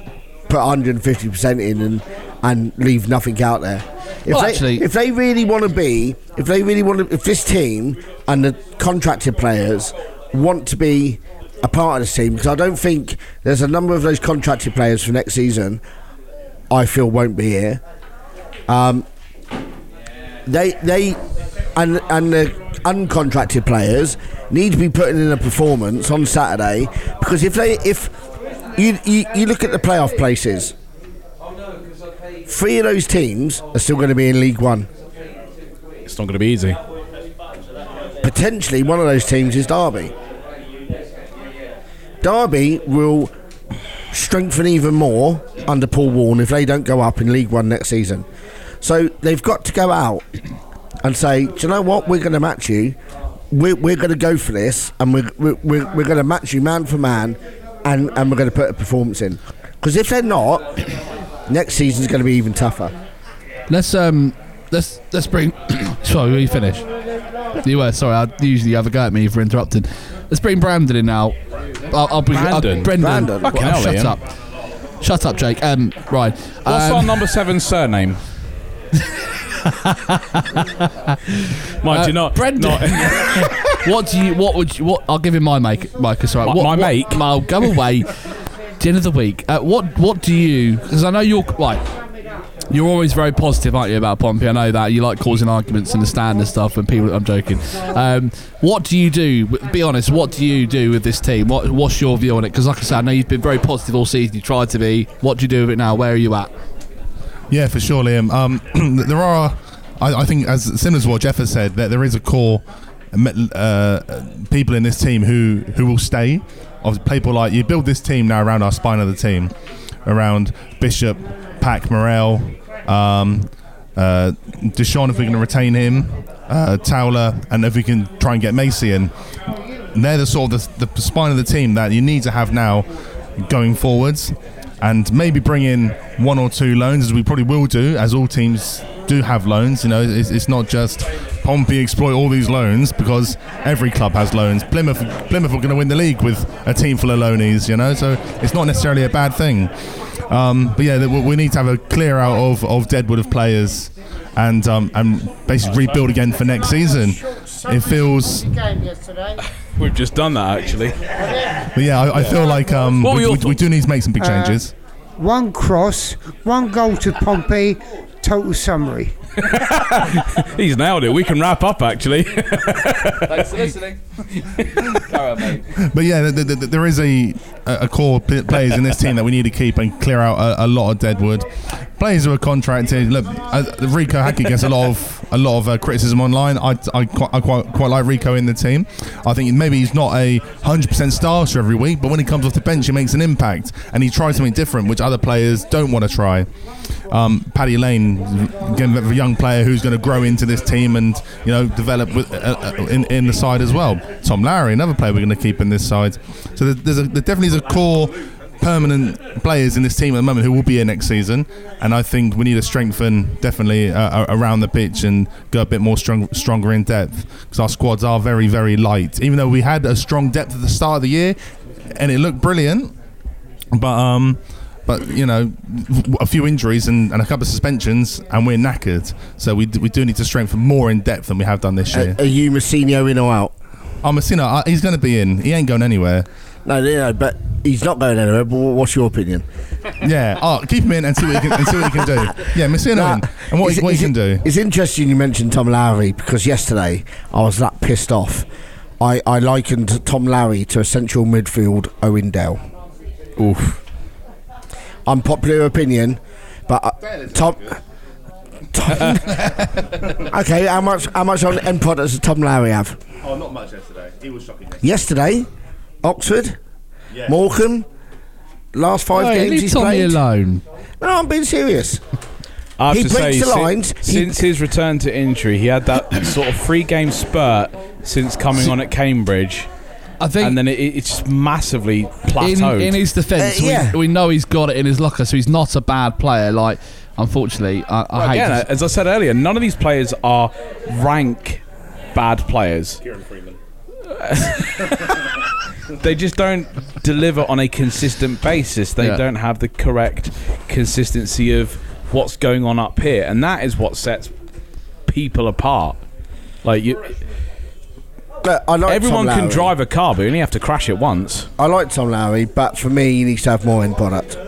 put 0.48 0.58
150 0.58 1.28
percent 1.30 1.60
in 1.60 1.80
and 1.80 2.02
and 2.42 2.72
leave 2.76 3.08
nothing 3.08 3.42
out 3.42 3.62
there. 3.62 3.82
If 4.24 4.34
Well, 4.34 4.42
they, 4.42 4.48
actually- 4.50 4.82
if 4.82 4.92
they 4.92 5.10
really 5.10 5.44
want 5.44 5.62
to 5.62 5.68
be, 5.68 6.14
if 6.36 6.46
they 6.46 6.62
really 6.62 6.82
want 6.82 6.98
to, 6.98 7.14
if 7.14 7.24
this 7.24 7.42
team 7.44 7.96
and 8.28 8.44
the 8.44 8.52
contracted 8.78 9.36
players 9.36 9.92
want 10.34 10.68
to 10.68 10.76
be 10.76 11.18
a 11.62 11.68
part 11.68 12.00
of 12.00 12.06
this 12.06 12.14
team, 12.14 12.34
because 12.34 12.46
I 12.46 12.54
don't 12.54 12.78
think 12.78 13.16
there's 13.42 13.62
a 13.62 13.68
number 13.68 13.94
of 13.94 14.02
those 14.02 14.20
contracted 14.20 14.74
players 14.74 15.02
for 15.02 15.12
next 15.12 15.34
season. 15.34 15.80
I 16.70 16.86
feel 16.86 17.10
won't 17.10 17.36
be 17.36 17.50
here. 17.50 17.80
Um, 18.68 19.06
they 20.46 20.72
they 20.82 21.14
and 21.76 22.00
and 22.10 22.32
the 22.32 22.46
uncontracted 22.84 23.66
players 23.66 24.16
need 24.50 24.72
to 24.72 24.78
be 24.78 24.88
putting 24.88 25.16
in 25.16 25.32
a 25.32 25.36
performance 25.36 26.10
on 26.10 26.24
Saturday 26.26 26.86
because 27.20 27.42
if 27.42 27.54
they 27.54 27.78
if 27.84 28.10
you 28.78 28.98
you, 29.04 29.24
you 29.34 29.46
look 29.46 29.64
at 29.64 29.72
the 29.72 29.78
playoff 29.78 30.16
places, 30.16 30.74
three 32.46 32.78
of 32.78 32.84
those 32.84 33.06
teams 33.06 33.60
are 33.60 33.78
still 33.78 33.96
going 33.96 34.08
to 34.08 34.14
be 34.14 34.28
in 34.28 34.40
League 34.40 34.60
One. 34.60 34.88
It's 35.92 36.18
not 36.18 36.26
going 36.26 36.34
to 36.34 36.38
be 36.38 36.48
easy. 36.48 36.76
Potentially, 38.22 38.82
one 38.82 39.00
of 39.00 39.06
those 39.06 39.24
teams 39.24 39.56
is 39.56 39.66
Derby. 39.66 40.12
Derby 42.26 42.80
will 42.88 43.30
strengthen 44.12 44.66
even 44.66 44.94
more 44.94 45.40
under 45.68 45.86
Paul 45.86 46.10
Warne 46.10 46.40
if 46.40 46.48
they 46.48 46.64
don't 46.64 46.82
go 46.82 47.00
up 47.00 47.20
in 47.20 47.32
League 47.32 47.50
One 47.50 47.68
next 47.68 47.88
season. 47.88 48.24
So 48.80 49.06
they've 49.20 49.40
got 49.40 49.64
to 49.66 49.72
go 49.72 49.92
out 49.92 50.24
and 51.04 51.16
say, 51.16 51.46
do 51.46 51.54
you 51.60 51.68
know 51.68 51.82
what? 51.82 52.08
We're 52.08 52.18
going 52.18 52.32
to 52.32 52.40
match 52.40 52.68
you. 52.68 52.96
We're, 53.52 53.76
we're 53.76 53.94
going 53.94 54.08
to 54.08 54.16
go 54.16 54.36
for 54.36 54.50
this, 54.50 54.90
and 54.98 55.14
we're, 55.14 55.30
we're, 55.38 55.54
we're, 55.62 56.02
going 56.02 56.16
to 56.16 56.24
match 56.24 56.52
you 56.52 56.60
man 56.60 56.84
for 56.84 56.98
man, 56.98 57.36
and, 57.84 58.10
and 58.18 58.28
we're 58.28 58.36
going 58.36 58.50
to 58.50 58.56
put 58.56 58.70
a 58.70 58.74
performance 58.74 59.22
in. 59.22 59.38
Because 59.74 59.94
if 59.94 60.08
they're 60.08 60.20
not, 60.20 60.76
next 61.48 61.74
season's 61.74 62.08
going 62.08 62.18
to 62.18 62.24
be 62.24 62.34
even 62.34 62.54
tougher. 62.54 62.90
Let's 63.70 63.94
um, 63.94 64.34
let's 64.72 65.00
let's 65.12 65.28
bring. 65.28 65.52
sorry, 66.02 66.40
you 66.40 66.48
finish? 66.48 66.82
You 67.64 67.78
were 67.78 67.92
sorry. 67.92 68.14
I 68.14 68.28
usually 68.44 68.72
have 68.72 68.86
a 68.86 68.90
go 68.90 69.00
at 69.06 69.12
me 69.12 69.28
for 69.28 69.40
interrupting. 69.40 69.84
Let's 70.30 70.40
bring 70.40 70.60
Brandon 70.60 70.96
in 70.96 71.06
now. 71.06 71.32
I'll, 71.92 72.08
I'll 72.10 72.22
bring 72.22 72.38
I'll- 72.38 72.60
Brandon? 72.60 72.82
Brendan. 72.82 73.00
Brandon? 73.26 73.40
Fucking 73.40 73.62
Well, 73.62 73.70
hell, 73.72 73.82
shut 73.82 73.94
Ian. 73.94 74.06
up. 74.06 74.18
Shut 75.02 75.26
up, 75.26 75.36
Jake. 75.36 75.62
Um, 75.62 75.92
right. 76.10 76.36
What's 76.36 76.66
um, 76.90 76.96
our 76.96 77.02
number 77.02 77.26
seven 77.26 77.60
surname? 77.60 78.16
Mind 81.82 82.06
you, 82.06 82.12
not 82.12 82.34
Brendan. 82.34 82.62
not- 82.70 82.80
what 83.88 84.08
do 84.10 84.18
you? 84.24 84.34
What 84.34 84.54
would 84.54 84.78
you? 84.78 84.84
What? 84.84 85.04
I'll 85.08 85.18
give 85.18 85.34
him 85.34 85.44
my 85.44 85.58
make. 85.58 85.98
Mike, 85.98 86.22
sorry. 86.22 86.46
My- 86.46 86.54
what, 86.54 86.62
my 86.62 86.70
what, 86.70 86.78
make? 86.78 87.12
I'll 87.16 87.40
go 87.40 87.62
away. 87.62 88.02
the 88.02 88.88
end 88.88 88.96
of 88.96 89.02
the 89.02 89.10
week. 89.10 89.44
Uh, 89.48 89.60
what? 89.60 89.96
What 89.98 90.22
do 90.22 90.34
you? 90.34 90.76
Because 90.76 91.04
I 91.04 91.10
know 91.10 91.20
you're 91.20 91.42
right. 91.58 91.78
You're 92.76 92.88
always 92.88 93.14
very 93.14 93.32
positive, 93.32 93.74
aren't 93.74 93.90
you, 93.90 93.96
about 93.96 94.18
Pompey? 94.18 94.46
I 94.46 94.52
know 94.52 94.70
that 94.70 94.88
you 94.88 95.00
like 95.00 95.18
causing 95.18 95.48
arguments 95.48 95.94
in 95.94 96.00
the 96.00 96.06
stand 96.06 96.40
and 96.40 96.46
stuff. 96.46 96.76
And 96.76 96.86
people, 96.86 97.10
I'm 97.10 97.24
joking. 97.24 97.58
Um, 97.94 98.30
what 98.60 98.84
do 98.84 98.98
you 98.98 99.08
do? 99.08 99.46
Be 99.46 99.82
honest. 99.82 100.10
What 100.10 100.32
do 100.32 100.44
you 100.44 100.66
do 100.66 100.90
with 100.90 101.02
this 101.02 101.18
team? 101.18 101.48
What, 101.48 101.70
what's 101.70 102.02
your 102.02 102.18
view 102.18 102.36
on 102.36 102.44
it? 102.44 102.50
Because, 102.50 102.66
like 102.66 102.76
I 102.76 102.82
said, 102.82 102.98
I 102.98 103.00
know 103.00 103.12
you've 103.12 103.28
been 103.28 103.40
very 103.40 103.58
positive 103.58 103.94
all 103.94 104.04
season. 104.04 104.36
You 104.36 104.42
tried 104.42 104.68
to 104.70 104.78
be. 104.78 105.04
What 105.22 105.38
do 105.38 105.44
you 105.44 105.48
do 105.48 105.62
with 105.62 105.70
it 105.70 105.76
now? 105.76 105.94
Where 105.94 106.12
are 106.12 106.16
you 106.16 106.34
at? 106.34 106.52
Yeah, 107.48 107.66
for 107.68 107.80
sure, 107.80 108.04
Liam. 108.04 108.30
Um, 108.30 108.60
there 109.06 109.22
are, 109.22 109.56
I, 110.02 110.12
I 110.12 110.24
think, 110.26 110.46
as 110.46 110.78
similar 110.78 111.00
to 111.00 111.08
what 111.08 111.22
Jeff 111.22 111.38
has 111.38 111.50
said, 111.50 111.76
that 111.76 111.88
there 111.88 112.04
is 112.04 112.14
a 112.14 112.20
core 112.20 112.62
uh, 113.54 114.26
people 114.50 114.74
in 114.74 114.82
this 114.82 115.00
team 115.00 115.22
who 115.22 115.64
who 115.76 115.86
will 115.86 115.96
stay. 115.96 116.42
Of 116.84 117.02
people 117.06 117.32
like 117.32 117.54
you 117.54 117.64
build 117.64 117.86
this 117.86 118.00
team 118.00 118.28
now 118.28 118.42
around 118.42 118.62
our 118.62 118.70
spine 118.70 119.00
of 119.00 119.08
the 119.08 119.16
team, 119.16 119.50
around 120.06 120.52
Bishop, 120.78 121.16
Pack, 121.62 121.90
Morrell, 121.90 122.40
um, 122.88 123.48
uh, 123.96 124.32
Di'Shon 124.60 125.10
if 125.10 125.18
we 125.18 125.24
can 125.24 125.36
retain 125.36 125.74
him, 125.74 126.10
uh, 126.48 126.76
Towler, 126.76 127.40
and 127.50 127.64
if 127.64 127.74
we 127.74 127.82
can 127.82 128.06
try 128.18 128.34
and 128.34 128.42
get 128.42 128.54
Macey 128.54 128.92
in. 128.92 129.10
They're 129.96 130.18
the 130.18 130.26
sort 130.26 130.52
of 130.52 130.78
the, 130.78 130.86
the 130.86 131.00
spine 131.00 131.30
of 131.30 131.38
the 131.38 131.44
team 131.44 131.74
that 131.74 131.92
you 131.92 132.02
need 132.02 132.22
to 132.24 132.30
have 132.30 132.52
now 132.52 132.84
going 133.48 133.74
forwards. 133.74 134.32
And 134.82 135.10
maybe 135.10 135.40
bring 135.40 135.62
in 135.62 135.88
one 136.18 136.38
or 136.38 136.50
two 136.50 136.74
loans 136.74 137.06
as 137.06 137.12
we 137.14 137.22
probably 137.22 137.44
will 137.44 137.64
do 137.64 137.96
as 137.96 138.12
all 138.12 138.28
teams 138.28 138.82
do 139.06 139.22
have 139.22 139.46
loans. 139.46 139.84
You 139.84 139.88
know 139.88 140.02
it's, 140.02 140.30
it's 140.30 140.48
not 140.48 140.68
just 140.68 141.00
Pompey 141.42 141.80
exploit 141.80 142.12
all 142.12 142.28
these 142.28 142.50
loans 142.50 142.92
because 142.92 143.38
every 143.64 143.90
club 143.90 144.12
has 144.12 144.34
loans. 144.34 144.62
Plymouth 144.64 144.98
Plymouth 145.28 145.52
are 145.52 145.56
going 145.56 145.70
to 145.70 145.76
win 145.76 145.88
the 145.88 145.96
league 145.96 146.22
with 146.22 146.44
a 146.66 146.74
team 146.74 146.98
full 146.98 147.10
of 147.10 147.18
loanies 147.18 147.70
you 147.70 147.76
know? 147.78 147.94
So 147.94 148.18
it's 148.42 148.52
not 148.52 148.64
necessarily 148.64 149.04
a 149.04 149.08
bad 149.08 149.34
thing 149.34 149.70
um, 150.30 150.68
but 150.76 150.84
yeah 150.84 151.04
we 151.06 151.20
we 151.20 151.36
need 151.36 151.52
to 151.52 151.58
have 151.58 151.68
a 151.68 151.76
clear 151.78 152.18
out 152.18 152.36
of, 152.38 152.64
of 152.64 152.88
Deadwood 152.88 153.18
of 153.18 153.30
players 153.30 153.90
and 154.36 154.66
um, 154.68 154.90
and 154.94 155.28
basically 155.46 155.86
rebuild 155.86 156.10
again 156.10 156.32
for 156.32 156.44
next 156.44 156.68
season 156.68 157.10
it 157.68 157.80
feels 157.80 158.44
We've 159.78 159.94
just 159.94 160.14
done 160.14 160.34
that 160.34 160.58
actually. 160.58 160.88
but 160.90 161.82
yeah 161.82 162.00
I, 162.00 162.20
I 162.20 162.24
feel 162.24 162.46
like 162.46 162.72
um, 162.72 163.02
we, 163.02 163.26
we, 163.26 163.36
we 163.44 163.54
do 163.54 163.68
need 163.68 163.82
to 163.82 163.88
make 163.88 164.02
some 164.02 164.12
big 164.12 164.22
Uh, 164.22 164.26
changes 164.44 164.72
One 165.16 165.52
cross, 165.52 166.12
one 166.44 166.70
goal 166.70 166.96
to 166.98 167.12
Pompey. 167.12 167.76
Total 168.22 168.52
summary. 168.52 169.12
He's 170.56 170.76
nailed 170.76 171.04
it. 171.04 171.10
We 171.12 171.24
can 171.24 171.40
wrap 171.40 171.62
up 171.62 171.82
actually. 171.82 172.22
Thanks 172.24 173.50
for 173.50 173.56
listening. 173.56 174.00
But 175.94 176.04
yeah, 176.04 176.30
th- 176.30 176.34
th- 176.46 176.58
th- 176.58 176.70
there 176.70 176.86
is 176.86 176.98
a 177.00 177.34
a 177.66 177.88
core 177.88 178.20
p- 178.20 178.42
players 178.42 178.74
in 178.74 178.82
this 178.82 178.96
team 178.98 179.16
that 179.16 179.24
we 179.24 179.30
need 179.30 179.42
to 179.44 179.50
keep 179.50 179.78
and 179.78 179.98
clear 180.00 180.20
out 180.20 180.38
a, 180.38 180.64
a 180.64 180.66
lot 180.66 180.90
of 180.90 180.98
deadwood. 180.98 181.44
Players 181.98 182.24
who 182.24 182.32
are 182.32 182.38
contracted. 182.38 183.10
Look, 183.10 183.26
uh, 183.26 183.62
Reeco 183.80 184.12
Hackett 184.12 184.46
gets 184.46 184.62
a 184.62 184.68
lot 184.68 184.88
of 184.88 185.26
a 185.32 185.38
lot 185.38 185.58
of 185.58 185.68
uh, 185.68 185.78
criticism 185.78 186.20
online. 186.20 186.58
I, 186.58 186.78
I, 186.94 187.04
quite, 187.06 187.30
I 187.32 187.40
quite 187.40 187.72
quite 187.72 187.88
like 187.88 188.04
Reeco 188.04 188.38
in 188.38 188.46
the 188.46 188.54
team. 188.54 188.86
I 189.26 189.34
think 189.34 189.52
maybe 189.54 189.78
he's 189.78 189.94
not 189.94 190.14
a 190.16 190.38
hundred 190.62 190.88
percent 190.88 191.12
starter 191.12 191.58
every 191.58 191.74
week, 191.74 192.00
but 192.00 192.10
when 192.10 192.20
he 192.20 192.24
comes 192.24 192.46
off 192.46 192.54
the 192.54 192.60
bench, 192.60 192.86
he 192.86 192.92
makes 192.92 193.14
an 193.14 193.20
impact 193.20 193.72
and 193.92 194.02
he 194.02 194.10
tries 194.10 194.36
something 194.36 194.52
different, 194.54 194.88
which 194.88 195.00
other 195.00 195.18
players 195.18 195.64
don't 195.64 195.90
want 195.92 196.08
to 196.08 196.14
try. 196.14 196.46
Um, 197.10 197.44
Paddy 197.54 197.76
Lane, 197.76 198.18
a 198.18 199.14
young 199.14 199.36
player 199.36 199.64
who's 199.64 199.82
going 199.82 199.96
to 199.96 200.02
grow 200.02 200.22
into 200.22 200.46
this 200.46 200.62
team 200.62 200.96
and 200.96 201.14
you 201.44 201.52
know 201.52 201.68
develop 201.68 202.14
with, 202.14 202.32
uh, 202.32 202.56
uh, 202.58 202.86
in 202.86 203.04
in 203.06 203.26
the 203.26 203.32
side 203.32 203.60
as 203.60 203.72
well. 203.72 204.00
Tom 204.22 204.42
Lowery, 204.42 204.72
another 204.72 204.94
player 204.94 205.12
we're 205.12 205.24
going 205.24 205.28
to 205.28 205.36
keep 205.36 205.60
in 205.60 205.68
this 205.68 205.86
side. 205.86 206.18
So 206.56 206.66
there, 206.66 206.74
there's 206.74 206.98
a, 206.98 207.02
there 207.04 207.22
definitely 207.22 207.48
is 207.48 207.54
a 207.54 207.60
core 207.60 208.08
permanent 208.60 209.18
players 209.42 209.76
in 209.76 209.82
this 209.82 209.94
team 209.96 210.14
at 210.14 210.16
the 210.16 210.22
moment 210.22 210.44
who 210.44 210.52
will 210.52 210.62
be 210.62 210.76
here 210.76 210.84
next 210.84 211.06
season, 211.06 211.46
and 211.80 211.94
I 211.94 212.02
think 212.02 212.36
we 212.36 212.44
need 212.44 212.54
to 212.54 212.62
strengthen 212.62 213.34
definitely 213.36 213.92
uh, 213.92 214.00
uh, 214.00 214.26
around 214.28 214.60
the 214.60 214.68
pitch 214.68 215.04
and 215.04 215.28
go 215.50 215.60
a 215.60 215.66
bit 215.66 215.80
more 215.80 215.96
strong, 215.96 216.28
stronger 216.32 216.72
in 216.72 216.82
depth 216.82 217.26
because 217.42 217.60
our 217.60 217.68
squads 217.68 218.02
are 218.02 218.18
very 218.18 218.48
very 218.48 218.76
light. 218.76 219.20
Even 219.20 219.36
though 219.36 219.48
we 219.48 219.60
had 219.60 219.84
a 219.86 219.94
strong 219.94 220.30
depth 220.30 220.54
at 220.54 220.60
the 220.60 220.68
start 220.68 220.96
of 220.96 221.02
the 221.02 221.08
year, 221.08 221.36
and 221.96 222.10
it 222.10 222.18
looked 222.18 222.40
brilliant, 222.40 222.96
but 223.70 223.96
um. 223.96 224.38
But 224.86 225.06
you 225.08 225.26
know, 225.26 225.52
a 226.20 226.26
few 226.26 226.46
injuries 226.46 226.86
and, 226.88 227.12
and 227.12 227.20
a 227.20 227.24
couple 227.26 227.42
of 227.42 227.48
suspensions, 227.48 228.20
and 228.30 228.46
we're 228.46 228.56
knackered. 228.56 229.12
So 229.36 229.54
we, 229.54 229.66
d- 229.66 229.80
we 229.80 229.88
do 229.88 230.04
need 230.04 230.16
to 230.16 230.24
strengthen 230.24 230.60
more 230.60 230.90
in 230.90 231.00
depth 231.00 231.26
than 231.26 231.38
we 231.38 231.44
have 231.44 231.60
done 231.60 231.74
this 231.74 231.94
year. 231.96 232.14
Are, 232.18 232.22
are 232.22 232.24
you 232.24 232.50
Mousinho 232.52 233.10
in 233.10 233.18
or 233.18 233.32
out? 233.32 233.52
Oh, 234.04 234.10
Mousinho, 234.10 234.40
uh, 234.40 234.62
he's 234.66 234.80
going 234.82 234.94
to 234.94 235.00
be 235.00 235.18
in. 235.18 235.38
He 235.38 235.52
ain't 235.52 235.66
going 235.68 235.82
anywhere. 235.82 236.24
No, 236.64 236.80
no, 236.80 237.12
but 237.12 237.36
he's 237.64 237.82
not 237.84 237.98
going 237.98 238.18
anywhere. 238.18 238.44
But 238.44 238.56
what's 238.56 238.94
your 238.94 239.06
opinion? 239.08 239.42
Yeah. 240.04 240.38
Oh, 240.42 240.62
keep 240.68 240.84
him 240.84 240.92
in 240.92 241.04
and 241.04 241.16
see 241.16 241.26
what 241.26 241.34
he 241.42 241.48
can, 241.48 241.52
and 241.58 241.66
see 241.68 241.76
what 241.80 241.92
he 241.92 241.98
can 241.98 242.06
do. 242.06 242.14
Yeah, 242.56 242.66
Mousinho 242.68 242.96
Nah, 242.96 243.14
in. 243.14 243.20
And 243.50 243.60
what, 243.60 243.72
he, 243.72 243.80
what 243.80 243.94
he 243.94 244.00
can 244.00 244.12
do. 244.12 244.38
It's 244.44 244.56
interesting 244.56 245.08
you 245.08 245.16
mentioned 245.16 245.52
Tom 245.52 245.68
Lowery 245.68 246.12
because 246.12 246.46
yesterday 246.46 247.04
I 247.32 247.40
was 247.42 247.58
that 247.58 247.80
pissed 247.80 248.12
off. 248.12 248.44
I, 249.00 249.20
I 249.26 249.40
likened 249.40 250.04
Tom 250.06 250.26
Lowery 250.26 250.64
to 250.66 250.80
a 250.80 250.84
central 250.84 251.24
midfield 251.24 251.92
Owen 252.02 252.30
Dale. 252.30 252.58
Oof. 253.40 253.82
Unpopular 255.06 255.64
opinion, 255.66 256.18
but 256.68 256.84
uh, 256.84 257.26
Tom. 257.32 257.56
Tom 258.72 258.92
okay, 260.40 260.66
how 260.66 260.80
much 260.80 261.06
how 261.14 261.24
much 261.24 261.44
on 261.44 261.58
end 261.60 261.80
product 261.80 262.10
does 262.10 262.18
Tom 262.20 262.40
Lowery 262.40 262.70
have? 262.70 262.98
Oh, 263.24 263.36
not 263.36 263.52
much 263.52 263.72
yesterday. 263.72 264.10
He 264.20 264.30
was 264.30 264.44
shocking. 264.44 264.68
Yesterday, 264.82 265.44
Oxford, 266.02 266.58
Morecambe, 267.28 267.84
last 268.74 269.06
five 269.06 269.26
Hey, 269.28 269.34
games 269.34 269.50
leave 269.50 269.60
he's 269.62 269.72
Tommy 269.72 269.84
played. 269.84 270.04
alone. 270.10 270.62
No, 271.00 271.08
I'm 271.08 271.28
being 271.28 271.44
serious. 271.44 272.00
I 272.78 272.88
have 272.88 272.96
He 272.96 273.02
to 273.04 273.08
breaks 273.08 273.18
say, 273.36 273.40
the 273.40 273.46
sin- 273.46 273.62
lines, 273.62 273.94
he- 273.98 274.02
since 274.02 274.38
his 274.38 274.60
return 274.60 274.98
to 275.00 275.14
injury, 275.16 275.56
he 275.58 275.66
had 275.66 275.86
that 275.86 276.12
sort 276.26 276.48
of 276.48 276.56
three 276.60 276.82
game 276.82 277.10
spurt 277.10 277.70
since 278.02 278.36
coming 278.36 278.68
on 278.68 278.80
at 278.80 278.90
Cambridge. 278.90 279.66
I 280.20 280.28
think 280.28 280.46
and 280.48 280.56
then 280.58 280.68
it, 280.68 280.78
it's 280.78 281.08
just 281.10 281.26
massively 281.28 282.00
in, 282.00 282.08
plateaued. 282.08 282.80
in 282.82 282.94
his 282.94 283.12
defence, 283.12 283.60
Uh, 283.62 283.66
yeah. 283.66 283.92
we, 283.92 284.00
we 284.00 284.08
know 284.08 284.28
he's 284.28 284.44
got 284.44 284.70
it 284.70 284.76
in 284.76 284.86
his 284.86 284.98
locker, 285.00 285.24
so 285.24 285.36
he's 285.36 285.48
not 285.48 285.74
a 285.76 285.80
bad 285.80 286.18
player. 286.18 286.52
Like, 286.52 286.78
unfortunately, 287.18 287.84
I, 287.84 288.02
I 288.02 288.18
Well, 288.18 288.28
hate. 288.28 288.34
again, 288.40 288.64
to- 288.64 288.70
as 288.70 288.82
I 288.82 288.86
said 288.86 289.06
earlier, 289.06 289.34
none 289.34 289.56
of 289.56 289.60
these 289.62 289.76
players 289.76 290.14
are 290.24 290.50
rank 290.98 291.62
bad 292.14 292.38
players. 292.48 293.00
Kieran 293.02 293.22
Freeman. 293.22 293.56
They 295.88 296.16
just 296.16 296.36
don't 296.36 296.66
deliver 297.04 297.44
on 297.48 297.60
a 297.60 297.68
consistent 297.68 298.42
basis. 298.42 298.92
They 298.94 299.06
Yeah. 299.06 299.16
don't 299.16 299.36
have 299.36 299.60
the 299.60 299.68
correct 299.68 300.30
consistency 300.66 301.52
of 301.52 301.74
what's 302.12 302.36
going 302.36 302.64
on 302.64 302.80
up 302.80 302.98
here, 303.00 303.22
and 303.22 303.42
that 303.44 303.62
is 303.62 303.76
what 303.76 303.96
sets 303.96 304.28
people 305.06 305.46
apart. 305.46 305.96
Like 306.64 306.82
you, 306.82 307.00
But 308.46 308.62
I 308.68 308.76
like 308.76 308.92
everyone 308.92 309.26
Tom 309.26 309.40
can 309.40 309.48
drive 309.48 309.80
a 309.80 309.86
car, 309.86 310.14
but 310.14 310.22
you 310.22 310.28
only 310.28 310.38
have 310.38 310.52
to 310.52 310.60
crash 310.60 310.88
it 310.88 310.98
once. 310.98 311.48
I 311.58 311.66
like 311.66 311.90
Tom 311.90 312.12
Lowery, 312.12 312.44
but 312.44 312.78
for 312.78 312.88
me, 312.88 313.10
he 313.14 313.24
needs 313.24 313.42
to 313.42 313.50
have 313.50 313.66
more 313.66 313.82
end 313.82 313.96
product. 313.96 314.38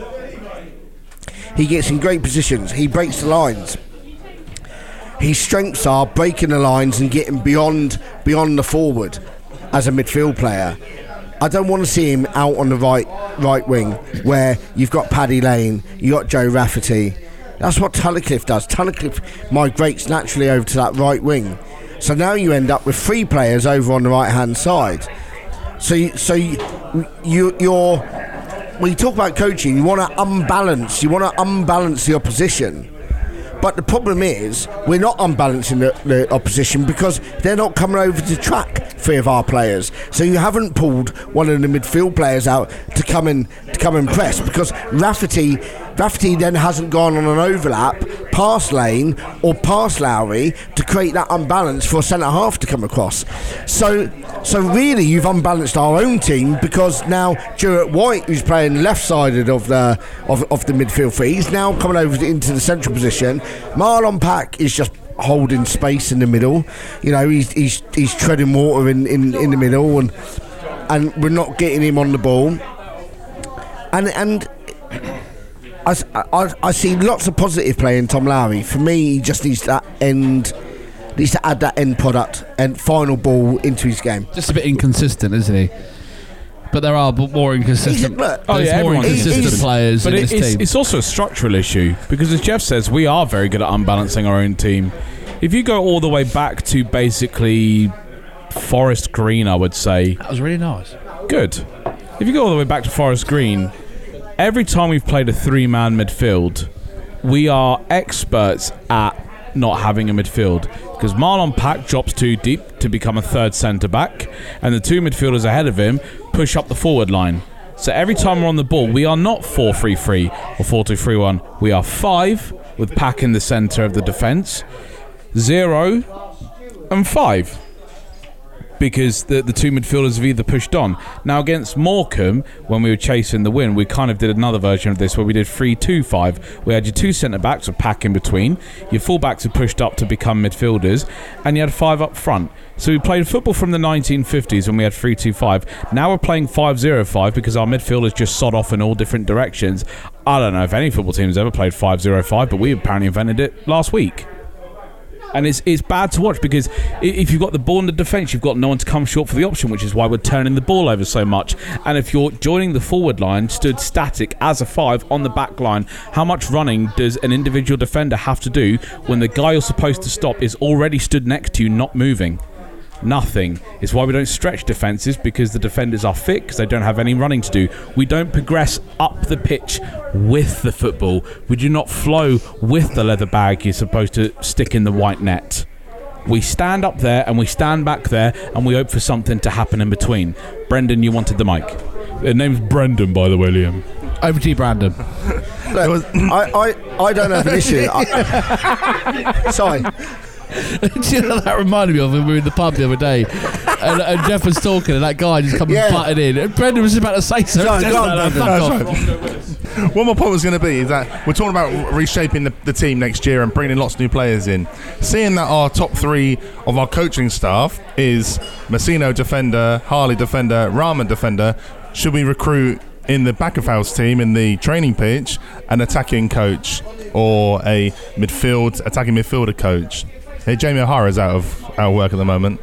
He 1.57 1.67
gets 1.67 1.91
in 1.91 1.99
great 1.99 2.23
positions. 2.23 2.71
He 2.71 2.87
breaks 2.87 3.23
the 3.23 3.27
lines. 3.27 3.77
His 5.19 5.37
strengths 5.37 5.85
are 5.85 6.07
breaking 6.07 6.51
the 6.51 6.61
lines 6.61 7.01
and 7.01 7.11
getting 7.11 7.41
beyond 7.41 8.01
beyond 8.25 8.57
the 8.57 8.63
forward 8.63 9.19
as 9.73 9.89
a 9.89 9.91
midfield 9.91 10.39
player. 10.39 10.79
I 11.41 11.49
don't 11.49 11.67
want 11.67 11.85
to 11.85 11.91
see 11.91 12.13
him 12.13 12.25
out 12.35 12.57
on 12.57 12.69
the 12.69 12.77
right 12.77 13.09
right 13.41 13.67
wing 13.67 13.95
where 14.23 14.59
you've 14.77 14.93
got 14.93 15.11
Paddy 15.11 15.41
Lane, 15.41 15.83
you 15.97 16.13
got 16.13 16.29
Joe 16.29 16.47
Rafferty. 16.47 17.17
That's 17.59 17.81
what 17.81 17.95
Tunnicliffe 17.95 18.47
does. 18.47 18.65
Tunnicliffe 18.69 19.51
migrates 19.51 20.09
naturally 20.09 20.51
over 20.51 20.65
to 20.65 20.77
that 20.77 20.95
right 20.95 21.21
wing. 21.21 21.59
So 22.01 22.15
now 22.15 22.35
you 22.35 22.53
end 22.53 22.71
up 22.71 22.87
with 22.87 22.97
three 22.97 23.25
players 23.25 23.67
over 23.67 23.93
on 23.93 24.03
the 24.03 24.11
right 24.11 24.31
hand 24.31 24.57
side. 24.57 25.07
So, 25.79 26.09
so 26.09 26.35
you, 26.35 26.59
you, 27.25 27.57
you're 27.61 27.99
when 28.79 28.91
you 28.93 28.97
talk 28.97 29.15
about 29.15 29.35
coaching, 29.35 29.77
you 29.77 29.83
want 29.83 30.01
to 30.01 30.23
unbalance. 30.23 31.03
You 31.03 31.11
want 31.11 31.25
to 31.25 31.43
unbalance 31.43 32.07
the 32.07 32.15
opposition. 32.15 32.95
But 33.61 33.75
the 33.75 33.83
problem 33.83 34.23
is, 34.23 34.69
we're 34.87 35.01
not 35.01 35.17
unbalancing 35.19 35.81
the, 35.81 36.01
the 36.05 36.33
opposition 36.33 36.85
because 36.85 37.21
they're 37.43 37.57
not 37.57 37.75
coming 37.75 37.97
over 37.97 38.21
to 38.21 38.37
track 38.37 38.93
three 38.93 39.17
of 39.17 39.27
our 39.27 39.43
players. 39.43 39.91
So 40.13 40.23
you 40.23 40.39
haven't 40.39 40.77
pulled 40.77 41.11
one 41.35 41.49
of 41.49 41.61
the 41.61 41.67
midfield 41.67 42.15
players 42.15 42.47
out 42.47 42.71
to 42.95 43.03
come 43.03 43.27
in 43.27 43.47
to 43.73 43.79
come 43.79 43.97
and 43.97 44.09
press 44.09 44.41
because 44.41 44.73
Rafferty, 44.93 45.57
Rafferty 45.99 46.37
then 46.37 46.55
hasn't 46.55 46.91
gone 46.91 47.17
on 47.17 47.25
an 47.25 47.39
overlap 47.39 48.03
past 48.31 48.73
Lane 48.73 49.17
or 49.43 49.53
past 49.53 50.01
Lowery 50.01 50.55
to 50.77 50.85
create 50.85 51.13
that 51.15 51.27
unbalance 51.31 51.85
for 51.85 51.99
a 51.99 52.03
centre 52.03 52.27
half 52.27 52.59
to 52.61 52.67
come 52.67 52.85
across. 52.85 53.25
So, 53.67 54.09
so 54.45 54.61
really, 54.61 55.05
you've 55.05 55.27
unbalanced 55.27 55.77
our 55.77 56.01
own 56.01 56.21
team 56.21 56.57
because 56.63 57.07
now 57.09 57.35
Jewitt-White, 57.57 58.25
who's 58.25 58.43
playing 58.43 58.83
left-sided 58.83 59.49
of 59.51 59.67
the 59.67 59.99
of, 60.29 60.45
of 60.53 60.65
the 60.67 60.73
midfield 60.73 61.13
three, 61.15 61.35
he's 61.35 61.51
now 61.51 61.79
coming 61.81 61.97
over 61.97 62.25
into 62.25 62.53
the 62.53 62.61
central 62.61 62.95
position. 62.95 63.41
Marlon 63.75 64.21
Pack 64.21 64.61
is 64.61 64.73
just 64.73 64.93
holding 65.19 65.65
space 65.65 66.13
in 66.13 66.21
the 66.21 66.27
middle. 66.29 66.65
You 67.03 67.11
know, 67.11 67.29
he's 67.29 67.51
he's, 67.53 67.83
he's 67.95 68.15
treading 68.15 68.53
water 68.53 68.89
in, 68.89 69.07
in, 69.07 69.35
in 69.35 69.51
the 69.51 69.57
middle, 69.57 69.99
and 69.99 70.13
and 70.89 71.15
we're 71.23 71.29
not 71.29 71.59
getting 71.59 71.83
him 71.83 71.99
on 71.99 72.13
the 72.13 72.19
ball. 72.19 72.57
And 73.93 74.09
and 74.09 74.49
I, 76.15 76.25
I, 76.33 76.53
I 76.63 76.71
see 76.73 76.97
lots 76.97 77.27
of 77.29 77.37
positive 77.37 77.79
play 77.79 77.99
in 77.99 78.07
Tom 78.09 78.25
Lowery. 78.27 78.63
For 78.63 78.79
me, 78.79 79.15
he 79.15 79.21
just 79.21 79.45
needs 79.45 79.63
that 79.63 79.85
end. 80.01 80.53
Needs 81.17 81.33
to 81.33 81.45
add 81.47 81.61
that 81.61 81.79
end 81.79 81.99
product 81.99 82.45
and 82.59 82.81
final 82.81 83.17
ball 83.17 83.59
into 83.59 83.89
his 83.89 84.01
game. 84.01 84.27
Just 84.35 84.51
a 84.51 84.55
bit 84.55 84.65
inconsistent, 84.65 85.35
isn't 85.35 85.55
he? 85.55 85.69
But 86.73 86.81
there 86.81 86.95
are 86.95 87.13
more 87.13 87.55
inconsistent. 87.55 88.19
look, 88.19 88.45
Oh 88.49 88.59
yeah, 88.59 88.83
more 88.83 88.95
inconsistent 88.95 89.35
consistent. 89.37 89.63
players 89.63 90.05
but 90.05 90.13
in 90.13 90.19
it- 90.19 90.23
this 90.23 90.33
it's, 90.33 90.49
team. 90.51 90.61
it's 90.61 90.75
also 90.75 90.99
a 90.99 91.03
structural 91.03 91.55
issue 91.55 91.97
because, 92.11 92.33
as 92.33 92.41
Jeff 92.41 92.61
says, 92.61 92.91
we 92.91 93.07
are 93.07 93.25
very 93.27 93.49
good 93.49 93.63
at 93.63 93.73
unbalancing 93.73 94.27
our 94.27 94.37
own 94.37 94.55
team. 94.55 94.93
If 95.41 95.55
you 95.55 95.63
go 95.63 95.83
all 95.83 95.99
the 96.01 96.09
way 96.09 96.25
back 96.25 96.63
to 96.67 96.85
basically 96.85 97.91
Forest 98.51 99.11
Green, 99.13 99.49
I 99.49 99.55
would 99.57 99.75
say 99.75 100.15
that 100.15 100.31
was 100.31 100.41
really 100.41 100.59
nice. 100.59 100.95
good. 101.29 101.57
If 102.21 102.27
you 102.27 102.33
go 102.33 102.45
all 102.45 102.51
the 102.51 102.57
way 102.57 102.65
back 102.65 102.85
to 102.85 102.91
Forest 102.91 103.27
Green, 103.27 103.73
every 104.39 104.65
time 104.65 104.89
we've 104.89 105.05
played 105.05 105.29
a 105.29 105.33
three-man 105.33 105.97
midfield, 105.97 106.69
we 107.25 107.49
are 107.49 107.85
experts 107.91 108.71
at 108.89 109.57
not 109.57 109.81
having 109.81 110.09
a 110.09 110.15
midfield 110.15 110.63
because 110.95 111.15
Marlon 111.15 111.57
Pack 111.57 111.87
drops 111.87 112.13
too 112.13 112.37
deep 112.37 112.79
to 112.79 112.89
become 112.89 113.19
a 113.19 113.23
third 113.23 113.55
centre 113.55 113.89
back, 113.89 114.31
and 114.63 114.73
the 114.73 114.81
two 114.81 115.01
midfielders 115.01 115.45
ahead 115.45 115.67
of 115.67 115.79
him 115.79 115.99
push 116.33 116.57
up 116.57 116.69
the 116.69 116.75
forward 116.75 117.11
line. 117.11 117.43
So 117.77 117.93
every 117.93 118.15
time 118.15 118.43
we're 118.43 118.49
on 118.49 118.57
the 118.57 118.65
ball, 118.65 118.89
we 118.89 119.05
are 119.05 119.17
not 119.17 119.45
4 119.45 119.75
3 119.75 119.95
3 119.95 120.31
or 120.59 120.65
4 120.65 120.85
2 120.85 120.97
3 120.97 121.17
1. 121.17 121.41
We 121.61 121.73
are 121.73 121.83
5 121.83 122.79
with 122.79 122.95
Pack 122.95 123.23
in 123.23 123.33
the 123.33 123.41
centre 123.41 123.85
of 123.85 123.95
the 123.95 124.03
defence, 124.03 124.65
0 125.37 126.05
and 126.91 127.07
5 127.07 127.68
because 128.79 129.25
the, 129.25 129.43
the 129.43 129.53
two 129.53 129.71
midfielders 129.71 130.17
have 130.17 130.25
either 130.25 130.43
pushed 130.43 130.75
on. 130.75 130.97
Now, 131.25 131.41
against 131.41 131.77
Morecambe, 131.77 132.45
when 132.67 132.83
we 132.83 132.91
were 132.91 132.97
chasing 132.97 133.43
the 133.43 133.51
win, 133.51 133.75
we 133.75 133.85
kind 133.85 134.11
of 134.11 134.19
did 134.19 134.31
another 134.31 134.59
version 134.59 134.93
of 134.93 134.99
this 134.99 135.17
where 135.17 135.27
we 135.27 135.33
did 135.33 135.47
3 135.47 135.75
2 135.75 136.03
5. 136.03 136.67
We 136.67 136.75
had 136.75 136.87
your 136.87 136.95
two 136.95 137.13
centre 137.13 137.39
backs 137.39 137.67
with 137.67 137.79
pack 137.79 138.05
in 138.05 138.13
between, 138.13 138.59
your 138.91 139.01
full 139.01 139.19
backs 139.19 139.43
had 139.43 139.55
pushed 139.55 139.81
up 139.81 139.97
to 139.97 140.07
become 140.07 140.43
midfielders, 140.43 141.09
and 141.45 141.57
you 141.57 141.63
had 141.63 141.73
five 141.73 142.03
up 142.03 142.17
front. 142.17 142.51
So 142.77 142.93
we 142.93 142.99
played 142.99 143.27
football 143.27 143.55
from 143.55 143.73
the 143.73 143.79
1950s 143.79 144.69
when 144.69 144.77
we 144.77 144.85
had 144.85 144.95
3 144.95 145.15
2 145.15 145.33
5. 145.33 145.93
Now 145.93 146.11
we're 146.11 146.19
playing 146.19 146.49
5 146.49 146.79
0 146.79 147.05
5 147.05 147.35
because 147.35 147.57
our 147.57 147.67
midfielders 147.67 148.15
just 148.15 148.37
sod 148.37 148.55
off 148.55 148.73
in 148.73 148.81
all 148.81 148.95
different 148.95 149.27
directions. 149.27 149.85
I 150.27 150.39
don't 150.39 150.53
know 150.53 150.65
if 150.65 150.73
any 150.73 150.91
football 150.91 151.13
team 151.13 151.29
has 151.29 151.39
ever 151.39 151.51
played 151.51 151.75
5 151.75 152.01
0 152.01 152.23
5, 152.23 152.51
but 152.51 152.57
we 152.57 152.73
apparently 152.73 153.07
invented 153.09 153.41
it 153.41 153.67
last 153.67 153.93
week 153.93 154.27
and 155.35 155.47
it's 155.47 155.63
it's 155.67 155.83
bad 155.83 156.13
to 156.13 156.21
watch 156.21 156.41
because 156.41 156.69
if 157.03 157.31
you've 157.31 157.41
got 157.41 157.53
the 157.53 157.59
ball 157.59 157.81
in 157.81 157.87
the 157.87 157.93
defence, 157.93 158.33
you've 158.33 158.43
got 158.43 158.57
no 158.57 158.69
one 158.69 158.79
to 158.79 158.87
come 158.87 159.05
short 159.05 159.29
for 159.29 159.37
the 159.37 159.45
option, 159.45 159.71
which 159.71 159.83
is 159.83 159.95
why 159.95 160.07
we're 160.07 160.19
turning 160.19 160.55
the 160.55 160.61
ball 160.61 160.89
over 160.89 161.05
so 161.05 161.25
much. 161.25 161.57
And 161.85 161.99
if 161.99 162.13
you're 162.13 162.31
joining 162.31 162.73
the 162.73 162.81
forward 162.81 163.21
line, 163.21 163.49
stood 163.49 163.81
static 163.81 164.37
as 164.41 164.61
a 164.61 164.67
five 164.67 165.11
on 165.11 165.23
the 165.23 165.31
back 165.31 165.61
line, 165.61 165.85
how 166.13 166.25
much 166.25 166.51
running 166.51 166.91
does 166.97 167.17
an 167.19 167.33
individual 167.33 167.77
defender 167.77 168.17
have 168.17 168.41
to 168.41 168.51
do 168.51 168.77
when 169.07 169.19
the 169.19 169.29
guy 169.29 169.53
you're 169.53 169.63
supposed 169.63 170.03
to 170.03 170.11
stop 170.11 170.43
is 170.43 170.55
already 170.57 170.99
stood 170.99 171.27
next 171.27 171.55
to 171.55 171.63
you, 171.63 171.69
not 171.69 171.95
moving? 171.95 172.41
Nothing. 173.03 173.61
It's 173.81 173.95
why 173.95 174.05
we 174.05 174.13
don't 174.13 174.27
stretch 174.27 174.65
defences 174.65 175.17
because 175.17 175.53
the 175.53 175.59
defenders 175.59 176.05
are 176.05 176.15
fit 176.15 176.43
because 176.43 176.57
they 176.57 176.67
don't 176.67 176.83
have 176.83 176.99
any 176.99 177.15
running 177.15 177.41
to 177.43 177.51
do. 177.51 177.69
We 177.97 178.07
don't 178.07 178.33
progress 178.33 178.81
up 178.99 179.27
the 179.27 179.37
pitch 179.37 179.81
with 180.15 180.63
the 180.63 180.73
football. 180.73 181.25
We 181.49 181.57
do 181.57 181.69
not 181.69 181.89
flow 181.89 182.39
with 182.61 182.95
the 182.95 183.05
leather 183.05 183.27
bag 183.27 183.65
you're 183.65 183.73
supposed 183.73 184.15
to 184.15 184.33
stick 184.43 184.75
in 184.75 184.85
the 184.85 184.93
white 184.93 185.21
net. 185.21 185.65
We 186.27 186.41
stand 186.41 186.85
up 186.85 186.99
there 186.99 187.25
and 187.27 187.39
we 187.39 187.47
stand 187.47 187.85
back 187.85 188.05
there 188.05 188.35
and 188.55 188.67
we 188.67 188.75
hope 188.75 188.91
for 188.91 189.01
something 189.01 189.41
to 189.41 189.51
happen 189.51 189.81
in 189.81 189.89
between. 189.89 190.35
Brendan, 190.69 191.03
you 191.03 191.13
wanted 191.13 191.39
the 191.39 191.45
mic. 191.45 191.67
The 192.21 192.35
name's 192.35 192.61
Brendan, 192.61 193.13
by 193.13 193.29
the 193.29 193.39
way, 193.39 193.49
Liam. 193.49 193.83
Over 194.23 194.41
to 194.41 194.49
you, 194.49 194.57
Brandon. 194.57 194.93
Look, 195.73 196.05
I, 196.15 196.51
I, 196.53 197.03
I 197.05 197.13
don't 197.13 197.31
have 197.31 197.47
an 197.47 197.55
issue. 197.55 197.87
I, 197.93 199.51
sorry. 199.53 199.85
Do 201.03 201.17
you 201.17 201.23
know 201.23 201.37
what 201.37 201.45
that 201.45 201.57
reminded 201.59 201.95
me 201.97 202.01
of 202.01 202.13
when 202.13 202.27
we 202.27 202.33
were 202.33 202.39
in 202.39 202.45
the 202.45 202.51
pub 202.51 202.75
the 202.75 202.85
other 202.85 202.97
day, 202.97 203.25
and, 203.83 204.01
and 204.03 204.27
Jeff 204.29 204.45
was 204.45 204.57
talking, 204.57 204.95
and 204.95 205.05
that 205.05 205.17
guy 205.17 205.43
just 205.43 205.57
come 205.59 205.71
Yeah. 205.71 205.87
and 205.87 205.95
butted 205.95 206.19
in, 206.19 206.39
and 206.39 206.55
Brendan 206.55 206.83
was 206.83 206.93
just 206.93 207.03
about 207.03 207.15
to 207.17 207.23
say 207.23 207.45
something. 207.45 207.91
Go 207.91 208.03
on, 208.03 208.33
go 208.33 208.43
on, 208.43 208.61
Just- 208.61 208.69
Brendan. 208.69 209.43
fuck 209.43 209.79
off. 209.79 209.95
One 209.95 210.07
more 210.07 210.17
point 210.17 210.31
was 210.31 210.43
going 210.43 210.59
to 210.59 210.65
be 210.65 210.79
is 210.81 210.89
that 210.89 211.25
we're 211.27 211.35
talking 211.35 211.51
about 211.51 211.93
reshaping 211.93 212.43
the, 212.43 212.53
the 212.65 212.73
team 212.73 212.99
next 212.99 213.25
year 213.27 213.43
and 213.45 213.55
bringing 213.55 213.77
lots 213.77 213.95
of 213.95 214.01
new 214.01 214.09
players 214.09 214.49
in. 214.49 214.67
Seeing 215.01 215.37
that 215.37 215.47
our 215.49 215.71
top 215.71 215.93
three 215.93 216.37
of 216.67 216.77
our 216.79 216.89
coaching 216.89 217.31
staff 217.31 217.79
is 217.97 218.39
Mousinho 218.69 219.15
defender, 219.15 219.81
Harley 219.87 220.17
defender, 220.17 220.69
Rehman 220.73 221.07
defender, 221.07 221.55
should 221.93 222.13
we 222.13 222.25
recruit 222.25 222.81
in 223.09 223.23
the 223.23 223.33
back 223.33 223.57
of 223.57 223.67
house 223.67 223.95
team 223.97 224.21
in 224.21 224.33
the 224.33 224.57
training 224.57 224.95
pitch 224.97 225.39
an 225.69 225.81
attacking 225.81 226.29
coach 226.29 226.83
or 227.15 227.61
a 227.65 227.91
midfield 228.17 228.85
attacking 228.85 229.15
midfielder 229.15 229.57
coach? 229.57 230.05
Hey, 230.45 230.57
Jamie 230.57 230.81
O'Hara's 230.81 231.19
out 231.19 231.35
of 231.37 231.65
out 231.79 231.91
of 231.91 231.95
work 231.95 232.13
at 232.13 232.17
the 232.17 232.25
moment. 232.25 232.61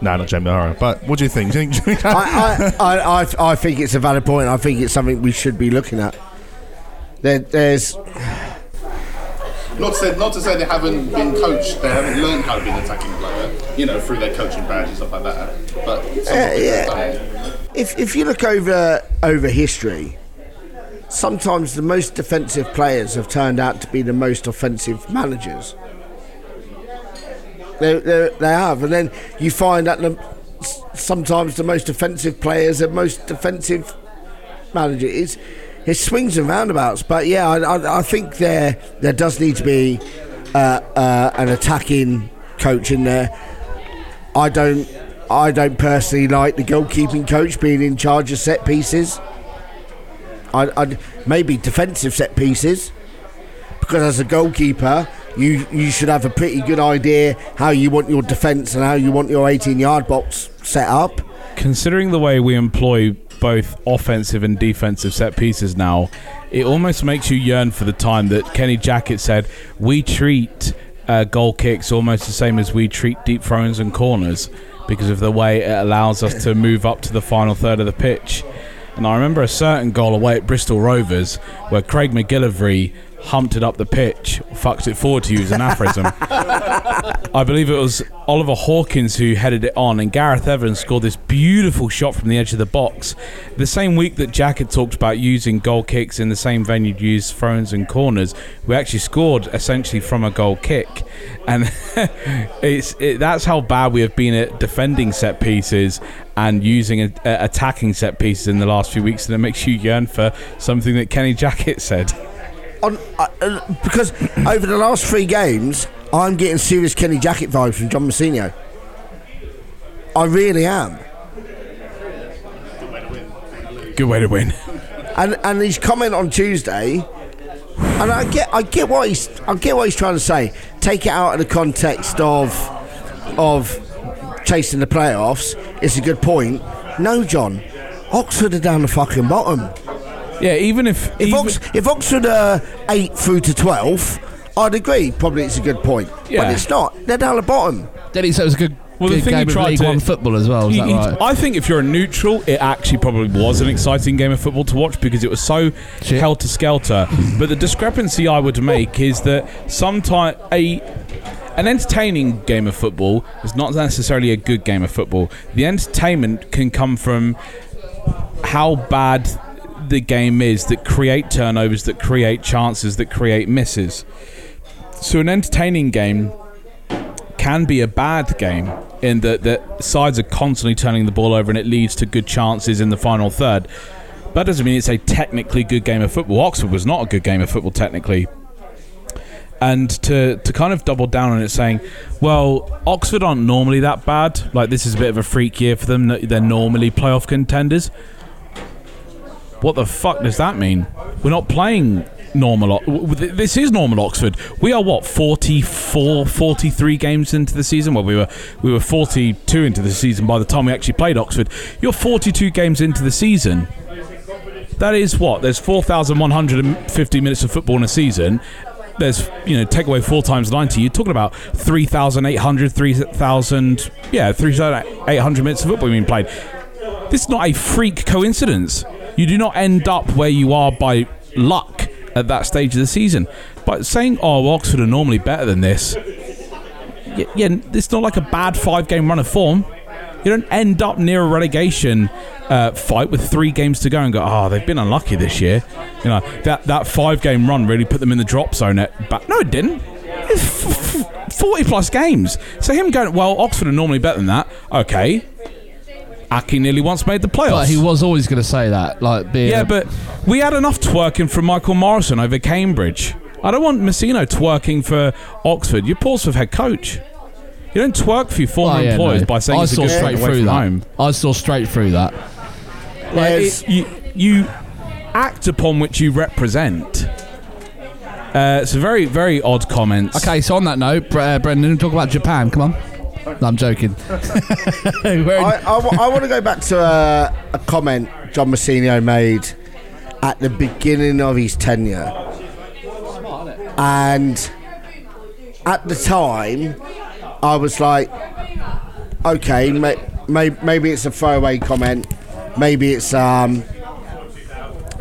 No, 0.00 0.16
not 0.16 0.28
Jamie 0.28 0.48
O'Hara. 0.50 0.76
But 0.78 1.02
what 1.04 1.18
do 1.18 1.24
you 1.24 1.30
think? 1.30 1.52
Do 1.52 1.62
you 1.62 1.72
think 1.72 2.04
I, 2.04 2.12
I, 2.12 2.74
I, 2.98 3.22
I, 3.22 3.50
I 3.52 3.54
think 3.56 3.80
it's 3.80 3.94
a 3.94 3.98
valid 3.98 4.24
point. 4.24 4.48
I 4.48 4.56
think 4.56 4.80
it's 4.80 4.92
something 4.92 5.22
we 5.22 5.32
should 5.32 5.58
be 5.58 5.70
looking 5.70 5.98
at. 6.00 6.16
There, 7.22 7.38
there's 7.40 7.96
Not 9.78 9.92
to, 9.92 9.94
say, 9.94 10.16
not 10.16 10.32
to 10.34 10.40
say 10.40 10.56
they 10.56 10.64
haven't 10.66 11.10
been 11.10 11.32
coached, 11.34 11.80
they 11.82 11.88
haven't 11.88 12.22
learned 12.22 12.44
how 12.44 12.58
to 12.58 12.64
be 12.64 12.70
an 12.70 12.82
attacking 12.84 13.12
player, 13.14 13.58
you 13.76 13.86
know, 13.86 13.98
through 14.00 14.18
their 14.18 14.34
coaching 14.34 14.66
badge 14.68 14.88
and 14.88 14.96
stuff 14.96 15.12
like 15.12 15.22
that. 15.24 15.54
But 15.84 16.02
some 16.24 16.34
Yeah, 16.36 16.54
yeah. 16.54 16.76
have 16.76 17.32
done 17.32 17.50
it. 17.50 17.60
if 17.74 17.98
if 17.98 18.14
you 18.14 18.24
look 18.26 18.44
over 18.44 19.02
over 19.22 19.48
history, 19.48 20.16
sometimes 21.08 21.74
the 21.74 21.82
most 21.82 22.14
defensive 22.14 22.66
players 22.74 23.14
have 23.14 23.28
turned 23.28 23.58
out 23.58 23.80
to 23.80 23.88
be 23.88 24.02
the 24.02 24.12
most 24.12 24.46
offensive 24.46 25.08
managers. 25.10 25.74
They, 27.80 27.98
they, 28.00 28.30
they 28.40 28.48
have, 28.48 28.82
and 28.82 28.92
then 28.92 29.10
you 29.38 29.50
find 29.50 29.86
that 29.86 30.00
the, 30.00 30.18
sometimes 30.94 31.56
the 31.56 31.64
most 31.64 31.88
offensive 31.88 32.40
players 32.40 32.80
are 32.80 32.88
most 32.88 33.26
defensive 33.26 33.94
managers. 34.72 35.36
It's, 35.36 35.38
it 35.86 35.94
swings 35.94 36.36
and 36.36 36.48
roundabouts, 36.48 37.02
but 37.02 37.26
yeah, 37.26 37.48
I, 37.48 37.58
I, 37.58 37.98
I 37.98 38.02
think 38.02 38.38
there 38.38 38.76
there 39.00 39.12
does 39.12 39.38
need 39.38 39.56
to 39.56 39.64
be 39.64 40.00
uh, 40.54 40.80
uh, 40.96 41.30
an 41.34 41.48
attacking 41.48 42.28
coach 42.58 42.90
in 42.90 43.04
there. 43.04 43.30
I 44.34 44.48
don't 44.48 44.88
I 45.30 45.52
don't 45.52 45.78
personally 45.78 46.28
like 46.28 46.56
the 46.56 46.64
goalkeeping 46.64 47.28
coach 47.28 47.60
being 47.60 47.82
in 47.82 47.96
charge 47.96 48.32
of 48.32 48.38
set 48.38 48.64
pieces. 48.64 49.20
I, 50.52 50.70
I'd 50.76 50.98
maybe 51.26 51.56
defensive 51.56 52.14
set 52.14 52.36
pieces 52.36 52.90
because 53.80 54.02
as 54.02 54.20
a 54.20 54.24
goalkeeper, 54.24 55.08
you 55.36 55.66
you 55.70 55.90
should 55.90 56.08
have 56.08 56.24
a 56.24 56.30
pretty 56.30 56.60
good 56.62 56.78
idea 56.78 57.34
how 57.56 57.70
you 57.70 57.90
want 57.90 58.08
your 58.08 58.22
defence 58.22 58.74
and 58.74 58.82
how 58.82 58.94
you 58.94 59.12
want 59.12 59.30
your 59.30 59.48
18 59.48 59.78
yard 59.78 60.06
box 60.06 60.50
set 60.62 60.88
up. 60.88 61.20
Considering 61.56 62.10
the 62.10 62.18
way 62.18 62.40
we 62.40 62.54
employ 62.54 63.12
both 63.40 63.80
offensive 63.86 64.42
and 64.42 64.58
defensive 64.58 65.12
set 65.12 65.36
pieces 65.36 65.76
now, 65.76 66.10
it 66.50 66.64
almost 66.64 67.04
makes 67.04 67.30
you 67.30 67.36
yearn 67.36 67.70
for 67.70 67.84
the 67.84 67.92
time 67.92 68.28
that 68.28 68.44
Kenny 68.54 68.76
Jackett 68.76 69.20
said 69.20 69.46
we 69.78 70.02
treat 70.02 70.72
uh, 71.08 71.24
goal 71.24 71.52
kicks 71.52 71.92
almost 71.92 72.26
the 72.26 72.32
same 72.32 72.58
as 72.58 72.72
we 72.74 72.88
treat 72.88 73.16
deep 73.24 73.42
throws 73.42 73.78
and 73.78 73.92
corners 73.92 74.50
because 74.88 75.10
of 75.10 75.20
the 75.20 75.30
way 75.30 75.62
it 75.62 75.78
allows 75.78 76.22
us 76.22 76.44
to 76.44 76.54
move 76.54 76.86
up 76.86 77.00
to 77.02 77.12
the 77.12 77.22
final 77.22 77.54
third 77.54 77.80
of 77.80 77.86
the 77.86 77.92
pitch. 77.92 78.44
And 78.96 79.06
I 79.06 79.14
remember 79.14 79.42
a 79.42 79.48
certain 79.48 79.90
goal 79.90 80.14
away 80.14 80.36
at 80.36 80.46
Bristol 80.46 80.80
Rovers 80.80 81.36
where 81.68 81.82
Craig 81.82 82.12
MacGillivray 82.12 82.94
humped 83.26 83.56
it 83.56 83.64
up 83.64 83.76
the 83.76 83.84
pitch, 83.84 84.40
fucked 84.54 84.86
it 84.86 84.96
forward 84.96 85.24
to 85.24 85.34
use 85.34 85.50
an 85.50 85.60
aphorism. 85.60 86.06
I 87.36 87.44
believe 87.44 87.68
it 87.68 87.74
was 87.74 88.02
Oliver 88.28 88.54
Hawkins 88.54 89.16
who 89.16 89.34
headed 89.34 89.64
it 89.64 89.76
on, 89.76 90.00
and 90.00 90.12
Gareth 90.12 90.46
Evans 90.46 90.78
scored 90.78 91.02
this 91.02 91.16
beautiful 91.16 91.88
shot 91.88 92.14
from 92.14 92.28
the 92.28 92.38
edge 92.38 92.52
of 92.52 92.58
the 92.58 92.66
box. 92.66 93.14
The 93.56 93.66
same 93.66 93.96
week 93.96 94.16
that 94.16 94.30
Jack 94.30 94.58
had 94.58 94.70
talked 94.70 94.94
about 94.94 95.18
using 95.18 95.58
goal 95.58 95.82
kicks 95.82 96.20
in 96.20 96.28
the 96.28 96.36
same 96.36 96.64
venue 96.64 96.94
to 96.94 97.04
use 97.04 97.32
throws 97.32 97.72
and 97.72 97.88
corners, 97.88 98.34
we 98.66 98.76
actually 98.76 99.00
scored 99.00 99.48
essentially 99.48 100.00
from 100.00 100.22
a 100.24 100.30
goal 100.30 100.56
kick, 100.56 100.88
and 101.48 101.64
it's 102.62 102.94
it, 103.00 103.18
that's 103.18 103.44
how 103.44 103.60
bad 103.60 103.92
we 103.92 104.00
have 104.02 104.14
been 104.14 104.34
at 104.34 104.60
defending 104.60 105.12
set 105.12 105.40
pieces 105.40 106.00
and 106.36 106.62
using 106.62 107.00
a, 107.02 107.12
a- 107.24 107.44
attacking 107.44 107.92
set 107.92 108.18
pieces 108.18 108.46
in 108.46 108.58
the 108.60 108.66
last 108.66 108.92
few 108.92 109.02
weeks, 109.02 109.26
and 109.26 109.34
it 109.34 109.38
makes 109.38 109.66
you 109.66 109.74
yearn 109.74 110.06
for 110.06 110.32
something 110.58 110.94
that 110.94 111.10
Kenny 111.10 111.34
Jackett 111.34 111.80
said. 111.80 112.12
On, 112.86 112.96
uh, 113.18 113.26
uh, 113.40 113.74
because 113.82 114.12
over 114.46 114.64
the 114.64 114.76
last 114.78 115.04
three 115.06 115.26
games, 115.26 115.88
I'm 116.12 116.36
getting 116.36 116.56
serious 116.56 116.94
Kenny 116.94 117.18
Jackett 117.18 117.48
vibes 117.48 117.74
from 117.74 117.88
John 117.88 118.06
Mousinho. 118.06 118.54
I 120.14 120.24
really 120.26 120.66
am. 120.66 120.96
Good 123.96 124.04
way 124.04 124.20
to 124.20 124.28
win. 124.28 124.54
And 125.16 125.36
and 125.42 125.60
his 125.60 125.80
comment 125.80 126.14
on 126.14 126.30
Tuesday, 126.30 127.04
and 127.76 128.12
I 128.12 128.30
get 128.30 128.54
I 128.54 128.62
get 128.62 128.88
what 128.88 129.08
he's 129.08 129.40
I 129.40 129.56
get 129.56 129.74
what 129.74 129.86
he's 129.86 129.96
trying 129.96 130.14
to 130.14 130.20
say. 130.20 130.52
Take 130.78 131.06
it 131.06 131.10
out 131.10 131.32
of 131.32 131.38
the 131.40 131.44
context 131.44 132.20
of 132.20 132.54
of 133.36 133.80
chasing 134.44 134.78
the 134.78 134.86
playoffs. 134.86 135.56
It's 135.82 135.96
a 135.96 136.02
good 136.02 136.22
point. 136.22 136.62
No, 137.00 137.24
John, 137.24 137.64
Oxford 138.12 138.54
are 138.54 138.60
down 138.60 138.82
the 138.82 138.88
fucking 138.88 139.26
bottom. 139.26 139.70
Yeah, 140.40 140.54
even 140.56 140.86
if 140.86 141.18
if, 141.20 141.32
Ox, 141.34 141.58
if 141.74 141.86
Oxford 141.86 142.26
are 142.26 142.60
eight 142.88 143.16
through 143.16 143.40
to 143.40 143.54
twelve, 143.54 144.18
I'd 144.56 144.74
agree. 144.74 145.10
Probably 145.12 145.44
it's 145.44 145.58
a 145.58 145.62
good 145.62 145.82
point, 145.82 146.08
but 146.10 146.50
it's 146.52 146.68
not. 146.68 146.94
They're 147.06 147.18
down 147.18 147.36
the 147.36 147.42
bottom. 147.42 147.88
Did 148.12 148.24
he 148.24 148.32
say 148.32 148.42
it 148.42 148.46
was 148.46 148.54
a 148.54 148.58
good, 148.58 148.76
Well, 148.98 149.10
the 149.10 149.16
good 149.16 149.24
thing 149.24 149.34
he 149.34 149.40
game 149.40 149.48
of 149.48 149.52
tried 149.52 149.68
League 149.70 149.78
to- 149.80 149.84
One 149.84 150.00
football 150.00 150.36
as 150.36 150.48
well? 150.48 150.68
Is 150.68 150.74
He- 150.76 150.80
that 150.80 150.88
right? 151.10 151.20
I 151.20 151.34
think 151.34 151.54
if 151.56 151.68
you're 151.68 151.80
a 151.80 151.82
neutral, 151.82 152.42
it 152.46 152.56
actually 152.62 152.98
probably 152.98 153.28
was 153.42 153.60
an 153.60 153.68
exciting 153.68 154.16
game 154.16 154.32
of 154.32 154.40
football 154.40 154.64
to 154.64 154.74
watch 154.76 154.98
because 155.00 155.22
it 155.22 155.28
was 155.28 155.40
so 155.42 155.70
helter 156.02 156.48
skelter. 156.48 157.06
but 157.38 157.50
the 157.50 157.56
discrepancy 157.56 158.26
I 158.26 158.38
would 158.38 158.62
make 158.62 158.98
is 159.00 159.20
that 159.22 159.48
sometimes 159.70 160.38
a 160.52 160.80
an 161.58 161.66
entertaining 161.66 162.40
game 162.44 162.66
of 162.66 162.74
football 162.76 163.24
is 163.44 163.54
not 163.56 163.74
necessarily 163.74 164.30
a 164.30 164.36
good 164.36 164.64
game 164.64 164.82
of 164.82 164.90
football. 164.90 165.30
The 165.54 165.64
entertainment 165.66 166.50
can 166.52 166.70
come 166.70 166.96
from 166.96 167.36
how 168.44 168.76
bad 168.76 169.28
the 169.90 170.00
game 170.00 170.42
is 170.42 170.66
that 170.66 170.84
create 170.84 171.30
turnovers, 171.30 171.84
that 171.84 171.98
create 171.98 172.42
chances, 172.42 172.96
that 172.96 173.10
create 173.10 173.48
misses. 173.48 174.04
So 174.92 175.20
an 175.20 175.28
entertaining 175.28 175.90
game 175.90 176.32
can 177.38 177.64
be 177.64 177.80
a 177.80 177.86
bad 177.88 178.38
game 178.38 178.72
in 179.02 179.20
that 179.20 179.42
the 179.42 179.62
sides 179.80 180.18
are 180.18 180.24
constantly 180.24 180.74
turning 180.74 181.06
the 181.06 181.12
ball 181.12 181.34
over 181.34 181.50
and 181.50 181.58
it 181.58 181.66
leads 181.66 181.94
to 181.96 182.06
good 182.06 182.26
chances 182.26 182.80
in 182.80 182.88
the 182.88 182.96
final 182.96 183.30
third. 183.30 183.68
But 184.24 184.34
That 184.34 184.46
doesn't 184.46 184.64
mean 184.64 184.76
it's 184.76 184.88
a 184.88 184.98
technically 184.98 185.64
good 185.64 185.84
game 185.84 186.02
of 186.02 186.12
football. 186.12 186.40
Oxford 186.40 186.70
was 186.70 186.84
not 186.84 187.02
a 187.02 187.06
good 187.06 187.22
game 187.22 187.40
of 187.40 187.50
football 187.50 187.70
technically. 187.70 188.26
And 189.60 189.88
to, 190.02 190.36
to 190.36 190.52
kind 190.52 190.72
of 190.72 190.84
double 190.84 191.06
down 191.06 191.32
on 191.32 191.40
it, 191.40 191.48
saying, 191.48 191.80
well, 192.20 192.80
Oxford 192.86 193.22
aren't 193.22 193.42
normally 193.42 193.80
that 193.80 194.04
bad. 194.04 194.54
Like, 194.54 194.68
this 194.68 194.84
is 194.84 194.94
a 194.94 194.98
bit 194.98 195.08
of 195.08 195.16
a 195.16 195.22
freak 195.22 195.60
year 195.60 195.76
for 195.76 195.86
them. 195.86 196.08
They're 196.08 196.40
normally 196.40 196.90
playoff 196.90 197.26
contenders. 197.26 197.90
What 199.62 199.74
the 199.74 199.86
fuck 199.86 200.22
does 200.22 200.36
that 200.36 200.56
mean? 200.56 200.86
We're 201.22 201.30
not 201.30 201.48
playing 201.48 202.04
normal. 202.34 202.80
O- 202.86 203.06
This 203.14 203.56
is 203.56 203.70
normal 203.72 204.00
Oxford. 204.04 204.36
We 204.60 204.72
are 204.72 204.82
what 204.82 205.06
44, 205.06 206.26
43 206.26 206.96
games 206.98 207.32
into 207.34 207.54
the 207.54 207.64
season. 207.64 207.94
Well, 207.94 208.04
we 208.04 208.16
were 208.16 208.28
we 208.62 208.70
were 208.72 208.80
42 208.80 209.62
into 209.64 209.80
the 209.82 209.90
season 209.90 210.26
by 210.26 210.38
the 210.38 210.44
time 210.44 210.66
we 210.66 210.72
actually 210.72 210.94
played 210.94 211.16
Oxford. 211.16 211.48
You're 211.80 211.92
42 211.92 212.50
games 212.50 212.80
into 212.80 213.02
the 213.02 213.10
season. 213.10 213.66
That 214.78 214.94
is 214.94 215.18
what 215.18 215.40
there's 215.40 215.58
4,150 215.58 217.20
minutes 217.22 217.42
of 217.42 217.50
football 217.50 217.76
in 217.76 217.84
a 217.84 217.88
season. 217.88 218.40
There's 218.98 219.28
you 219.46 219.56
know 219.56 219.64
take 219.64 219.86
away 219.86 220.00
four 220.02 220.22
times 220.22 220.50
90. 220.50 220.80
You're 220.82 220.90
talking 220.90 221.10
about 221.10 221.34
3,800, 221.34 222.72
3,000 222.72 223.90
yeah 224.12 224.32
3,800 224.32 225.44
minutes 225.44 225.64
of 225.64 225.70
football 225.70 225.88
being 225.88 226.04
played. 226.04 226.28
This 227.10 227.22
is 227.22 227.28
not 227.28 227.48
a 227.48 227.52
freak 227.52 228.06
coincidence. 228.06 228.84
You 229.16 229.26
do 229.26 229.38
not 229.38 229.56
end 229.56 229.88
up 229.88 230.10
where 230.12 230.28
you 230.28 230.52
are 230.52 230.72
by 230.72 231.06
luck 231.36 231.88
at 232.14 232.28
that 232.28 232.46
stage 232.46 232.74
of 232.74 232.80
the 232.80 232.86
season. 232.86 233.26
But 233.64 233.86
saying, 233.86 234.18
oh, 234.22 234.48
Oxford 234.50 234.80
are 234.80 234.86
normally 234.86 235.18
better 235.18 235.44
than 235.44 235.60
this, 235.60 235.96
yeah, 237.16 237.26
yeah 237.34 237.48
it's 237.72 237.90
not 237.90 238.02
like 238.02 238.16
a 238.16 238.20
bad 238.20 238.56
five 238.56 238.88
game 238.88 239.08
run 239.08 239.18
of 239.18 239.28
form. 239.28 239.64
You 240.24 240.32
don't 240.32 240.46
end 240.50 240.82
up 240.82 240.98
near 240.98 241.22
a 241.22 241.26
relegation 241.28 242.08
uh, 242.48 242.72
fight 242.72 243.10
with 243.10 243.30
three 243.30 243.52
games 243.52 243.80
to 243.80 243.90
go 243.90 244.00
and 244.00 244.12
go, 244.12 244.24
oh, 244.26 244.48
they've 244.48 244.66
been 244.66 244.78
unlucky 244.78 245.14
this 245.14 245.40
year. 245.40 245.62
You 246.02 246.10
know, 246.10 246.20
that, 246.42 246.64
that 246.64 246.86
five 246.86 247.20
game 247.20 247.48
run 247.48 247.66
really 247.66 247.84
put 247.84 248.00
them 248.00 248.10
in 248.10 248.18
the 248.18 248.24
drop 248.24 248.54
zone 248.54 248.80
at 248.80 249.08
back. 249.08 249.28
No, 249.28 249.38
it 249.38 249.50
didn't. 249.50 249.82
It's 250.04 250.64
f- 250.64 250.96
f- 251.28 251.32
40 251.38 251.64
plus 251.64 251.90
games. 251.90 252.38
So 252.60 252.74
him 252.74 252.90
going, 252.90 253.12
well, 253.12 253.40
Oxford 253.40 253.68
are 253.68 253.72
normally 253.72 254.00
better 254.00 254.16
than 254.16 254.26
that. 254.26 254.48
Okay. 254.72 255.24
Aki 256.36 256.58
nearly 256.58 256.80
once 256.80 257.06
made 257.06 257.22
the 257.22 257.28
playoffs. 257.28 257.50
But 257.50 257.68
he 257.68 257.76
was 257.76 258.02
always 258.02 258.26
going 258.26 258.42
to 258.42 258.48
say 258.48 258.68
that, 258.70 259.00
like 259.02 259.32
being 259.32 259.50
Yeah, 259.50 259.60
a- 259.62 259.64
but 259.64 259.86
we 260.26 260.38
had 260.40 260.52
enough 260.52 260.78
twerking 260.80 261.30
from 261.30 261.46
Michael 261.46 261.74
Morrison 261.74 262.18
over 262.20 262.38
Cambridge. 262.38 263.14
I 263.42 263.50
don't 263.50 263.62
want 263.62 263.80
Mousinho 263.80 264.26
twerking 264.26 264.84
for 264.84 265.12
Oxford. 265.44 265.86
You're 265.86 265.96
Portsmouth 265.96 266.34
head 266.34 266.50
coach. 266.50 266.98
You 267.74 267.82
don't 267.82 267.94
twerk 267.94 268.30
for 268.30 268.40
your 268.40 268.48
former 268.48 268.78
Oh, 268.78 268.82
yeah, 268.82 268.90
employers 268.92 269.20
no. 269.22 269.26
by 269.26 269.38
saying 269.38 269.60
I 269.60 269.62
it's 269.64 269.72
a 269.72 269.76
saw 269.76 269.82
good 269.82 269.90
straight 269.90 270.14
away 270.14 270.24
through 270.24 270.36
from 270.36 270.44
that. 270.46 270.52
home. 270.52 270.82
I 270.98 271.10
saw 271.10 271.32
straight 271.32 271.68
through 271.68 271.90
that. 271.92 272.14
Like, 273.14 273.32
it- 273.42 273.68
you, 273.68 273.86
you 274.14 274.44
act 275.14 275.46
upon 275.48 275.78
which 275.80 276.00
you 276.00 276.10
represent. 276.10 277.06
Uh, 278.34 278.60
it's 278.62 278.74
a 278.74 278.78
very, 278.78 279.06
very 279.06 279.40
odd 279.42 279.68
comment. 279.68 280.14
Okay, 280.16 280.40
so 280.42 280.56
on 280.56 280.64
that 280.64 280.78
note, 280.78 281.14
uh, 281.16 281.38
Brendan, 281.38 281.78
talk 281.78 281.92
about 281.92 282.10
Japan. 282.10 282.50
Come 282.50 282.62
on. 282.62 282.74
No, 283.40 283.48
I'm 283.48 283.56
joking. 283.56 283.94
I, 284.08 285.62
I, 285.66 286.08
want 286.08 286.22
to 286.22 286.28
go 286.28 286.40
back 286.40 286.60
to 286.62 286.78
a, 286.78 287.48
a 287.52 287.58
comment 287.60 288.08
John 288.32 288.50
Mousinho 288.50 289.02
made 289.02 289.46
at 290.22 290.38
the 290.40 290.48
beginning 290.48 291.20
of 291.20 291.36
his 291.36 291.56
tenure. 291.56 292.12
And 293.78 294.50
at 295.66 295.86
the 295.86 295.94
time, 295.94 296.80
I 297.42 297.56
was 297.56 297.78
like, 297.78 298.10
okay, 299.24 299.70
may, 299.72 299.96
may, 300.28 300.50
maybe 300.62 300.90
it's 300.90 301.04
a 301.04 301.10
throwaway 301.10 301.58
comment. 301.58 302.06
Maybe 302.56 302.94
it's, 302.94 303.12
um, 303.12 303.62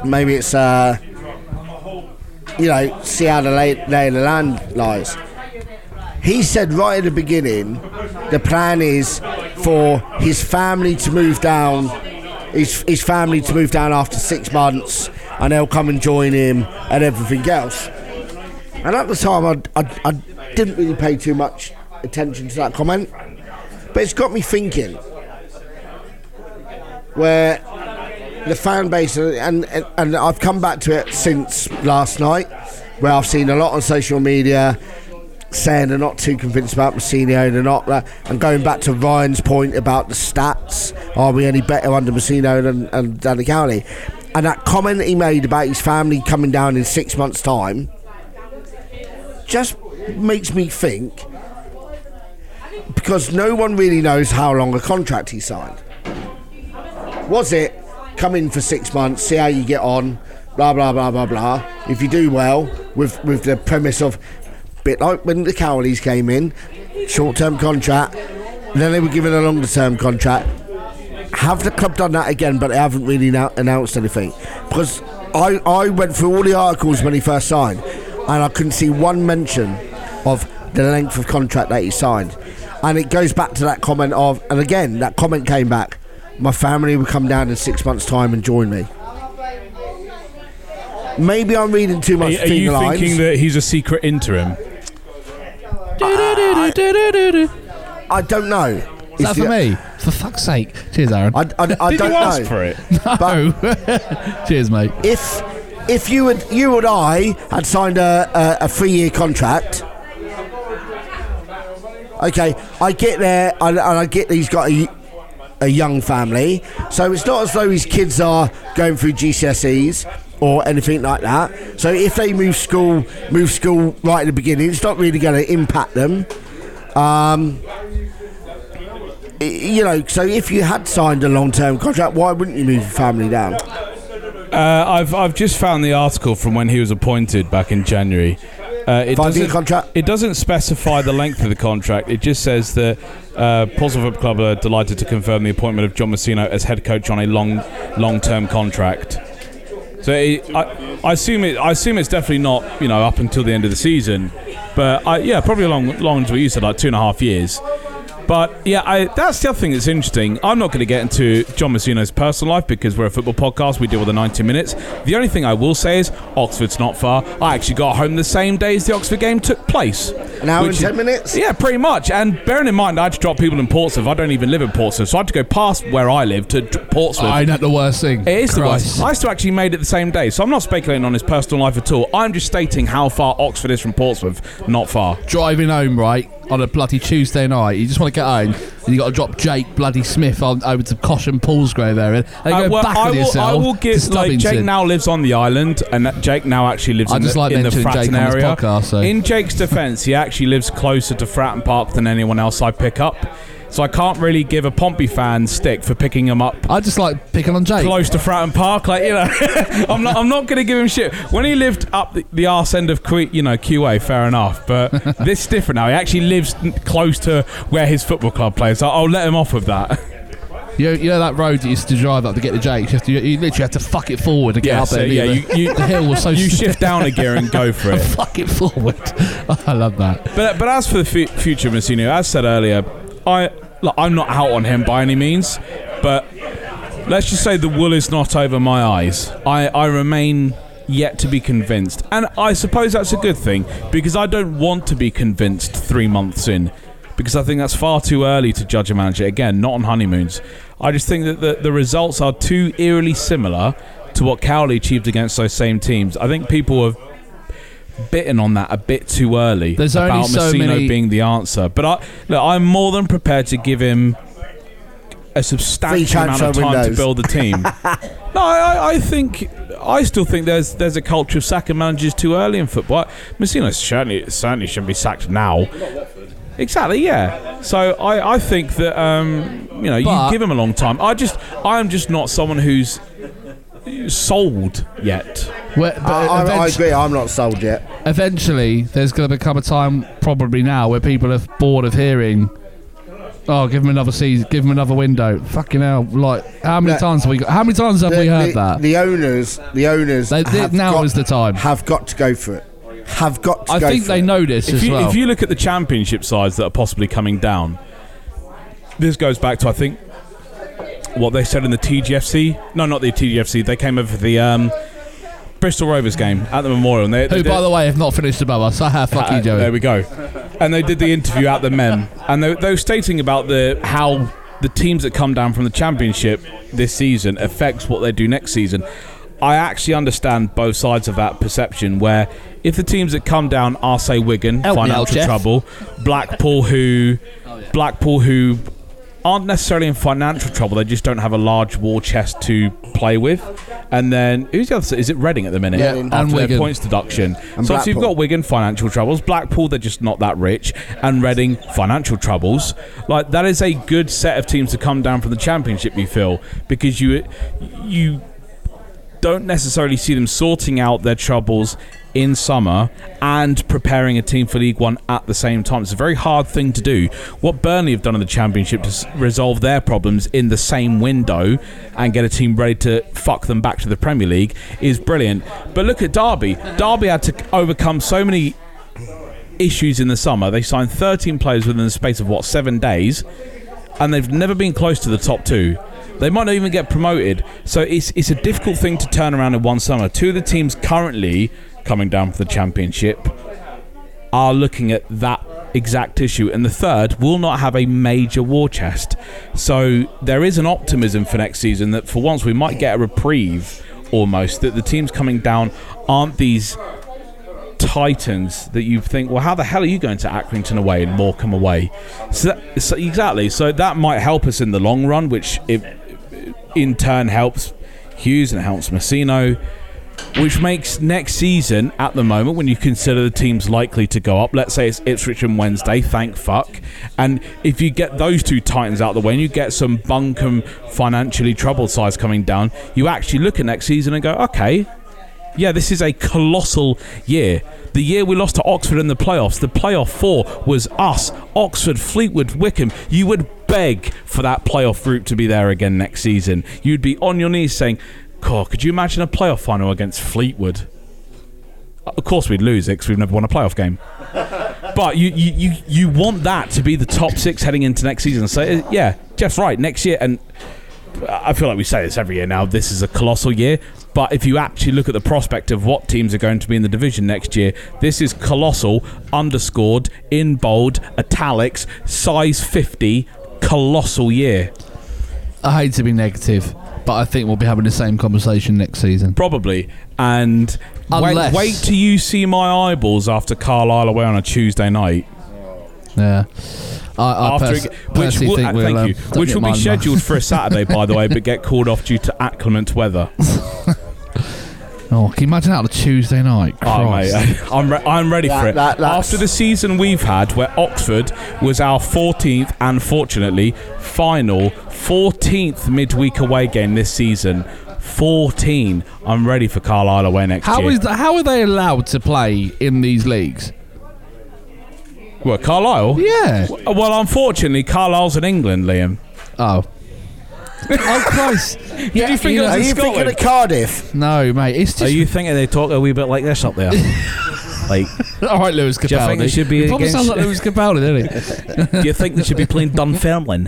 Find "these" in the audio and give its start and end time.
406.37-406.77, 513.01-513.25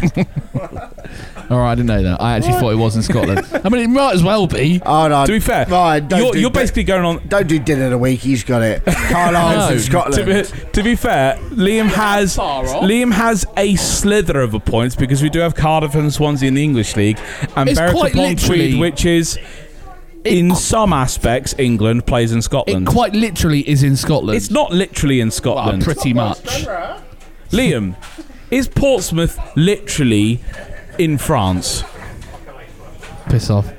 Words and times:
All 1.49 1.59
right, 1.59 1.71
I 1.71 1.75
didn't 1.75 1.87
know 1.87 2.03
that. 2.03 2.21
I 2.21 2.35
actually 2.35 2.53
thought 2.59 2.71
it 2.73 2.77
was 2.77 2.95
in 2.97 3.03
Scotland. 3.03 3.47
I 3.63 3.69
mean, 3.69 3.83
it 3.83 3.87
might 3.87 4.15
as 4.15 4.21
well 4.23 4.47
be. 4.47 4.81
Oh 4.85 5.07
no. 5.07 5.25
to 5.25 5.31
be 5.31 5.39
fair, 5.39 5.65
Right, 5.67 6.05
don't 6.05 6.21
you're, 6.21 6.33
do 6.33 6.39
you're 6.41 6.51
basically 6.51 6.83
going 6.83 7.05
on. 7.05 7.25
Don't 7.27 7.47
do 7.47 7.57
dinner 7.57 7.85
of 7.85 7.91
the 7.91 7.97
week. 7.97 8.19
He's 8.19 8.43
got 8.43 8.61
it. 8.61 8.83
Carlisle's 8.85 9.69
No. 9.69 9.73
in 9.73 9.79
Scotland. 9.79 10.15
To 10.15 10.25
be, 10.55 10.71
to 10.73 10.83
be 10.83 10.95
fair, 10.95 11.37
Liam 11.51 11.87
has. 11.87 12.35
Liam 12.35 13.13
has 13.13 13.45
a 13.55 13.75
slither 13.75 14.41
of 14.41 14.53
a 14.55 14.59
points 14.59 14.95
because 14.97 15.23
we 15.23 15.29
do 15.29 15.39
have 15.39 15.55
Cardiff 15.55 15.95
and 15.95 16.13
Swansea 16.13 16.49
in 16.49 16.55
the 16.55 16.63
English 16.63 16.97
league, 16.97 17.17
and 17.55 17.69
It's 17.69 17.79
Berwick 17.79 17.95
quite 17.95 18.13
upon 18.13 18.23
literally- 18.25 18.69
Tweed, 18.71 18.79
which 18.81 19.05
is 19.05 19.39
in 20.23 20.55
some 20.55 20.93
aspects 20.93 21.55
England 21.57 22.05
plays 22.05 22.31
in 22.31 22.39
It 22.39 22.43
Scotland. 22.43 22.87
quite 22.87 23.13
literally 23.13 23.67
is 23.69 23.83
in 23.83 23.95
Scotland. 23.95 24.35
it's 24.37 24.51
not 24.51 24.71
literally 24.71 25.19
in 25.19 25.27
Well, 25.27 25.31
Scotland. 25.31 25.83
pretty 25.83 26.13
much. 26.13 26.65
Liam, 27.51 27.95
is 28.51 28.67
Portsmouth 28.67 29.39
literally 29.55 30.39
in 30.97 31.17
France? 31.17 31.83
Piss 33.29 33.49
off. 33.49 33.71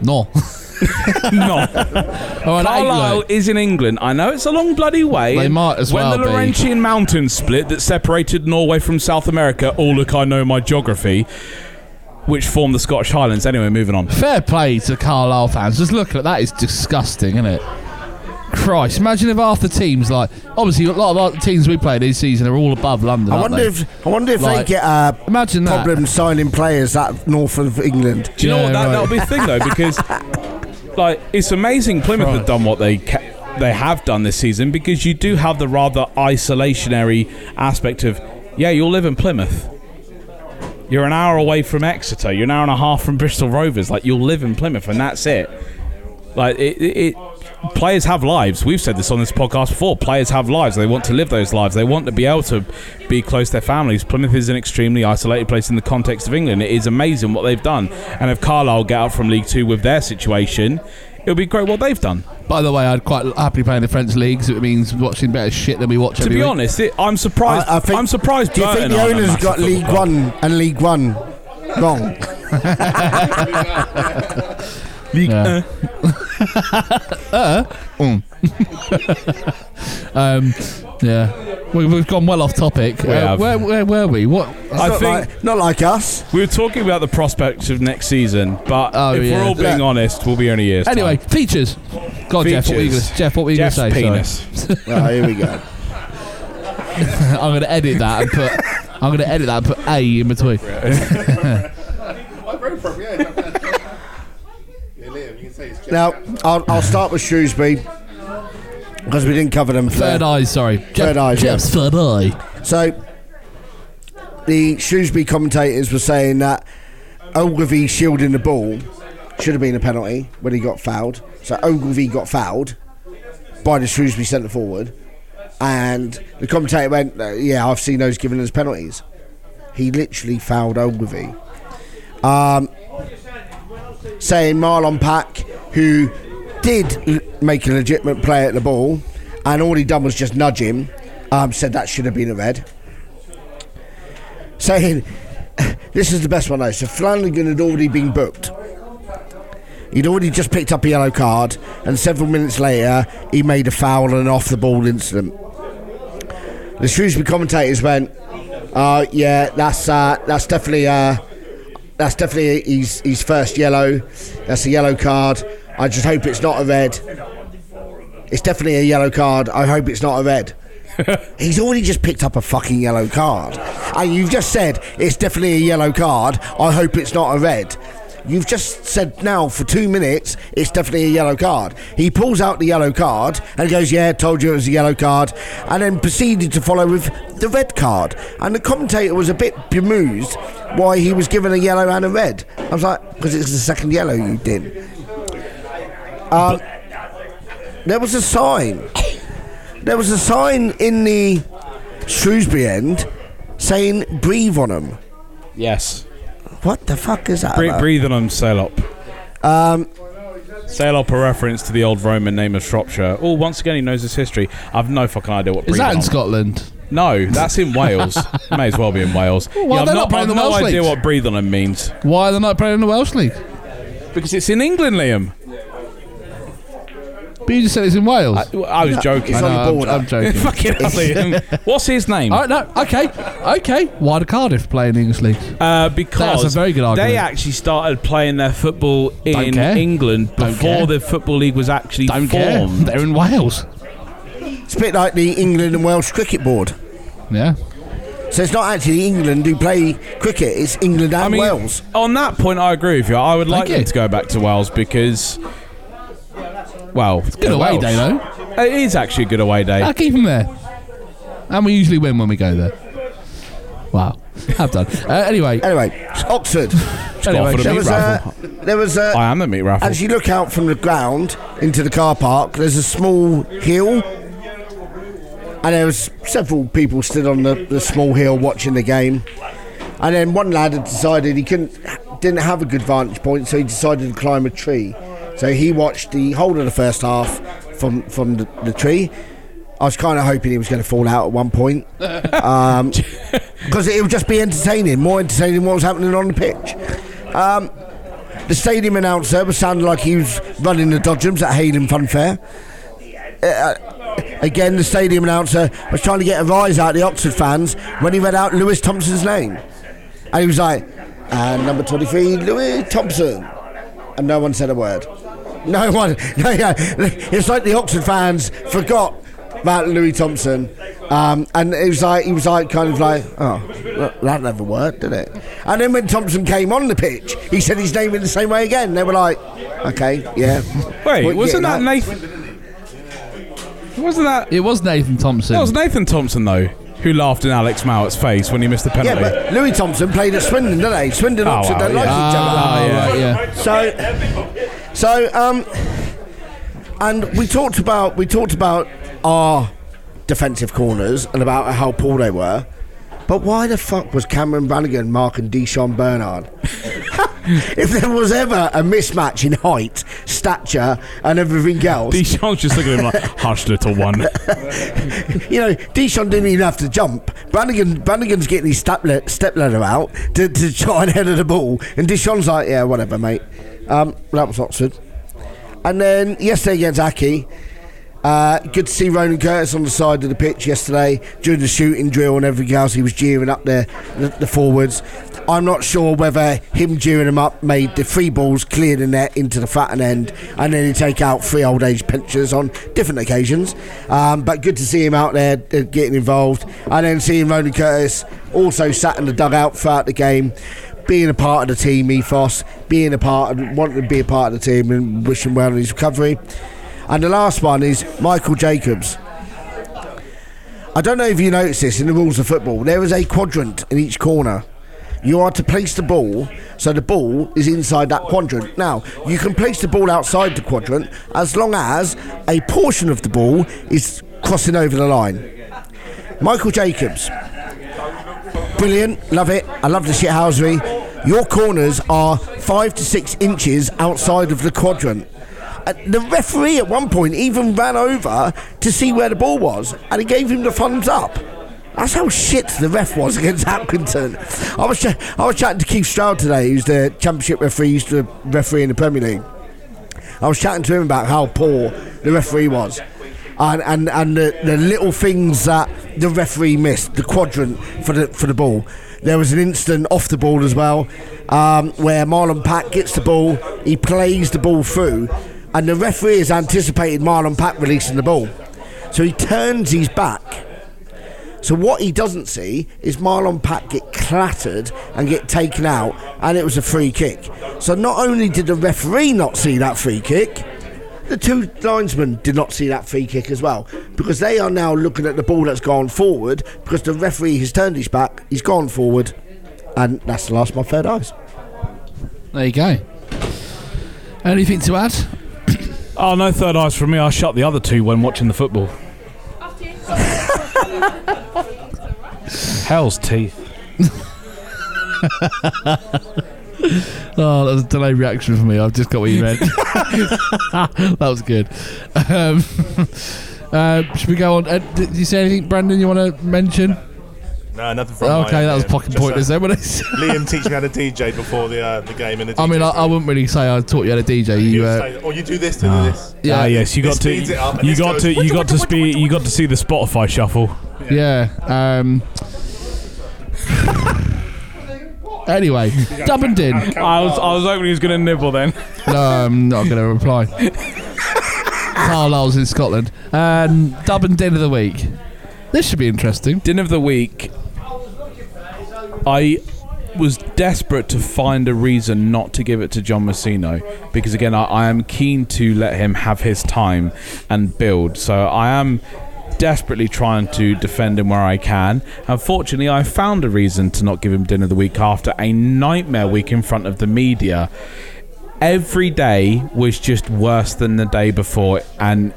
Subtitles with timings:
[0.00, 0.28] No.
[1.32, 1.66] no.
[2.44, 3.30] Oh, All right, Carlisle England.
[3.30, 3.98] is in England.
[4.00, 5.36] I know it's a long bloody way.
[5.36, 6.30] They might as when well the be.
[6.30, 9.72] Laurentian Mountains split that separated Norway from South America.
[9.78, 11.24] Oh, look, I know my geography.
[12.26, 13.46] Which form the Scottish Highlands.
[13.46, 14.06] Anyway, moving on.
[14.06, 15.78] Fair play to Carlisle fans.
[15.78, 16.40] Just look at that.
[16.40, 17.62] It's disgusting, isn't it?
[18.54, 21.98] Christ, imagine if half the teams like obviously a lot of our teams we play
[21.98, 23.32] this season are all above London.
[23.32, 23.80] I aren't wonder they?
[23.82, 25.84] if I wonder if Like, they get uh, imagine that.
[25.84, 28.30] problems signing players that north of England.
[28.36, 28.72] Do you know what?
[28.74, 28.92] That, right.
[28.92, 29.98] That'll be the thing, though, because
[30.98, 35.06] like it's amazing Plymouth have done what they ca- they have done this season because
[35.06, 38.20] you do have the rather isolationary aspect of
[38.58, 39.70] yeah, you'll live in Plymouth.
[40.92, 42.34] You're an hour away from Exeter.
[42.34, 43.90] You're an hour and a half from Bristol Rovers.
[43.90, 45.48] Like you'll live in Plymouth, and that's it.
[46.36, 47.16] Like it, it, it
[47.74, 48.62] players have lives.
[48.62, 49.96] We've said this on this podcast before.
[49.96, 50.76] Players have lives.
[50.76, 51.74] They want to live those lives.
[51.74, 52.62] They want to be able to
[53.08, 54.04] be close to their families.
[54.04, 56.62] Plymouth is an extremely isolated place in the context of England.
[56.62, 57.88] It is amazing what they've done.
[58.20, 60.78] And if Carlisle get out from League Two with their situation,
[61.22, 62.24] it'll be great what they've done.
[62.48, 64.48] By the way, I'd quite happily play in the French leagues.
[64.48, 66.16] It means watching better shit than we watch.
[66.16, 66.50] To every be week.
[66.50, 67.68] honest, it, I'm surprised.
[67.68, 68.52] I, I think, I'm surprised.
[68.52, 70.08] Do you Burton think the aren't owners got League club.
[70.08, 71.14] One and League One
[71.78, 72.16] wrong?
[75.14, 75.62] Yeah.
[77.32, 77.64] uh,
[80.14, 80.54] um,
[81.02, 81.58] Yeah.
[81.74, 83.02] We, we've gone well off topic.
[83.02, 83.40] We Uh, have.
[83.40, 84.26] where, where were we?
[84.26, 84.48] What?
[84.72, 86.22] I not think like, not like us.
[86.32, 89.38] we were talking about the prospects of next season, but Oh, if yeah.
[89.38, 89.84] we're all being Yeah.
[89.84, 90.86] honest, we'll be only years.
[90.86, 91.28] Anyway, time.
[91.28, 91.76] features.
[92.28, 93.06] God, Jeff, what were you Features.
[93.08, 94.02] gonna, Jeff, what were you Jeff's going to say?
[94.02, 94.46] penis.
[94.86, 95.60] Oh, here we go.
[96.94, 98.52] I'm going to edit that and put.
[99.02, 100.58] I'm going to edit that and put A in between.
[100.62, 103.20] Well, very appropriate.
[103.20, 103.78] Yeah,
[104.98, 106.12] yeah, Liam, you can say it's Jeff Now,
[106.44, 107.76] I'll, I'll start with Shrewsbury
[109.04, 109.88] because we didn't cover them.
[109.88, 110.78] Third eye, sorry.
[110.78, 112.62] Third eye, Jeff's third eye.
[112.62, 112.92] So,
[114.46, 116.66] the Shrewsbury commentators were saying that
[117.34, 118.78] Ogilvie shielding the ball
[119.40, 121.22] should have been a penalty when he got fouled.
[121.42, 122.76] So Ogilvie got fouled
[123.64, 124.92] by the Shrewsbury centre forward,
[125.60, 129.02] and the commentator went, "Yeah, I've seen those given as penalties."
[129.74, 131.34] He literally fouled Ogilvie.
[132.22, 132.68] Um,
[134.18, 135.38] saying Marlon Pack,
[135.72, 136.10] who
[136.62, 139.00] did l- make a legitimate play at the ball,
[139.44, 140.88] and all he done was just nudge him,
[141.30, 142.64] um, said that should have been a red.
[144.58, 145.04] Saying,
[145.92, 146.70] this is the best one though.
[146.70, 148.50] So Flanagan had already been booked.
[149.92, 153.70] He'd already just picked up a yellow card, and several minutes later, he made a
[153.70, 155.34] foul and an off the ball incident.
[156.80, 158.10] The Shrewsbury commentators went,
[158.72, 161.18] uh, "Yeah, that's uh, that's definitely uh,
[161.98, 163.98] that's definitely his his first yellow.
[164.46, 165.44] That's a yellow card.
[165.78, 166.98] I just hope it's not a red.
[168.30, 169.48] It's definitely a yellow card.
[169.48, 170.54] I hope it's not a red."
[171.38, 173.58] He's already just picked up a fucking yellow card.
[173.96, 176.38] And you've just said it's definitely a yellow card.
[176.58, 177.76] I hope it's not a red.
[178.24, 181.74] You've just said now for two minutes it's definitely a yellow card.
[181.96, 184.94] He pulls out the yellow card and goes, Yeah, told you it was a yellow
[184.94, 185.32] card.
[185.66, 187.10] And then proceeded to follow with
[187.40, 188.14] the red card.
[188.40, 190.36] And the commentator was a bit bemused
[190.76, 192.44] why he was given a yellow and a red.
[192.58, 194.88] I was like, Because it's the second yellow you did.
[196.32, 196.60] Um,
[197.86, 198.82] there was a sign.
[199.82, 201.42] There was a sign in the
[202.06, 203.06] Shrewsbury end
[203.58, 204.98] saying breathe on them.
[205.54, 206.04] Yes.
[206.62, 207.56] What the fuck is that?
[207.56, 207.80] Bre- about?
[207.80, 208.72] breathe on them, Salop.
[209.44, 209.88] Um,
[210.68, 213.18] Salop, a reference to the old Roman name of Shropshire.
[213.20, 214.48] Oh, once again, he knows his history.
[214.72, 216.02] I've no fucking idea what Is breathe that in on.
[216.02, 216.72] Scotland?
[216.90, 218.16] No, that's in Wales.
[218.50, 219.48] May as well be in Wales.
[219.54, 220.94] Well, yeah, I've they're not, not playing I've the no Welsh idea leagues.
[220.94, 221.88] what breathe on them means.
[222.02, 223.32] Why are they not playing in the Welsh League?
[224.14, 225.32] Because it's in England, Liam.
[227.52, 228.38] But you just said it's in Wales.
[228.38, 229.34] I, I was joking.
[229.34, 230.32] I know, I'm- I'm, joking.
[230.40, 231.66] Fucking hell, Liam.
[231.66, 232.32] What's his name?
[232.32, 233.08] Oh, no, okay,
[233.58, 233.84] okay.
[233.98, 235.36] Why do Cardiff play in the English league?
[235.60, 237.10] Uh, because That's a very good argument.
[237.10, 239.76] they actually started playing their football in care.
[239.76, 240.86] England Don't before care.
[240.86, 242.60] the football league was actually Don't care.
[242.60, 242.86] formed.
[242.86, 243.66] They're in Wales.
[244.36, 246.74] it's a bit like the England and Welsh Cricket Board.
[247.30, 247.54] Yeah.
[248.30, 251.82] So it's not actually England who play cricket, it's England and I mean, Wales.
[251.94, 253.16] on that point, I agree with you.
[253.16, 253.84] I would like Thank them you.
[253.84, 255.38] to go back to Wales because,
[256.94, 258.62] well, it's Good away day, though.
[258.62, 259.82] It is actually a good away day.
[259.82, 260.48] I'll keep them there.
[261.48, 262.72] And we usually win when we go there.
[263.92, 264.18] Wow.
[264.58, 264.86] I've done.
[265.08, 266.72] Uh, anyway, Anyway, Oxford.
[266.72, 268.34] for anyway, the There meat was, raffle.
[268.42, 269.86] a, there was uh, a, uh, I am the meat raffle.
[269.88, 274.02] as you look out from the ground into the car park, there's a small hill.
[275.64, 279.22] And there was several people stood on the, the small hill watching the game.
[280.00, 281.78] And then one lad had decided he couldn't
[282.20, 284.94] didn't have a good vantage point, so he decided to climb a tree.
[285.36, 287.40] So he watched the whole of the first half
[287.78, 289.10] from from the, the tree.
[289.80, 293.88] I was kind of hoping he was going to fall out at one point because
[293.88, 296.74] it would just be entertaining, more entertaining than what was happening on the pitch.
[297.34, 297.68] Um,
[298.46, 302.38] the stadium announcer was sounding like he was running the Dodgems at Hayden Funfair.
[303.42, 303.74] Uh,
[304.40, 307.74] again, the stadium announcer was trying to get a rise out of the Oxford fans
[308.00, 309.58] when he read out Louie Thompson's name.
[310.32, 310.86] And he was like,
[311.30, 313.44] and number 23, Louie Thompson.
[314.22, 315.04] And no one said a word.
[315.66, 316.16] No one.
[316.36, 316.74] No, yeah.
[316.78, 319.14] It's like the Oxford fans forgot
[319.62, 320.68] about Louie Thompson.
[321.10, 323.58] Um, and it was like, he was like, kind of like, oh,
[323.96, 325.28] that- that never worked, did it?
[325.64, 328.50] And then when Thompson came on the pitch, he said his name in the same
[328.50, 328.94] way again.
[328.94, 329.38] They were like,
[329.86, 330.62] okay, yeah.
[331.04, 332.62] Wait, What, wasn't yeah, that Nathan?
[334.00, 334.52] Wasn't that?
[334.52, 335.54] it was Nathan Thompson.
[335.54, 336.68] That was Nathan Thompson though,
[337.02, 339.20] who laughed in Alex Mowatt's face when he missed the penalty.
[339.20, 341.10] Yeah, but Louie Thompson played at Swindon, didn't they?
[341.10, 342.30] Swindon Oh, Oxford wow, don't like yeah.
[342.30, 343.18] each other.
[343.18, 343.54] Yeah.
[344.44, 344.92] yeah.
[344.94, 345.64] So, so um,
[347.00, 348.88] and we talked about we talked about
[349.24, 349.70] our
[350.26, 352.66] defensive corners and about how poor they were.
[353.28, 356.50] But why the fuck was Cameron Brannagan marking Di'Shon Bernard?
[357.44, 362.92] If there was ever a mismatch in height, stature, and everything else, Di'Shon's just looking
[362.94, 364.20] at him like, hush, little one.
[364.20, 367.26] you know, Di'Shon didn't even have to jump.
[367.50, 371.36] Brannagan, Brannagan's getting his step, le- step ladder out to, to try and head of
[371.36, 373.42] the ball, and Di'Shon's like, yeah, whatever, mate.
[373.88, 374.96] Um, that was Oxford.
[375.84, 377.48] And then yesterday against Accy,
[378.24, 381.66] Uh, good to see Ronan Curtis on the side of the pitch yesterday during the
[381.66, 382.92] shooting drill and everything else.
[382.92, 385.02] He was jeering up there, the, the forwards.
[385.48, 389.36] I'm not sure whether him jeering them up made the three balls clear the net
[389.36, 393.18] into the Fratton end and then he take out three old age pensioners on different
[393.18, 393.74] occasions.
[394.08, 396.64] Um, but good to see him out there uh, getting involved.
[396.90, 400.52] And then seeing Ronan Curtis also sat in the dugout throughout the game
[401.08, 404.24] being a part of the team ethos, being a part of, wanting to be a
[404.24, 406.38] part of the team and wishing well in his recovery.
[407.08, 409.18] And the last one is Michael Jacobs.
[410.94, 412.84] I don't know if you noticed this in the rules of football.
[412.84, 414.64] There is a quadrant in each corner.
[415.24, 418.76] You are to place the ball so the ball is inside that quadrant.
[418.76, 422.16] Now, you can place the ball outside the quadrant as long as
[422.48, 425.50] a portion of the ball is crossing over the line.
[426.40, 427.30] Michael Jacobs.
[428.78, 429.64] Brilliant, love it.
[429.68, 430.80] I love the shithousery.
[431.26, 435.28] Your corners are five to six inches outside of the quadrant.
[435.86, 439.94] Uh, the referee at one point even ran over to see where the ball was,
[440.10, 441.38] and he gave him the thumbs up.
[441.96, 444.36] That's how shit the ref was against Accrington.
[444.78, 448.08] I was ch- I was chatting to Keith Stroud today, who's the championship referee, used
[448.08, 449.42] to referee in the Premier League.
[450.40, 453.00] I was chatting to him about how poor the referee was.
[453.58, 458.26] And, and, and the, the little things that the referee missed, the quadrant for the
[458.28, 458.84] for the ball.
[459.22, 461.06] There was an instant off the ball as well,
[461.48, 463.54] um, where Marlon Pack gets the ball,
[463.84, 465.28] he plays the ball through,
[465.74, 468.48] and the referee has anticipated Marlon Pack releasing the ball.
[469.10, 470.66] So he turns his back.
[471.62, 476.58] So what he doesn't see is Marlon Pack get clattered and get taken out, and
[476.58, 477.48] it was a free kick.
[477.78, 480.64] So not only did the referee not see that free kick,
[481.28, 484.92] the two linesmen did not see that free kick as well because they are now
[484.92, 488.60] looking at the ball that's gone forward because the referee has turned his back, he's
[488.60, 489.32] gone forward,
[489.96, 491.32] and that's the last of my third eyes.
[492.52, 492.98] There you go.
[494.44, 495.14] Anything to add?
[496.16, 497.18] Oh, no third eyes from me.
[497.18, 498.88] I shut the other two when watching the football.
[502.86, 503.58] Hell's teeth.
[507.38, 508.78] Oh, that was a delayed reaction for me.
[508.78, 509.60] I've just got what you meant.
[510.72, 511.68] that was good.
[512.28, 512.62] Um,
[513.72, 514.66] uh, should we go on?
[514.66, 515.98] Uh, did you say anything, Brandon?
[515.98, 516.96] You want to mention?
[517.74, 519.48] No, nothing from Okay, my that was end, fucking just, pointless.
[519.50, 520.06] uh, then, wasn't?
[520.20, 522.82] Liam teaching me how to DJ before the uh, the game in the I mean,
[522.82, 524.56] I, I wouldn't really say I taught you how to DJ.
[524.62, 526.34] You, You uh, say, oh, you do this, to do this.
[526.42, 526.60] Yeah.
[526.60, 527.28] Ah, yes, you This got to.
[527.34, 528.32] speeds it up and You this got goes, to.
[528.44, 529.16] You got to speed.
[529.16, 530.76] You got to see the Spotify shuffle.
[531.10, 531.48] yeah.
[531.62, 532.22] Um,
[535.48, 535.90] anyway,
[536.26, 536.74] Dub and Din.
[536.74, 537.38] I was.
[537.38, 538.72] I was hoping he was going to nibble then.
[539.06, 540.46] No, I'm not going to reply.
[541.94, 543.10] Carlisle's in Scotland.
[543.32, 545.06] Um, Dub and Din of the week.
[545.72, 546.58] This should be interesting.
[546.58, 547.50] Din of the week.
[549.26, 549.58] I
[550.18, 554.54] was desperate to find a reason not to give it to John Mousinho because again
[554.54, 557.12] I, I am keen to let him have his time
[557.48, 558.18] and build.
[558.18, 559.00] So I am
[559.58, 562.02] desperately trying to defend him where I can.
[562.26, 566.26] Unfortunately, I found a reason to not give him dinner the week after a nightmare
[566.26, 567.70] week in front of the media.
[568.60, 572.32] Every day was just worse than the day before, and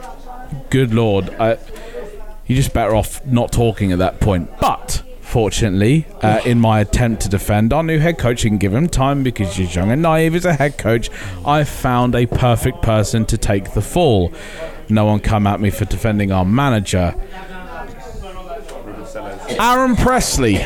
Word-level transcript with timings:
good 0.70 0.94
lord, 0.94 1.30
I, 1.40 1.58
you're 2.48 2.58
just 2.58 2.74
better 2.74 2.96
off 2.96 3.26
not 3.26 3.52
talking 3.52 3.92
at 3.92 4.00
that 4.00 4.20
point. 4.20 4.50
But 4.60 5.02
fortunately, 5.36 6.08
uh, 6.22 6.40
in 6.46 6.62
my 6.62 6.80
attempt 6.80 7.22
to 7.22 7.28
defend 7.28 7.74
our 7.74 7.84
new 7.84 8.00
head 8.00 8.18
coach 8.18 8.46
and 8.46 8.58
give 8.58 8.74
him 8.74 8.88
time 8.88 9.22
because 9.22 9.54
he's 9.54 9.76
young 9.76 9.92
and 9.92 10.02
naive 10.02 10.34
as 10.34 10.46
a 10.46 10.54
head 10.54 10.78
coach, 10.78 11.10
I 11.46 11.66
found 11.66 12.16
a 12.16 12.26
perfect 12.26 12.82
person 12.82 13.26
to 13.26 13.38
take 13.38 13.74
the 13.74 13.82
fall. 13.82 14.32
No 14.88 15.04
one 15.04 15.20
come 15.20 15.46
at 15.46 15.60
me 15.60 15.72
for 15.72 15.84
defending 15.84 16.32
our 16.32 16.46
manager. 16.46 17.14
Aaron 19.60 19.98
Pressley. 19.98 20.66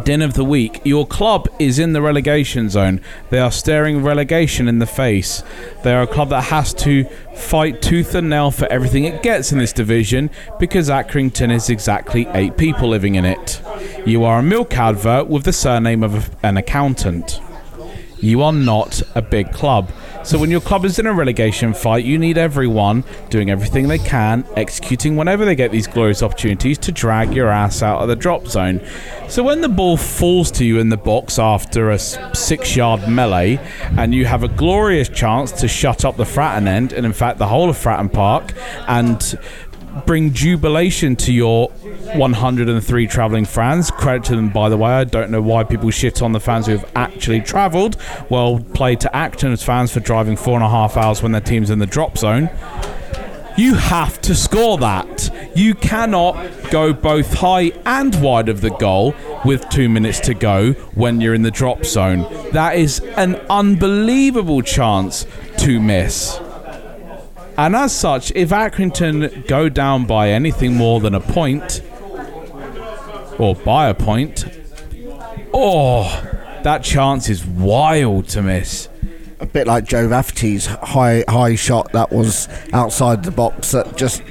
Din 0.00 0.22
of 0.22 0.34
the 0.34 0.44
week. 0.44 0.80
Your 0.84 1.06
club 1.06 1.48
is 1.58 1.78
in 1.78 1.92
the 1.92 2.02
relegation 2.02 2.68
zone. 2.68 3.00
They 3.30 3.38
are 3.38 3.50
staring 3.50 4.02
relegation 4.02 4.68
in 4.68 4.78
the 4.78 4.86
face. 4.86 5.42
They 5.82 5.94
are 5.94 6.02
a 6.02 6.06
club 6.06 6.30
that 6.30 6.44
has 6.44 6.74
to 6.74 7.04
fight 7.34 7.82
tooth 7.82 8.14
and 8.14 8.28
nail 8.30 8.50
for 8.50 8.66
everything 8.66 9.04
it 9.04 9.22
gets 9.22 9.52
in 9.52 9.58
this 9.58 9.72
division 9.72 10.30
because 10.58 10.88
Accrington 10.88 11.52
is 11.52 11.70
exactly 11.70 12.26
eight 12.32 12.56
people 12.56 12.88
living 12.88 13.14
in 13.14 13.24
it. 13.24 13.60
You 14.04 14.24
are 14.24 14.38
a 14.38 14.42
milk 14.42 14.76
advert 14.76 15.28
with 15.28 15.44
the 15.44 15.52
surname 15.52 16.02
of 16.02 16.34
an 16.42 16.56
accountant. 16.56 17.40
You 18.18 18.42
are 18.42 18.52
not 18.52 19.02
a 19.14 19.22
big 19.22 19.52
club. 19.52 19.90
So 20.24 20.38
when 20.38 20.50
your 20.50 20.60
club 20.60 20.84
is 20.84 20.98
in 20.98 21.06
a 21.06 21.12
relegation 21.12 21.72
fight, 21.72 22.04
you 22.04 22.18
need 22.18 22.36
everyone 22.36 23.04
doing 23.30 23.50
everything 23.50 23.86
they 23.86 23.98
can, 23.98 24.44
executing 24.56 25.16
whenever 25.16 25.44
they 25.44 25.54
get 25.54 25.70
these 25.70 25.86
glorious 25.86 26.22
opportunities 26.22 26.78
to 26.78 26.92
drag 26.92 27.32
your 27.32 27.48
ass 27.48 27.82
out 27.82 28.00
of 28.00 28.08
the 28.08 28.16
drop 28.16 28.48
zone. 28.48 28.80
So 29.28 29.44
when 29.44 29.60
the 29.60 29.68
ball 29.68 29.96
falls 29.96 30.50
to 30.52 30.64
you 30.64 30.78
in 30.78 30.88
the 30.88 30.96
box 30.96 31.38
after 31.38 31.90
a 31.90 31.98
six 31.98 32.74
yard 32.74 33.08
melee, 33.08 33.60
and 33.96 34.14
you 34.14 34.24
have 34.24 34.42
a 34.42 34.48
glorious 34.48 35.08
chance 35.08 35.52
to 35.60 35.68
shut 35.68 36.04
up 36.04 36.16
the 36.16 36.24
Fratton 36.24 36.66
end, 36.66 36.92
and 36.92 37.06
in 37.06 37.12
fact 37.12 37.38
the 37.38 37.46
whole 37.46 37.70
of 37.70 37.76
Fratton 37.76 38.12
Park, 38.12 38.52
and 38.88 39.38
bring 40.04 40.32
jubilation 40.32 41.16
to 41.16 41.32
your 41.32 41.68
103 42.14 43.06
travelling 43.06 43.44
fans. 43.44 43.90
Credit 43.90 44.24
to 44.24 44.36
them, 44.36 44.50
by 44.50 44.68
the 44.68 44.76
way. 44.76 44.90
I 44.90 45.04
don't 45.04 45.30
know 45.30 45.42
why 45.42 45.64
people 45.64 45.90
shit 45.90 46.22
on 46.22 46.32
the 46.32 46.40
fans 46.40 46.66
who 46.66 46.72
have 46.72 46.90
actually 46.94 47.40
travelled. 47.40 47.96
Well 48.28 48.60
played 48.74 49.00
to 49.00 49.16
Acton's 49.16 49.62
fans 49.62 49.92
for 49.92 50.00
driving 50.00 50.36
four 50.36 50.54
and 50.54 50.64
a 50.64 50.68
half 50.68 50.96
hours 50.96 51.22
when 51.22 51.32
their 51.32 51.40
team's 51.40 51.70
in 51.70 51.78
the 51.78 51.86
drop 51.86 52.18
zone. 52.18 52.50
You 53.56 53.74
have 53.74 54.20
to 54.22 54.34
score 54.34 54.76
that. 54.78 55.30
You 55.56 55.74
cannot 55.74 56.36
go 56.70 56.92
both 56.92 57.32
high 57.32 57.72
and 57.86 58.14
wide 58.20 58.50
of 58.50 58.60
the 58.60 58.70
goal 58.70 59.14
with 59.46 59.66
two 59.70 59.88
minutes 59.88 60.20
to 60.20 60.34
go 60.34 60.72
when 60.94 61.22
you're 61.22 61.32
in 61.32 61.40
the 61.40 61.50
drop 61.50 61.84
zone. 61.86 62.26
That 62.52 62.76
is 62.76 63.00
an 63.00 63.36
unbelievable 63.48 64.60
chance 64.60 65.26
to 65.58 65.80
miss. 65.80 66.38
And 67.58 67.74
as 67.74 67.94
such, 67.94 68.32
if 68.34 68.50
Accrington 68.50 69.46
go 69.48 69.68
down 69.68 70.06
by 70.06 70.30
anything 70.30 70.74
more 70.74 71.00
than 71.00 71.14
a 71.14 71.20
point, 71.20 71.80
or 73.38 73.54
by 73.54 73.88
a 73.88 73.94
point, 73.94 74.44
oh, 75.54 76.04
that 76.62 76.82
chance 76.82 77.28
is 77.28 77.46
wild 77.46 78.28
to 78.28 78.42
miss. 78.42 78.88
a 79.38 79.46
bit 79.46 79.66
like 79.66 79.84
Joe 79.84 80.06
Rafferty's 80.06 80.66
high 80.66 81.24
high 81.28 81.54
shot 81.54 81.92
that 81.92 82.10
was 82.10 82.48
outside 82.72 83.22
the 83.22 83.30
box 83.30 83.72
that 83.72 83.96
just 83.96 84.22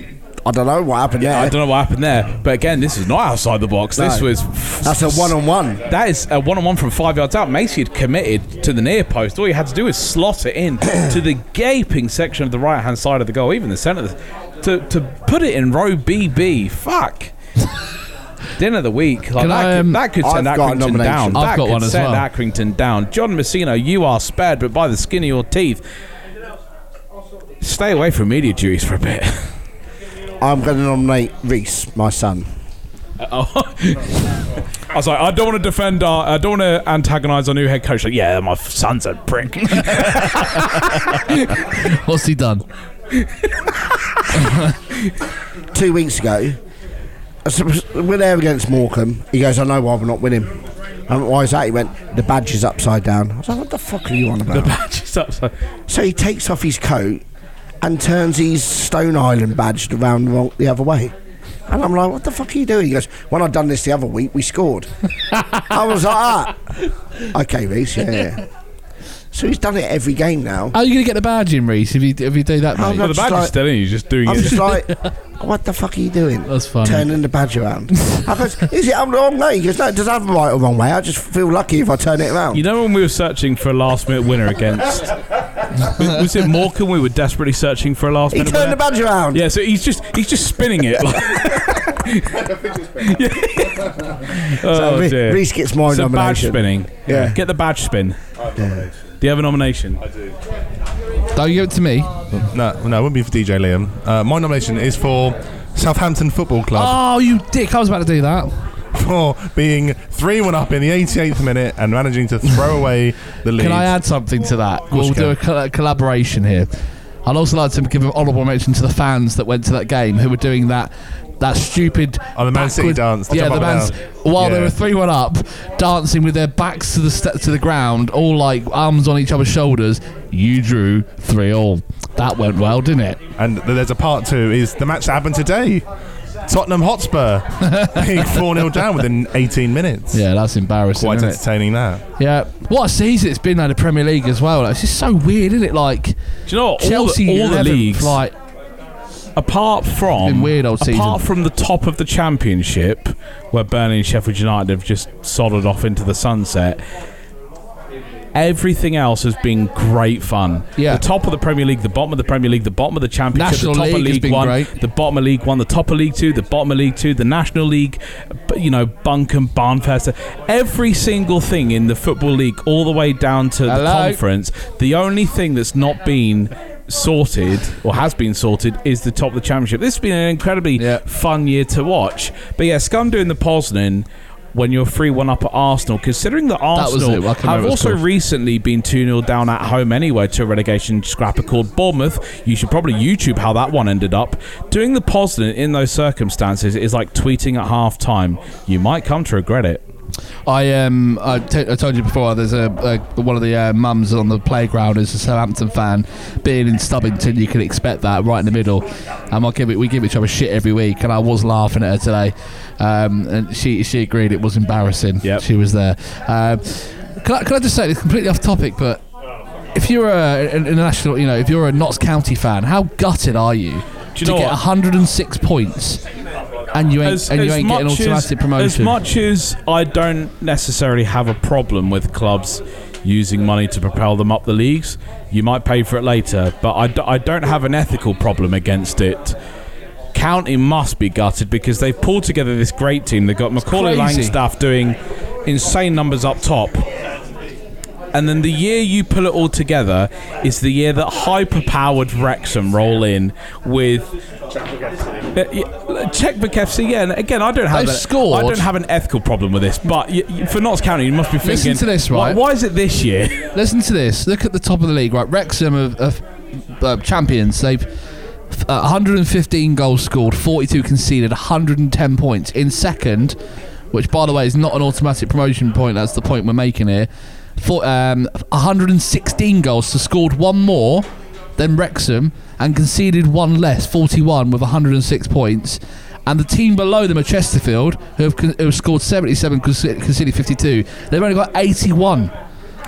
I 0.48 0.52
don't 0.52 0.68
know 0.68 0.84
what 0.84 0.98
happened 0.98 1.24
Yeah, 1.24 1.32
there. 1.32 1.40
I 1.40 1.50
don't 1.50 1.62
know 1.62 1.66
what 1.68 1.88
happened 1.88 2.04
there, 2.04 2.40
but 2.44 2.54
again, 2.54 2.80
this 2.80 2.98
is 2.98 3.08
not 3.08 3.20
outside 3.22 3.62
the 3.62 3.68
box. 3.68 3.96
This 3.98 4.22
was 4.22 4.44
That's 4.84 5.02
a 5.02 5.10
one-on-one. 5.10 5.78
That 5.90 6.08
is 6.10 6.28
a 6.30 6.40
one-on-one 6.40 6.76
from 6.76 6.92
five 6.92 7.18
yards 7.18 7.36
out. 7.36 7.50
Macey 7.50 7.82
had 7.82 7.94
committed 7.96 8.62
to 8.64 8.72
the 8.72 8.82
near 8.82 9.04
post. 9.04 9.40
All 9.40 9.48
you 9.48 9.56
had 9.56 9.66
to 9.68 9.74
do 9.74 9.86
was 9.86 9.98
slot 9.98 10.46
it 10.46 10.56
in 10.56 10.78
to 11.12 11.20
the 11.22 11.36
gaping 11.54 12.10
section 12.10 12.46
of 12.46 12.52
the 12.52 12.60
right-hand 12.60 13.00
side 13.00 13.22
of 13.22 13.28
the 13.28 13.34
goal, 13.34 13.54
even 13.54 13.70
the 13.70 13.78
centre. 13.78 14.16
To 14.62 14.80
to 14.90 15.02
put 15.28 15.42
it 15.42 15.56
in 15.56 15.72
row 15.72 15.96
BB. 15.96 16.70
Fuck. 16.70 17.32
Dinner 18.60 18.78
of 18.78 18.84
the 18.84 18.92
week. 18.92 19.32
Like 19.32 19.42
Can 19.44 19.50
that, 19.50 19.66
I, 19.66 19.72
could, 19.74 19.80
um, 19.80 19.92
that 19.94 20.14
could 20.14 20.26
send 20.26 20.48
I've 20.48 20.58
got 20.58 20.74
a 20.74 20.76
Accrington 20.76 20.80
nomination. 20.80 21.04
down. 21.04 21.26
I've 21.28 21.34
that 21.34 21.58
got 21.58 21.66
could 21.66 21.72
one 21.72 21.84
as 21.84 21.92
send 21.92 22.12
well. 22.12 22.30
Accrington 22.30 22.78
down. 22.78 23.12
John 23.12 23.32
Mousinho, 23.32 23.84
you 23.84 24.04
are 24.06 24.20
spared, 24.20 24.60
but 24.60 24.72
by 24.72 24.88
the 24.88 24.96
skin 24.96 25.24
of 25.24 25.28
your 25.28 25.44
teeth. 25.44 25.82
Stay 27.62 27.92
away 27.92 28.12
from 28.12 28.30
media 28.30 28.54
duties 28.54 28.84
for 28.84 28.94
a 28.96 29.00
bit. 29.00 29.24
I'm 30.42 30.62
going 30.62 30.78
to 30.78 30.84
nominate 30.84 31.32
Reese, 31.44 31.96
my 31.96 32.10
son. 32.10 32.46
Oh. 33.20 33.50
I 34.90 34.96
was 34.96 35.08
like, 35.08 35.20
I 35.20 35.32
don't 35.32 35.48
want 35.48 35.58
to 35.58 35.64
defend 35.64 36.04
our, 36.04 36.28
I 36.28 36.38
don't 36.38 36.60
want 36.60 36.62
to 36.62 36.90
antagonise 36.90 37.48
our 37.48 37.56
new 37.56 37.68
head 37.68 37.84
coach. 37.84 38.04
Like, 38.04 38.14
yeah, 38.14 38.40
my 38.40 38.56
son's 38.56 39.06
a 39.06 39.16
prick. 39.16 39.56
What's 42.06 42.26
he 42.26 42.36
done? 42.36 42.62
Two 45.74 45.94
weeks 45.94 46.20
ago, 46.20 46.54
we're 47.94 48.18
there 48.18 48.38
against 48.38 48.70
Morecambe. 48.70 49.24
He 49.32 49.42
goes, 49.42 49.60
I 49.60 49.64
know 49.64 49.82
why 49.82 49.96
we're 49.96 50.06
not 50.06 50.22
winning. 50.22 50.44
And 51.08 51.28
why 51.28 51.44
is 51.44 51.52
that? 51.52 51.66
He 51.66 51.72
went, 51.72 52.16
the 52.16 52.24
badge 52.24 52.54
is 52.54 52.64
upside 52.64 53.04
down. 53.04 53.32
I 53.32 53.38
was 53.38 53.50
like, 53.50 53.60
what 53.60 53.70
the 53.70 53.78
fuck 53.78 54.10
are 54.10 54.16
you 54.16 54.32
on 54.32 54.42
about? 54.42 54.56
the 54.56 54.62
badge 54.62 55.04
is 55.04 55.18
upside. 55.18 55.52
So 55.88 56.04
he 56.04 56.12
takes 56.12 56.50
off 56.50 56.64
his 56.64 56.80
coat 56.80 57.22
and 57.86 58.02
turns 58.02 58.38
his 58.38 58.64
Stone 58.64 59.16
Island 59.16 59.56
badge 59.56 59.94
around 59.94 60.30
wrong- 60.34 60.52
the 60.58 60.68
other 60.68 60.82
way. 60.82 61.14
And 61.68 61.84
I'm 61.84 61.94
like, 61.94 62.10
what 62.12 62.24
the 62.24 62.32
fuck 62.32 62.56
are 62.56 62.58
you 62.58 62.66
doing? 62.66 62.88
He 62.88 62.94
goes, 62.94 63.06
when 63.30 63.44
I 63.44 63.48
done 63.48 63.68
this 63.68 63.84
the 63.84 63.92
other 63.92 64.08
week, 64.08 64.34
we 64.34 64.42
scored. 64.42 64.88
I 65.32 65.86
was 65.88 66.04
like, 66.04 66.16
ah. 66.16 66.58
Okay, 67.36 67.68
Reese, 67.68 67.98
yeah, 67.98 68.10
yeah. 68.12 68.48
So 69.36 69.48
he's 69.48 69.58
done 69.60 69.76
it 69.76 69.84
every 69.84 70.14
game 70.14 70.44
now. 70.46 70.70
How 70.70 70.80
are 70.80 70.86
you 70.86 70.94
going 70.94 71.04
to 71.04 71.08
get 71.10 71.16
the 71.16 71.22
badge 71.22 71.54
in, 71.54 71.68
Reese, 71.68 71.94
if 71.94 72.02
you, 72.02 72.16
if 72.18 72.38
you 72.38 72.44
do 72.46 72.62
that, 72.62 72.80
I'm 72.80 72.92
mate? 72.92 72.98
not 72.98 72.98
Well, 73.00 73.08
the 73.10 73.14
badge 73.16 73.32
like- 73.32 73.42
is 73.44 73.48
still 73.50 73.68
in. 73.68 73.76
You're 73.80 73.88
just 73.90 74.08
doing 74.08 74.30
I'm 74.30 74.38
it. 74.38 74.44
just 74.44 74.56
like, 74.58 74.88
what 75.44 75.66
the 75.66 75.74
fuck 75.74 75.98
are 75.98 76.00
you 76.00 76.10
doing? 76.10 76.42
That's 76.44 76.66
funny. 76.66 76.90
Turning 76.90 77.22
the 77.22 77.28
badge 77.28 77.58
around. 77.58 77.92
I 78.28 78.36
goes, 78.38 78.56
is 78.72 78.88
it 78.88 78.96
the 78.96 79.06
wrong 79.12 79.38
way? 79.38 79.60
He 79.60 79.66
goes, 79.66 79.78
no, 79.78 79.90
it 79.90 79.96
doesn't 79.98 80.12
have 80.14 80.26
the 80.26 80.32
right 80.32 80.52
or 80.54 80.58
wrong 80.58 80.78
way. 80.78 80.90
I 80.94 81.02
just 81.02 81.18
feel 81.20 81.52
lucky 81.52 81.82
if 81.82 81.90
I 81.90 81.98
turn 81.98 82.22
it 82.22 82.32
around. 82.32 82.56
You 82.56 82.64
know 82.64 82.82
when 82.82 82.94
we 82.94 83.02
were 83.02 83.10
searching 83.10 83.58
for 83.58 83.72
a 83.72 83.74
last 83.74 84.08
minute 84.08 84.26
winner 84.26 84.48
against 84.48 85.02
was, 85.02 86.00
was 86.00 86.36
it 86.38 86.48
Morecambe? 86.48 86.88
We 86.90 87.02
were 87.02 87.10
desperately 87.10 87.52
searching 87.52 87.94
for 87.94 88.08
a 88.08 88.14
last 88.14 88.34
minute. 88.34 88.48
he 88.48 88.54
minute 88.54 88.68
turned 88.70 88.80
the 88.80 88.86
winner. 88.86 88.92
badge 88.98 89.02
around. 89.02 89.36
Yeah, 89.36 89.50
so 89.50 89.60
he's 89.62 89.84
just 89.84 90.02
he's 90.16 90.30
just 90.30 90.48
spinning 90.48 90.86
it. 90.86 90.96
Like, 92.06 92.24
oh 94.64 94.98
Re- 95.00 95.10
dear. 95.10 95.34
Reese 95.34 95.52
gets 95.52 95.76
my 95.76 95.94
so 95.94 96.08
badge 96.08 96.44
nomination. 96.44 96.52
spinning. 96.52 96.86
Yeah. 97.08 97.34
Get 97.34 97.48
the 97.48 97.54
badge 97.54 97.82
spin. 97.82 98.16
Do 99.20 99.28
you 99.28 99.30
have 99.30 99.40
a 99.40 99.42
nomination? 99.42 99.98
I 99.98 100.08
do. 100.08 100.34
Don't 101.36 101.50
you 101.50 101.56
give 101.56 101.64
it 101.66 101.72
to 101.72 101.82
me. 101.82 101.98
No, 102.54 102.74
no, 102.86 103.00
it 103.00 103.02
wouldn't 103.04 103.14
be 103.14 103.24
for 103.24 103.32
DJ 103.32 103.60
Liam. 103.60 103.90
Uh, 104.08 104.24
my 104.24 104.40
nomination 104.40 104.78
is 104.78 104.96
for 104.96 105.32
Southampton 105.76 106.30
Football 106.30 106.64
Club 106.64 106.84
Oh, 106.88 107.20
you 107.20 107.40
dick. 107.52 107.74
I 107.74 107.80
was 107.80 107.90
about 107.90 108.00
to 108.00 108.06
do 108.06 108.22
that. 108.22 108.50
for 109.06 109.36
being 109.56 109.94
3 109.94 110.42
1 110.42 110.56
up 110.56 110.72
in 110.72 110.82
the 110.82 110.90
88th 110.90 111.44
minute 111.44 111.76
and 111.78 111.92
managing 111.92 112.28
to 112.28 112.40
throw 112.40 112.78
away 112.80 113.14
the 113.44 113.52
lead. 113.52 113.64
Can 113.64 113.72
I 113.72 113.86
add 113.86 114.06
something 114.06 114.42
to 114.44 114.58
that? 114.58 114.80
course 114.82 114.92
We'll 114.92 115.08
you 115.10 115.14
do 115.16 115.30
a 115.32 115.36
can. 115.36 115.46
col- 115.46 115.70
collaboration 115.70 116.44
here. 116.44 116.68
I'd 117.26 117.36
also 117.36 117.58
like 117.58 117.72
to 117.74 117.82
give 117.82 118.04
an 118.04 118.12
honourable 118.12 118.46
mention 118.46 118.74
to 118.74 118.82
the 118.84 118.94
fans 118.94 119.36
that 119.38 119.46
went 119.46 119.64
to 119.66 119.72
that 119.74 119.88
game 119.88 120.18
who 120.18 120.30
were 120.30 120.38
doing 120.38 120.68
that 120.68 120.92
that 121.40 121.58
stupid 121.58 122.18
Oh, 122.38 122.46
the 122.46 122.52
Man 122.52 122.70
City 122.70 122.94
dance, 122.94 123.30
yeah, 123.34 123.44
the 123.44 123.48
up 123.48 123.54
and 123.54 123.62
man's 123.62 123.92
down. 123.92 124.00
while 124.24 124.50
they 124.50 124.60
were 124.62 124.70
three 124.70 124.94
one 124.94 125.10
up, 125.10 125.38
dancing 125.78 126.24
with 126.24 126.34
their 126.34 126.48
backs 126.48 126.94
to 126.96 127.02
the 127.02 127.12
st- 127.12 127.42
to 127.42 127.52
the 127.52 127.60
ground, 127.60 128.10
all 128.10 128.38
like 128.38 128.64
arms 128.72 129.08
on 129.08 129.20
each 129.20 129.32
other's 129.32 129.48
shoulders. 129.48 130.00
You 130.32 130.62
drew 130.62 131.02
three 131.18 131.54
all. 131.54 131.82
That 132.16 132.38
went 132.38 132.58
well, 132.58 132.82
didn't 132.82 133.02
it? 133.02 133.18
And 133.38 133.58
there's 133.58 133.92
a 133.92 133.96
part 133.96 134.26
two 134.26 134.52
is 134.52 134.74
the 134.76 134.86
match 134.86 135.06
that 135.08 135.14
happened 135.14 135.36
today. 135.36 135.82
Tottenham 136.50 136.82
Hotspur 136.82 137.40
being 138.06 138.24
4 138.24 138.56
0 138.56 138.70
down 138.70 138.96
within 138.96 139.28
18 139.34 139.74
minutes. 139.74 140.14
Yeah, 140.16 140.36
that's 140.36 140.56
embarrassing. 140.58 141.08
Quite 141.08 141.18
isn't 141.18 141.30
it? 141.30 141.32
entertaining 141.34 141.74
that. 141.74 142.02
Yeah, 142.22 142.44
what 142.70 142.86
a 142.86 142.90
season 142.90 143.30
it's 143.32 143.40
been 143.40 143.60
in 143.60 143.70
the 143.70 143.76
Premier 143.76 144.04
League 144.04 144.28
as 144.28 144.42
well. 144.42 144.62
Like, 144.62 144.72
it's 144.72 144.82
just 144.82 145.00
so 145.00 145.14
weird, 145.14 145.54
isn't 145.54 145.68
it? 145.68 145.74
Like 145.74 146.04
Do 146.04 146.14
you 146.48 146.58
know 146.58 146.72
what? 146.74 146.82
Chelsea, 146.82 147.30
all 147.30 147.50
the, 147.50 147.58
all 147.58 147.64
the 147.64 147.70
leagues, 147.72 148.04
like 148.04 148.34
apart 149.38 149.86
from 149.86 150.42
weird 150.42 150.66
old 150.66 150.80
season. 150.80 150.96
apart 150.96 151.22
from 151.22 151.44
the 151.44 151.50
top 151.50 151.88
of 151.88 151.98
the 151.98 152.06
championship, 152.06 153.08
where 153.52 153.64
Burnley 153.64 153.98
and 153.98 154.06
Sheffield 154.06 154.40
United 154.40 154.70
have 154.70 154.84
just 154.86 155.10
sodded 155.22 155.66
off 155.66 155.84
into 155.86 156.04
the 156.04 156.16
sunset. 156.16 156.80
Everything 158.34 158.98
else 158.98 159.24
has 159.24 159.34
been 159.38 159.68
great 159.68 160.22
fun. 160.22 160.64
Yeah. 160.76 160.98
The 160.98 161.04
top 161.08 161.24
of 161.24 161.32
the 161.32 161.38
Premier 161.38 161.66
League, 161.66 161.80
the 161.80 161.88
bottom 161.88 162.12
of 162.12 162.18
the 162.18 162.26
Premier 162.26 162.50
League, 162.50 162.66
the 162.66 162.72
bottom 162.72 162.98
of 162.98 163.02
the 163.02 163.08
Championship, 163.08 163.54
National 163.54 163.74
the 163.76 163.80
top 163.80 163.86
League 163.86 163.96
of 163.96 164.02
has 164.02 164.12
League 164.12 164.22
been 164.24 164.32
One, 164.34 164.48
great. 164.50 164.82
the 164.82 164.90
bottom 164.90 165.18
of 165.18 165.24
League 165.24 165.46
One, 165.46 165.58
the 165.58 165.64
top 165.64 165.90
of 165.90 165.98
League 165.98 166.16
Two, 166.16 166.34
the 166.34 166.42
bottom 166.42 166.70
of 166.70 166.78
League 166.78 166.98
Two, 166.98 167.14
the 167.14 167.24
National 167.24 167.66
League, 167.66 168.02
you 168.58 168.70
know, 168.70 168.86
Bunkum, 168.88 169.48
Barnfest, 169.48 170.14
every 170.50 170.94
single 170.94 171.40
thing 171.40 171.72
in 171.72 171.88
the 171.88 171.96
Football 171.96 172.32
League, 172.34 172.60
all 172.66 172.84
the 172.84 172.92
way 172.92 173.14
down 173.14 173.50
to 173.52 173.64
the 173.68 173.86
conference. 173.86 174.52
The 174.80 174.96
only 174.96 175.26
thing 175.26 175.54
that's 175.54 175.74
not 175.74 176.04
been 176.06 176.50
sorted 176.88 177.60
or 177.84 177.96
has 177.96 178.14
been 178.14 178.34
sorted 178.34 178.78
is 178.86 179.02
the 179.02 179.12
top 179.12 179.30
of 179.30 179.36
the 179.36 179.42
championship. 179.42 179.82
This 179.82 179.96
has 179.96 180.02
been 180.02 180.12
an 180.14 180.30
incredibly 180.30 180.78
Yeah. 180.78 181.00
fun 181.06 181.48
year 181.48 181.66
to 181.66 181.84
watch. 181.84 182.32
But 182.58 182.66
yeah, 182.68 182.78
Scum 182.78 183.10
doing 183.10 183.28
the 183.28 183.36
Poznan 183.36 184.06
when 184.54 184.72
you're 184.72 184.86
3 184.86 185.10
1 185.10 185.30
up 185.30 185.44
at 185.44 185.50
Arsenal, 185.52 186.00
considering 186.00 186.48
that 186.48 186.60
Arsenal 186.62 187.26
it, 187.26 187.46
i've 187.46 187.66
also 187.66 187.94
recently 187.94 188.58
been 188.58 188.82
2 188.82 189.04
0 189.06 189.22
down 189.22 189.50
at 189.50 189.64
home 189.64 189.92
anyway 189.92 190.28
to 190.28 190.44
a 190.44 190.46
relegation 190.46 191.04
scrapper 191.04 191.44
called 191.44 191.76
Bournemouth. 191.76 192.44
You 192.48 192.56
should 192.56 192.72
probably 192.72 192.94
YouTube 192.94 193.38
how 193.38 193.52
that 193.54 193.72
one 193.72 193.90
ended 193.90 194.14
up. 194.14 194.38
Doing 194.70 194.94
the 194.94 195.02
Poznan 195.02 195.54
in 195.56 195.74
those 195.74 195.92
circumstances 195.92 196.76
is 196.78 196.94
like 196.94 197.14
tweeting 197.14 197.60
at 197.60 197.68
half 197.68 197.98
time. 197.98 198.38
You 198.66 198.80
might 198.80 199.04
come 199.04 199.24
to 199.26 199.36
regret 199.36 199.66
it. 199.66 199.82
I 200.48 200.74
um 200.74 201.18
I, 201.22 201.40
t- 201.40 201.66
I 201.70 201.76
told 201.76 201.96
you 201.96 202.04
before. 202.04 202.36
There's 202.36 202.54
a, 202.54 202.66
a 203.18 203.22
one 203.22 203.36
of 203.36 203.42
the 203.42 203.56
uh, 203.56 203.74
mums 203.74 204.14
on 204.14 204.30
the 204.30 204.40
playground 204.40 204.98
is 204.98 205.14
a 205.14 205.20
Southampton 205.20 205.70
fan. 205.70 206.06
Being 206.44 206.68
in 206.68 206.76
Stubbington, 206.76 207.36
you 207.36 207.48
can 207.48 207.62
expect 207.62 208.02
that 208.02 208.24
right 208.24 208.40
in 208.40 208.46
the 208.46 208.52
middle. 208.52 208.84
And 209.32 209.46
I 209.46 209.52
give 209.52 209.70
it 209.70 209.80
we 209.80 209.88
give 209.88 210.06
each 210.06 210.16
other 210.16 210.28
shit 210.28 210.52
every 210.52 210.74
week. 210.74 211.04
And 211.04 211.12
I 211.12 211.20
was 211.20 211.44
laughing 211.44 211.84
at 211.84 211.92
her 211.92 211.98
today, 211.98 212.34
um, 212.80 213.28
and 213.28 213.56
she 213.56 213.84
she 213.84 214.02
agreed 214.02 214.32
it 214.32 214.42
was 214.42 214.58
embarrassing. 214.58 215.22
Yep. 215.24 215.42
she 215.42 215.56
was 215.56 215.74
there. 215.74 215.96
Um, 216.28 216.60
can 217.24 217.36
I, 217.36 217.44
can 217.44 217.54
I 217.54 217.60
just 217.60 217.76
say 217.76 217.90
it's 217.90 218.00
completely 218.00 218.30
off 218.30 218.40
topic, 218.40 218.76
but 218.78 219.02
if 219.76 219.90
you're 219.90 220.10
a, 220.10 220.48
an 220.48 220.68
international, 220.68 221.18
you 221.18 221.28
know, 221.28 221.38
if 221.38 221.50
you're 221.50 221.68
a 221.68 221.72
Notts 221.72 221.98
County 221.98 222.36
fan, 222.36 222.64
how 222.64 222.84
gutted 222.84 223.36
are 223.36 223.54
you, 223.54 223.72
you 223.72 223.82
to 224.14 224.26
get 224.26 224.34
what? 224.34 224.52
106 224.52 225.38
points 225.40 226.06
and 226.76 226.94
you 226.94 227.02
ain't 227.02 227.30
and 227.30 227.44
you 227.44 227.52
ain't 227.52 227.68
getting 227.68 227.88
automatic 227.88 228.32
as, 228.38 228.42
promotion? 228.42 228.66
As 228.66 228.80
much 228.80 229.18
as 229.18 229.56
I 229.68 229.84
don't 229.84 230.30
necessarily 230.42 231.04
have 231.04 231.28
a 231.28 231.34
problem 231.34 231.90
with 231.90 232.14
clubs 232.14 232.62
using 233.04 233.46
money 233.46 233.68
to 233.68 233.80
propel 233.80 234.16
them 234.16 234.32
up 234.32 234.46
the 234.46 234.54
leagues, 234.54 234.98
you 235.32 235.44
might 235.44 235.64
pay 235.64 235.84
for 235.84 235.98
it 235.98 236.02
later, 236.02 236.54
but 236.62 236.76
I, 236.76 236.88
d- 236.88 237.02
I 237.06 237.18
don't 237.18 237.44
have 237.44 237.64
an 237.64 237.76
ethical 237.76 238.16
problem 238.16 238.54
against 238.54 239.00
it. 239.00 239.36
County 240.16 240.58
must 240.58 240.98
be 240.98 241.10
gutted 241.10 241.50
because 241.50 241.80
they've 241.80 242.00
pulled 242.00 242.24
together 242.24 242.56
this 242.56 242.72
great 242.72 243.06
team. 243.06 243.26
They've 243.26 243.38
got 243.38 243.52
Macaulay. 243.52 243.96
Langstaff 243.96 244.58
doing 244.60 244.96
insane 245.46 245.94
numbers 245.94 246.26
up 246.26 246.42
top. 246.42 246.70
And 248.16 248.30
then 248.30 248.42
the 248.42 248.52
year 248.52 248.80
you 248.82 249.04
pull 249.04 249.26
it 249.26 249.34
all 249.34 249.50
together 249.50 250.10
is 250.44 250.62
the 250.62 250.70
year 250.72 250.94
that 250.94 251.08
hyper-powered 251.10 252.14
Wrexham 252.14 252.74
roll 252.74 253.04
in 253.04 253.34
with 253.66 254.02
yeah, 255.36 256.10
Checkbook 256.14 256.54
FC. 256.54 256.90
Yeah, 256.90 257.04
and 257.04 257.12
again, 257.12 257.42
I 257.42 257.52
don't 257.52 257.68
have 257.68 257.80
They've 257.86 257.90
a- 257.90 257.98
scored. 257.98 258.44
I 258.44 258.48
don't 258.48 258.60
have 258.60 258.76
an 258.76 258.86
ethical 258.90 259.20
problem 259.20 259.52
with 259.52 259.62
this, 259.62 259.78
but 259.80 260.10
y- 260.10 260.24
y- 260.30 260.46
for 260.46 260.62
Notts 260.62 260.82
County, 260.82 261.06
you 261.06 261.12
must 261.12 261.32
be 261.32 261.38
Listen 261.40 261.58
thinking, 261.58 261.78
to 261.80 261.86
this, 261.86 262.10
"Why- 262.10 262.28
right? 262.30 262.36
Why, 262.36 262.52
is 262.52 262.64
it 262.64 262.74
this 262.74 263.04
year? 263.04 263.28
Listen 263.56 263.82
to 263.82 263.94
this. 263.94 264.28
Look 264.28 264.46
at 264.46 264.54
the 264.54 264.60
top 264.60 264.82
of 264.82 264.88
the 264.88 264.94
league, 264.94 265.14
right? 265.14 265.30
Wrexham 265.30 265.76
are, 265.76 265.96
are 266.02 266.14
uh, 266.82 266.98
champions. 266.98 267.60
They've 267.62 267.84
uh, 268.70 268.80
115 268.82 269.76
goals 269.76 270.04
scored, 270.04 270.36
42 270.36 270.84
conceded, 270.84 271.32
110 271.32 272.18
points. 272.18 272.52
In 272.52 272.72
second, 272.72 273.34
which 273.92 274.10
by 274.10 274.26
the 274.26 274.32
way 274.34 274.46
is 274.48 274.56
not 274.56 274.74
an 274.74 274.82
automatic 274.82 275.28
promotion 275.30 275.74
point. 275.74 275.96
That's 275.96 276.14
the 276.14 276.22
point 276.22 276.46
we're 276.46 276.54
making 276.54 276.88
here. 276.88 277.08
For 277.58 277.86
um, 277.86 278.28
116 278.52 279.62
goals, 279.62 279.88
so 279.88 279.98
scored 279.98 280.34
one 280.34 280.62
more 280.62 281.02
than 281.58 281.76
Wrexham 281.76 282.32
and 282.60 282.76
conceded 282.76 283.28
one 283.28 283.60
less, 283.60 283.86
41 283.92 284.52
with 284.52 284.62
106 284.62 285.28
points. 285.28 285.80
And 286.28 286.40
the 286.40 286.44
team 286.44 286.76
below 286.76 287.08
them 287.08 287.18
are 287.18 287.24
Chesterfield, 287.24 287.96
who 288.18 288.24
have, 288.24 288.36
con- 288.36 288.56
who 288.58 288.66
have 288.66 288.76
scored 288.76 289.02
77, 289.02 289.62
conce- 289.62 290.02
conceded 290.04 290.34
52. 290.36 290.84
They've 291.12 291.22
only 291.22 291.36
got 291.36 291.52
81. 291.56 292.32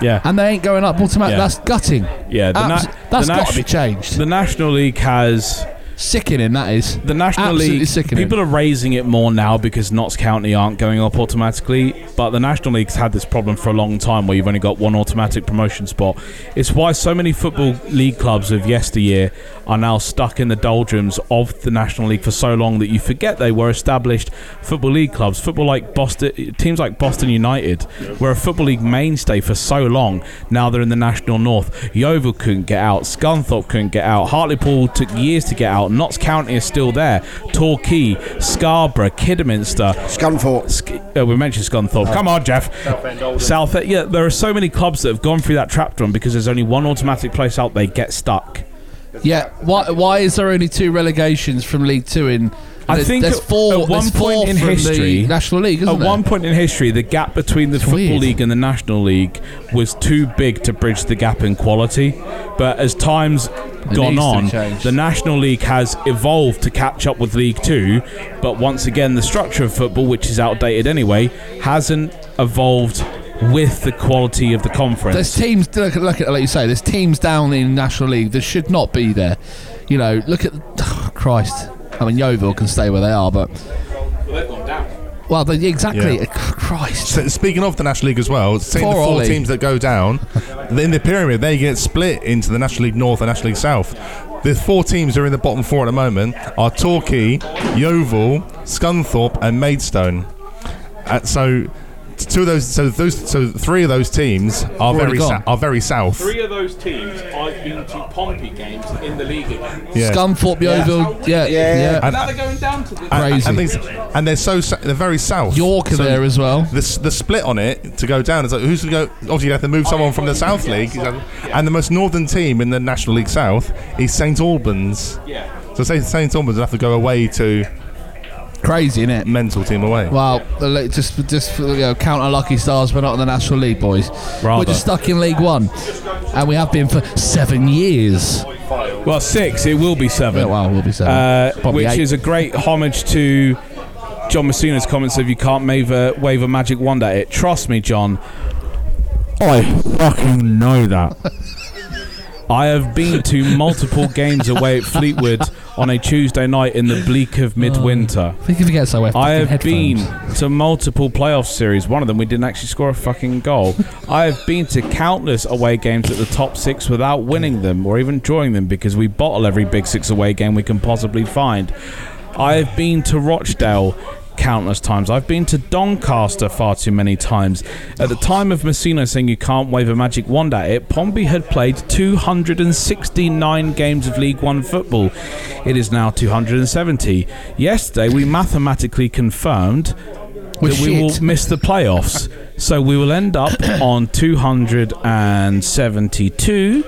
Yeah. 0.00 0.20
and 0.22 0.38
they 0.38 0.48
ain't 0.50 0.62
going 0.62 0.84
up 0.84 1.00
automatically. 1.00 1.32
Yeah. 1.32 1.38
That's 1.38 1.58
gutting. 1.58 2.04
Yeah, 2.30 2.52
the 2.52 2.68
na- 2.68 2.74
Abs- 2.76 2.86
the 2.86 2.92
that's 3.10 3.26
got 3.28 3.48
to 3.48 3.56
be 3.56 3.62
changed. 3.64 4.16
The 4.16 4.26
National 4.26 4.70
League 4.70 4.98
has 4.98 5.66
Sickening 5.98 6.52
that 6.52 6.72
is. 6.72 6.96
the 7.00 7.12
National 7.12 7.48
Absolutely 7.48 7.80
League. 7.80 7.88
sickening. 7.88 8.24
People 8.24 8.38
are 8.38 8.44
raising 8.44 8.92
it 8.92 9.04
more 9.04 9.32
now 9.32 9.58
because 9.58 9.90
Notts 9.90 10.16
County 10.16 10.54
aren't 10.54 10.78
going 10.78 11.00
up 11.00 11.18
automatically, 11.18 12.06
but 12.16 12.30
the 12.30 12.38
National 12.38 12.74
League's 12.74 12.94
had 12.94 13.12
this 13.12 13.24
problem 13.24 13.56
for 13.56 13.70
a 13.70 13.72
long 13.72 13.98
time 13.98 14.28
where 14.28 14.36
you've 14.36 14.46
only 14.46 14.60
got 14.60 14.78
one 14.78 14.94
automatic 14.94 15.44
promotion 15.44 15.88
spot. 15.88 16.16
It's 16.54 16.70
why 16.70 16.92
so 16.92 17.16
many 17.16 17.32
football 17.32 17.74
league 17.88 18.16
clubs 18.16 18.52
of 18.52 18.64
yesteryear 18.64 19.32
are 19.66 19.76
now 19.76 19.98
stuck 19.98 20.38
in 20.38 20.46
the 20.46 20.56
doldrums 20.56 21.18
of 21.32 21.60
the 21.62 21.70
National 21.72 22.06
League 22.06 22.22
for 22.22 22.30
so 22.30 22.54
long 22.54 22.78
that 22.78 22.88
you 22.88 23.00
forget 23.00 23.38
they 23.38 23.50
were 23.52 23.68
established 23.68 24.30
football 24.62 24.92
league 24.92 25.12
clubs. 25.12 25.40
Football 25.40 25.66
like 25.66 25.96
Boston, 25.96 26.54
teams 26.54 26.78
like 26.78 26.96
Boston 26.98 27.28
United 27.28 27.86
were 28.20 28.30
a 28.30 28.36
football 28.36 28.66
league 28.66 28.82
mainstay 28.82 29.40
for 29.40 29.56
so 29.56 29.84
long. 29.86 30.22
Now 30.48 30.70
they're 30.70 30.80
in 30.80 30.90
the 30.90 30.96
National 30.96 31.40
North. 31.40 31.94
Yeovil 31.94 32.34
couldn't 32.34 32.66
get 32.66 32.78
out. 32.78 33.02
Scunthorpe 33.02 33.66
couldn't 33.66 33.90
get 33.90 34.04
out. 34.04 34.26
Hartlepool 34.26 34.88
took 34.88 35.10
years 35.16 35.44
to 35.46 35.56
get 35.56 35.72
out. 35.72 35.87
Notts 35.90 36.18
County 36.18 36.54
is 36.54 36.64
still 36.64 36.92
there. 36.92 37.20
Torquay, 37.52 38.16
Scarborough, 38.40 39.10
Kidderminster, 39.10 39.92
Scunthorpe. 40.06 40.70
Sk- 40.70 41.16
uh, 41.16 41.24
we 41.26 41.36
mentioned 41.36 41.64
Scunthorpe. 41.66 42.12
Come 42.12 42.28
on, 42.28 42.44
Jeff. 42.44 42.70
South. 43.40 43.74
Yeah, 43.84 44.02
there 44.04 44.24
are 44.24 44.30
so 44.30 44.52
many 44.54 44.68
clubs 44.68 45.02
that 45.02 45.08
have 45.08 45.22
gone 45.22 45.40
through 45.40 45.56
that 45.56 45.70
trap 45.70 45.96
drum 45.96 46.12
because 46.12 46.32
there's 46.32 46.48
only 46.48 46.62
one 46.62 46.86
automatic 46.86 47.32
place 47.32 47.58
out. 47.58 47.74
They 47.74 47.86
get 47.86 48.12
stuck. 48.12 48.62
Yeah. 49.22 49.50
Why? 49.60 49.90
Why 49.90 50.18
is 50.18 50.36
there 50.36 50.50
only 50.50 50.68
two 50.68 50.92
relegations 50.92 51.64
from 51.64 51.84
League 51.84 52.06
Two 52.06 52.28
in? 52.28 52.52
I 52.88 53.04
think 53.04 53.22
there's 53.22 53.38
at- 53.38 53.42
four. 53.44 53.82
at 53.82 53.88
one 53.88 54.10
point 54.10 54.48
in 54.48 54.56
history, 54.56 55.22
the 55.22 55.28
National 55.28 55.60
League, 55.62 55.82
isn't 55.82 55.88
at 55.94 55.98
there? 55.98 56.08
one 56.08 56.24
point 56.24 56.44
in 56.46 56.54
history, 56.54 56.90
the 56.90 57.02
gap 57.02 57.34
between 57.34 57.70
the 57.70 57.78
Football 57.78 57.94
weird. 57.96 58.20
League 58.20 58.40
and 58.40 58.50
the 58.50 58.56
National 58.56 59.02
League 59.02 59.40
was 59.72 59.94
too 59.94 60.26
big 60.38 60.62
to 60.64 60.72
bridge 60.72 61.04
the 61.04 61.14
gap 61.14 61.42
in 61.42 61.54
quality. 61.54 62.14
But 62.56 62.78
as 62.78 62.94
time's 62.94 63.48
gone 63.94 63.94
to 63.94 64.10
be 64.12 64.18
on, 64.18 64.78
the 64.82 64.92
National 64.92 65.38
League 65.38 65.62
has 65.62 65.96
evolved 66.06 66.62
to 66.62 66.70
catch 66.70 67.06
up 67.06 67.18
with 67.18 67.34
League 67.34 67.62
Two. 67.62 68.00
But 68.40 68.58
once 68.58 68.86
again, 68.86 69.14
the 69.14 69.22
structure 69.22 69.64
of 69.64 69.72
football, 69.74 70.06
which 70.06 70.26
is 70.30 70.40
outdated 70.40 70.86
anyway, 70.86 71.28
hasn't 71.60 72.12
evolved 72.38 73.04
with 73.52 73.82
the 73.82 73.92
quality 73.92 74.52
of 74.52 74.62
the 74.62 74.68
conference. 74.70 75.14
There's 75.14 75.34
teams. 75.34 75.74
Look 75.76 75.94
look 75.94 76.20
at 76.20 76.28
like 76.30 76.40
you 76.40 76.46
say. 76.46 76.66
There's 76.66 76.80
teams 76.80 77.18
down 77.18 77.52
in 77.52 77.74
National 77.74 78.08
League 78.08 78.32
that 78.32 78.40
should 78.40 78.70
not 78.70 78.92
be 78.92 79.12
there. 79.12 79.36
You 79.88 79.98
know, 79.98 80.22
look 80.26 80.44
at 80.44 80.52
oh, 80.80 81.10
Christ. 81.14 81.68
I 82.00 82.04
mean, 82.04 82.18
Yeovil 82.18 82.54
can 82.54 82.68
stay 82.68 82.90
where 82.90 83.00
they 83.00 83.10
are, 83.10 83.30
but 83.30 83.50
well, 85.28 85.44
they, 85.44 85.66
exactly. 85.66 86.18
Yeah. 86.18 86.26
Christ. 86.26 87.08
So, 87.08 87.28
speaking 87.28 87.62
of 87.62 87.76
the 87.76 87.84
National 87.84 88.08
League 88.08 88.18
as 88.18 88.30
well, 88.30 88.58
seeing 88.58 88.84
the 88.86 88.92
Poor 88.92 89.04
four 89.04 89.14
Ollie. 89.14 89.26
teams 89.26 89.48
that 89.48 89.60
go 89.60 89.78
down, 89.78 90.20
in 90.70 90.90
the 90.90 91.00
pyramid 91.02 91.40
they 91.40 91.58
get 91.58 91.76
split 91.78 92.22
into 92.22 92.50
the 92.50 92.58
National 92.58 92.84
League 92.84 92.96
North 92.96 93.20
and 93.20 93.28
National 93.28 93.48
League 93.48 93.56
South. 93.56 93.92
The 94.42 94.54
four 94.54 94.84
teams 94.84 95.14
that 95.14 95.22
are 95.22 95.26
in 95.26 95.32
the 95.32 95.38
bottom 95.38 95.62
four 95.62 95.82
at 95.82 95.86
the 95.86 95.92
moment 95.92 96.36
are 96.56 96.70
Torquay, 96.70 97.38
Yeovil, 97.76 98.40
Scunthorpe, 98.64 99.36
and 99.42 99.58
Maidstone. 99.58 100.26
Uh, 101.06 101.20
so 101.22 101.66
two 102.26 102.40
of 102.40 102.46
those, 102.46 102.66
so 102.66 102.88
those, 102.90 103.30
so 103.30 103.48
three 103.48 103.82
of 103.82 103.88
those 103.88 104.10
teams 104.10 104.64
are 104.64 104.70
Already 104.80 105.04
very 105.06 105.18
gone. 105.18 105.38
sou- 105.38 105.44
are 105.46 105.56
very 105.56 105.80
south. 105.80 106.16
Three 106.18 106.40
of 106.40 106.50
those 106.50 106.74
teams, 106.74 107.20
I've 107.22 107.62
been 107.64 107.84
to 107.86 108.08
Pompey 108.10 108.50
games 108.50 108.84
in 109.02 109.16
the 109.18 109.24
league 109.24 109.46
again. 109.46 109.88
Yeah. 109.94 110.12
Scunthorpe, 110.12 110.60
Yeovil. 110.60 111.20
Yeah, 111.28 111.46
yeah. 111.46 112.00
And- 112.02 112.12
now 112.12 112.26
they're 112.26 112.34
going 112.36 112.56
down 112.58 112.84
to 112.84 112.94
the. 112.94 113.02
And- 113.02 113.10
Crazy. 113.10 113.48
And, 113.48 113.58
these- 113.58 113.76
and 114.14 114.26
they're 114.26 114.36
so 114.36 114.60
sa- 114.60 114.76
they're 114.76 114.94
very 114.94 115.18
south. 115.18 115.56
York 115.56 115.92
are 115.92 115.96
So 115.96 116.04
there 116.04 116.22
as 116.22 116.38
well. 116.38 116.62
The, 116.62 116.78
s- 116.78 116.98
the 116.98 117.10
split 117.10 117.44
on 117.44 117.58
it 117.58 117.98
to 117.98 118.06
go 118.06 118.22
down 118.22 118.44
is 118.44 118.52
like 118.52 118.62
who's 118.62 118.84
going 118.84 119.08
to 119.08 119.12
go? 119.12 119.12
Obviously, 119.32 119.46
you 119.46 119.52
have 119.52 119.60
to 119.62 119.68
move 119.68 119.86
oh, 119.86 119.90
someone 119.90 120.12
from 120.12 120.26
the 120.26 120.34
South 120.34 120.66
League, 120.66 120.96
and 120.96 121.66
the 121.66 121.70
most 121.70 121.90
northern 121.90 122.26
team 122.26 122.60
in 122.60 122.70
the 122.70 122.80
National 122.80 123.16
League 123.16 123.28
South 123.28 123.72
is 123.98 124.12
St 124.14 124.40
Albans. 124.40 125.18
Yeah. 125.26 125.48
So 125.74 125.84
St 125.84 126.04
St 126.04 126.34
Albans 126.34 126.56
will 126.56 126.62
have 126.62 126.70
to 126.72 126.78
go 126.78 126.92
away 126.94 127.28
to 127.28 127.64
Crazy, 128.62 129.06
innit? 129.06 129.26
mental 129.26 129.64
team 129.64 129.82
away. 129.84 130.08
Well, 130.08 130.40
just 130.88 131.28
just 131.28 131.52
for, 131.52 131.68
you 131.68 131.76
know, 131.78 131.94
count 131.94 132.22
our 132.22 132.30
lucky 132.30 132.56
stars. 132.56 132.92
We're 132.92 133.00
not 133.00 133.14
in 133.14 133.18
the 133.20 133.26
National 133.26 133.60
League, 133.60 133.80
boys. 133.80 134.10
We're 134.42 134.64
just 134.64 134.80
stuck 134.80 135.08
in 135.08 135.20
League 135.20 135.40
One, 135.40 135.70
and 136.34 136.48
we 136.48 136.54
have 136.54 136.72
been 136.72 136.88
for 136.88 137.00
seven 137.16 137.68
years. 137.68 138.44
Well, 139.06 139.20
six. 139.20 139.64
It 139.64 139.74
will 139.74 139.96
be 139.96 140.08
seven. 140.08 140.40
Yeah, 140.40 140.52
well, 140.52 140.70
we'll 140.70 140.82
be 140.82 140.92
seven. 140.92 141.12
Uh, 141.12 141.72
which 141.72 141.86
eight. 141.86 142.00
is 142.00 142.12
a 142.12 142.18
great 142.18 142.54
homage 142.54 143.04
to 143.10 143.54
John 144.28 144.46
Mousinho's 144.46 144.84
comments 144.84 145.16
of 145.16 145.28
you 145.28 145.36
can't 145.36 145.66
wave 145.66 145.90
a, 145.90 146.12
wave 146.18 146.42
a 146.42 146.48
magic 146.48 146.78
wand 146.78 147.02
at 147.02 147.16
it. 147.16 147.30
Trust 147.30 147.68
me, 147.68 147.80
John. 147.80 148.18
I 149.40 149.62
fucking 149.62 150.58
know 150.58 150.86
that. 150.86 151.16
I 152.50 152.66
have 152.66 152.94
been 152.94 153.22
to 153.24 153.56
multiple 153.56 154.08
games 154.14 154.48
away 154.48 154.78
at 154.78 154.84
Fleetwood 154.84 155.42
on 155.76 155.90
a 155.90 155.98
Tuesday 155.98 156.46
night 156.46 156.74
in 156.74 156.86
the 156.86 157.02
bleak 157.04 157.38
of 157.38 157.56
oh. 157.56 157.60
midwinter. 157.60 158.34
I 158.38 158.44
think 158.44 158.60
if 158.60 158.66
you 158.66 158.72
get 158.72 158.88
so, 158.88 159.04
I 159.04 159.30
have 159.30 159.60
been 159.60 159.98
to 160.36 160.48
multiple 160.48 161.10
playoff 161.10 161.46
series. 161.46 161.86
One 161.86 162.02
of 162.02 162.08
them 162.08 162.16
we 162.16 162.24
didn't 162.24 162.44
actually 162.44 162.68
score 162.68 162.88
a 162.88 162.94
fucking 162.94 163.40
goal. 163.40 163.76
I 164.08 164.24
have 164.24 164.46
been 164.46 164.66
to 164.68 164.80
countless 164.80 165.44
away 165.44 165.76
games 165.76 166.10
at 166.10 166.16
the 166.16 166.26
top 166.26 166.56
six 166.56 166.88
without 166.88 167.18
winning 167.18 167.60
them 167.60 167.86
or 167.86 167.98
even 167.98 168.20
drawing 168.20 168.54
them 168.54 168.66
because 168.66 168.96
we 168.96 169.08
bottle 169.08 169.46
every 169.46 169.64
big 169.64 169.86
six 169.86 170.08
away 170.08 170.32
game 170.32 170.54
we 170.54 170.62
can 170.62 170.80
possibly 170.80 171.24
find. 171.24 171.72
I 172.36 172.54
have 172.54 172.76
been 172.76 173.02
to 173.04 173.18
Rochdale 173.18 173.96
countless 174.38 174.80
times. 174.80 175.10
I've 175.10 175.26
been 175.26 175.44
to 175.46 175.58
Doncaster 175.58 176.48
far 176.48 176.76
too 176.76 176.92
many 176.92 177.16
times. 177.16 177.64
At 177.98 178.08
the 178.08 178.16
time 178.16 178.52
of 178.52 178.62
Mousinho 178.62 179.06
saying 179.06 179.28
you 179.28 179.36
can't 179.36 179.68
wave 179.68 179.88
a 179.88 179.96
magic 179.96 180.28
wand 180.28 180.54
at 180.54 180.70
it, 180.70 180.88
Pompey 180.88 181.24
had 181.24 181.44
played 181.46 181.76
269 181.88 183.72
games 183.74 184.06
of 184.06 184.16
League 184.16 184.40
One 184.40 184.62
football. 184.62 185.10
It 185.66 185.76
is 185.76 185.92
now 185.92 186.10
270. 186.10 187.26
Yesterday, 187.56 188.08
we 188.08 188.24
mathematically 188.24 189.08
confirmed 189.08 189.94
that 190.60 190.78
we 190.80 191.00
will 191.00 191.20
miss 191.20 191.46
the 191.46 191.56
playoffs. 191.56 192.28
So 192.60 192.80
we 192.80 192.96
will 192.96 193.10
end 193.12 193.36
up 193.36 193.60
on 193.80 194.06
272 194.06 196.82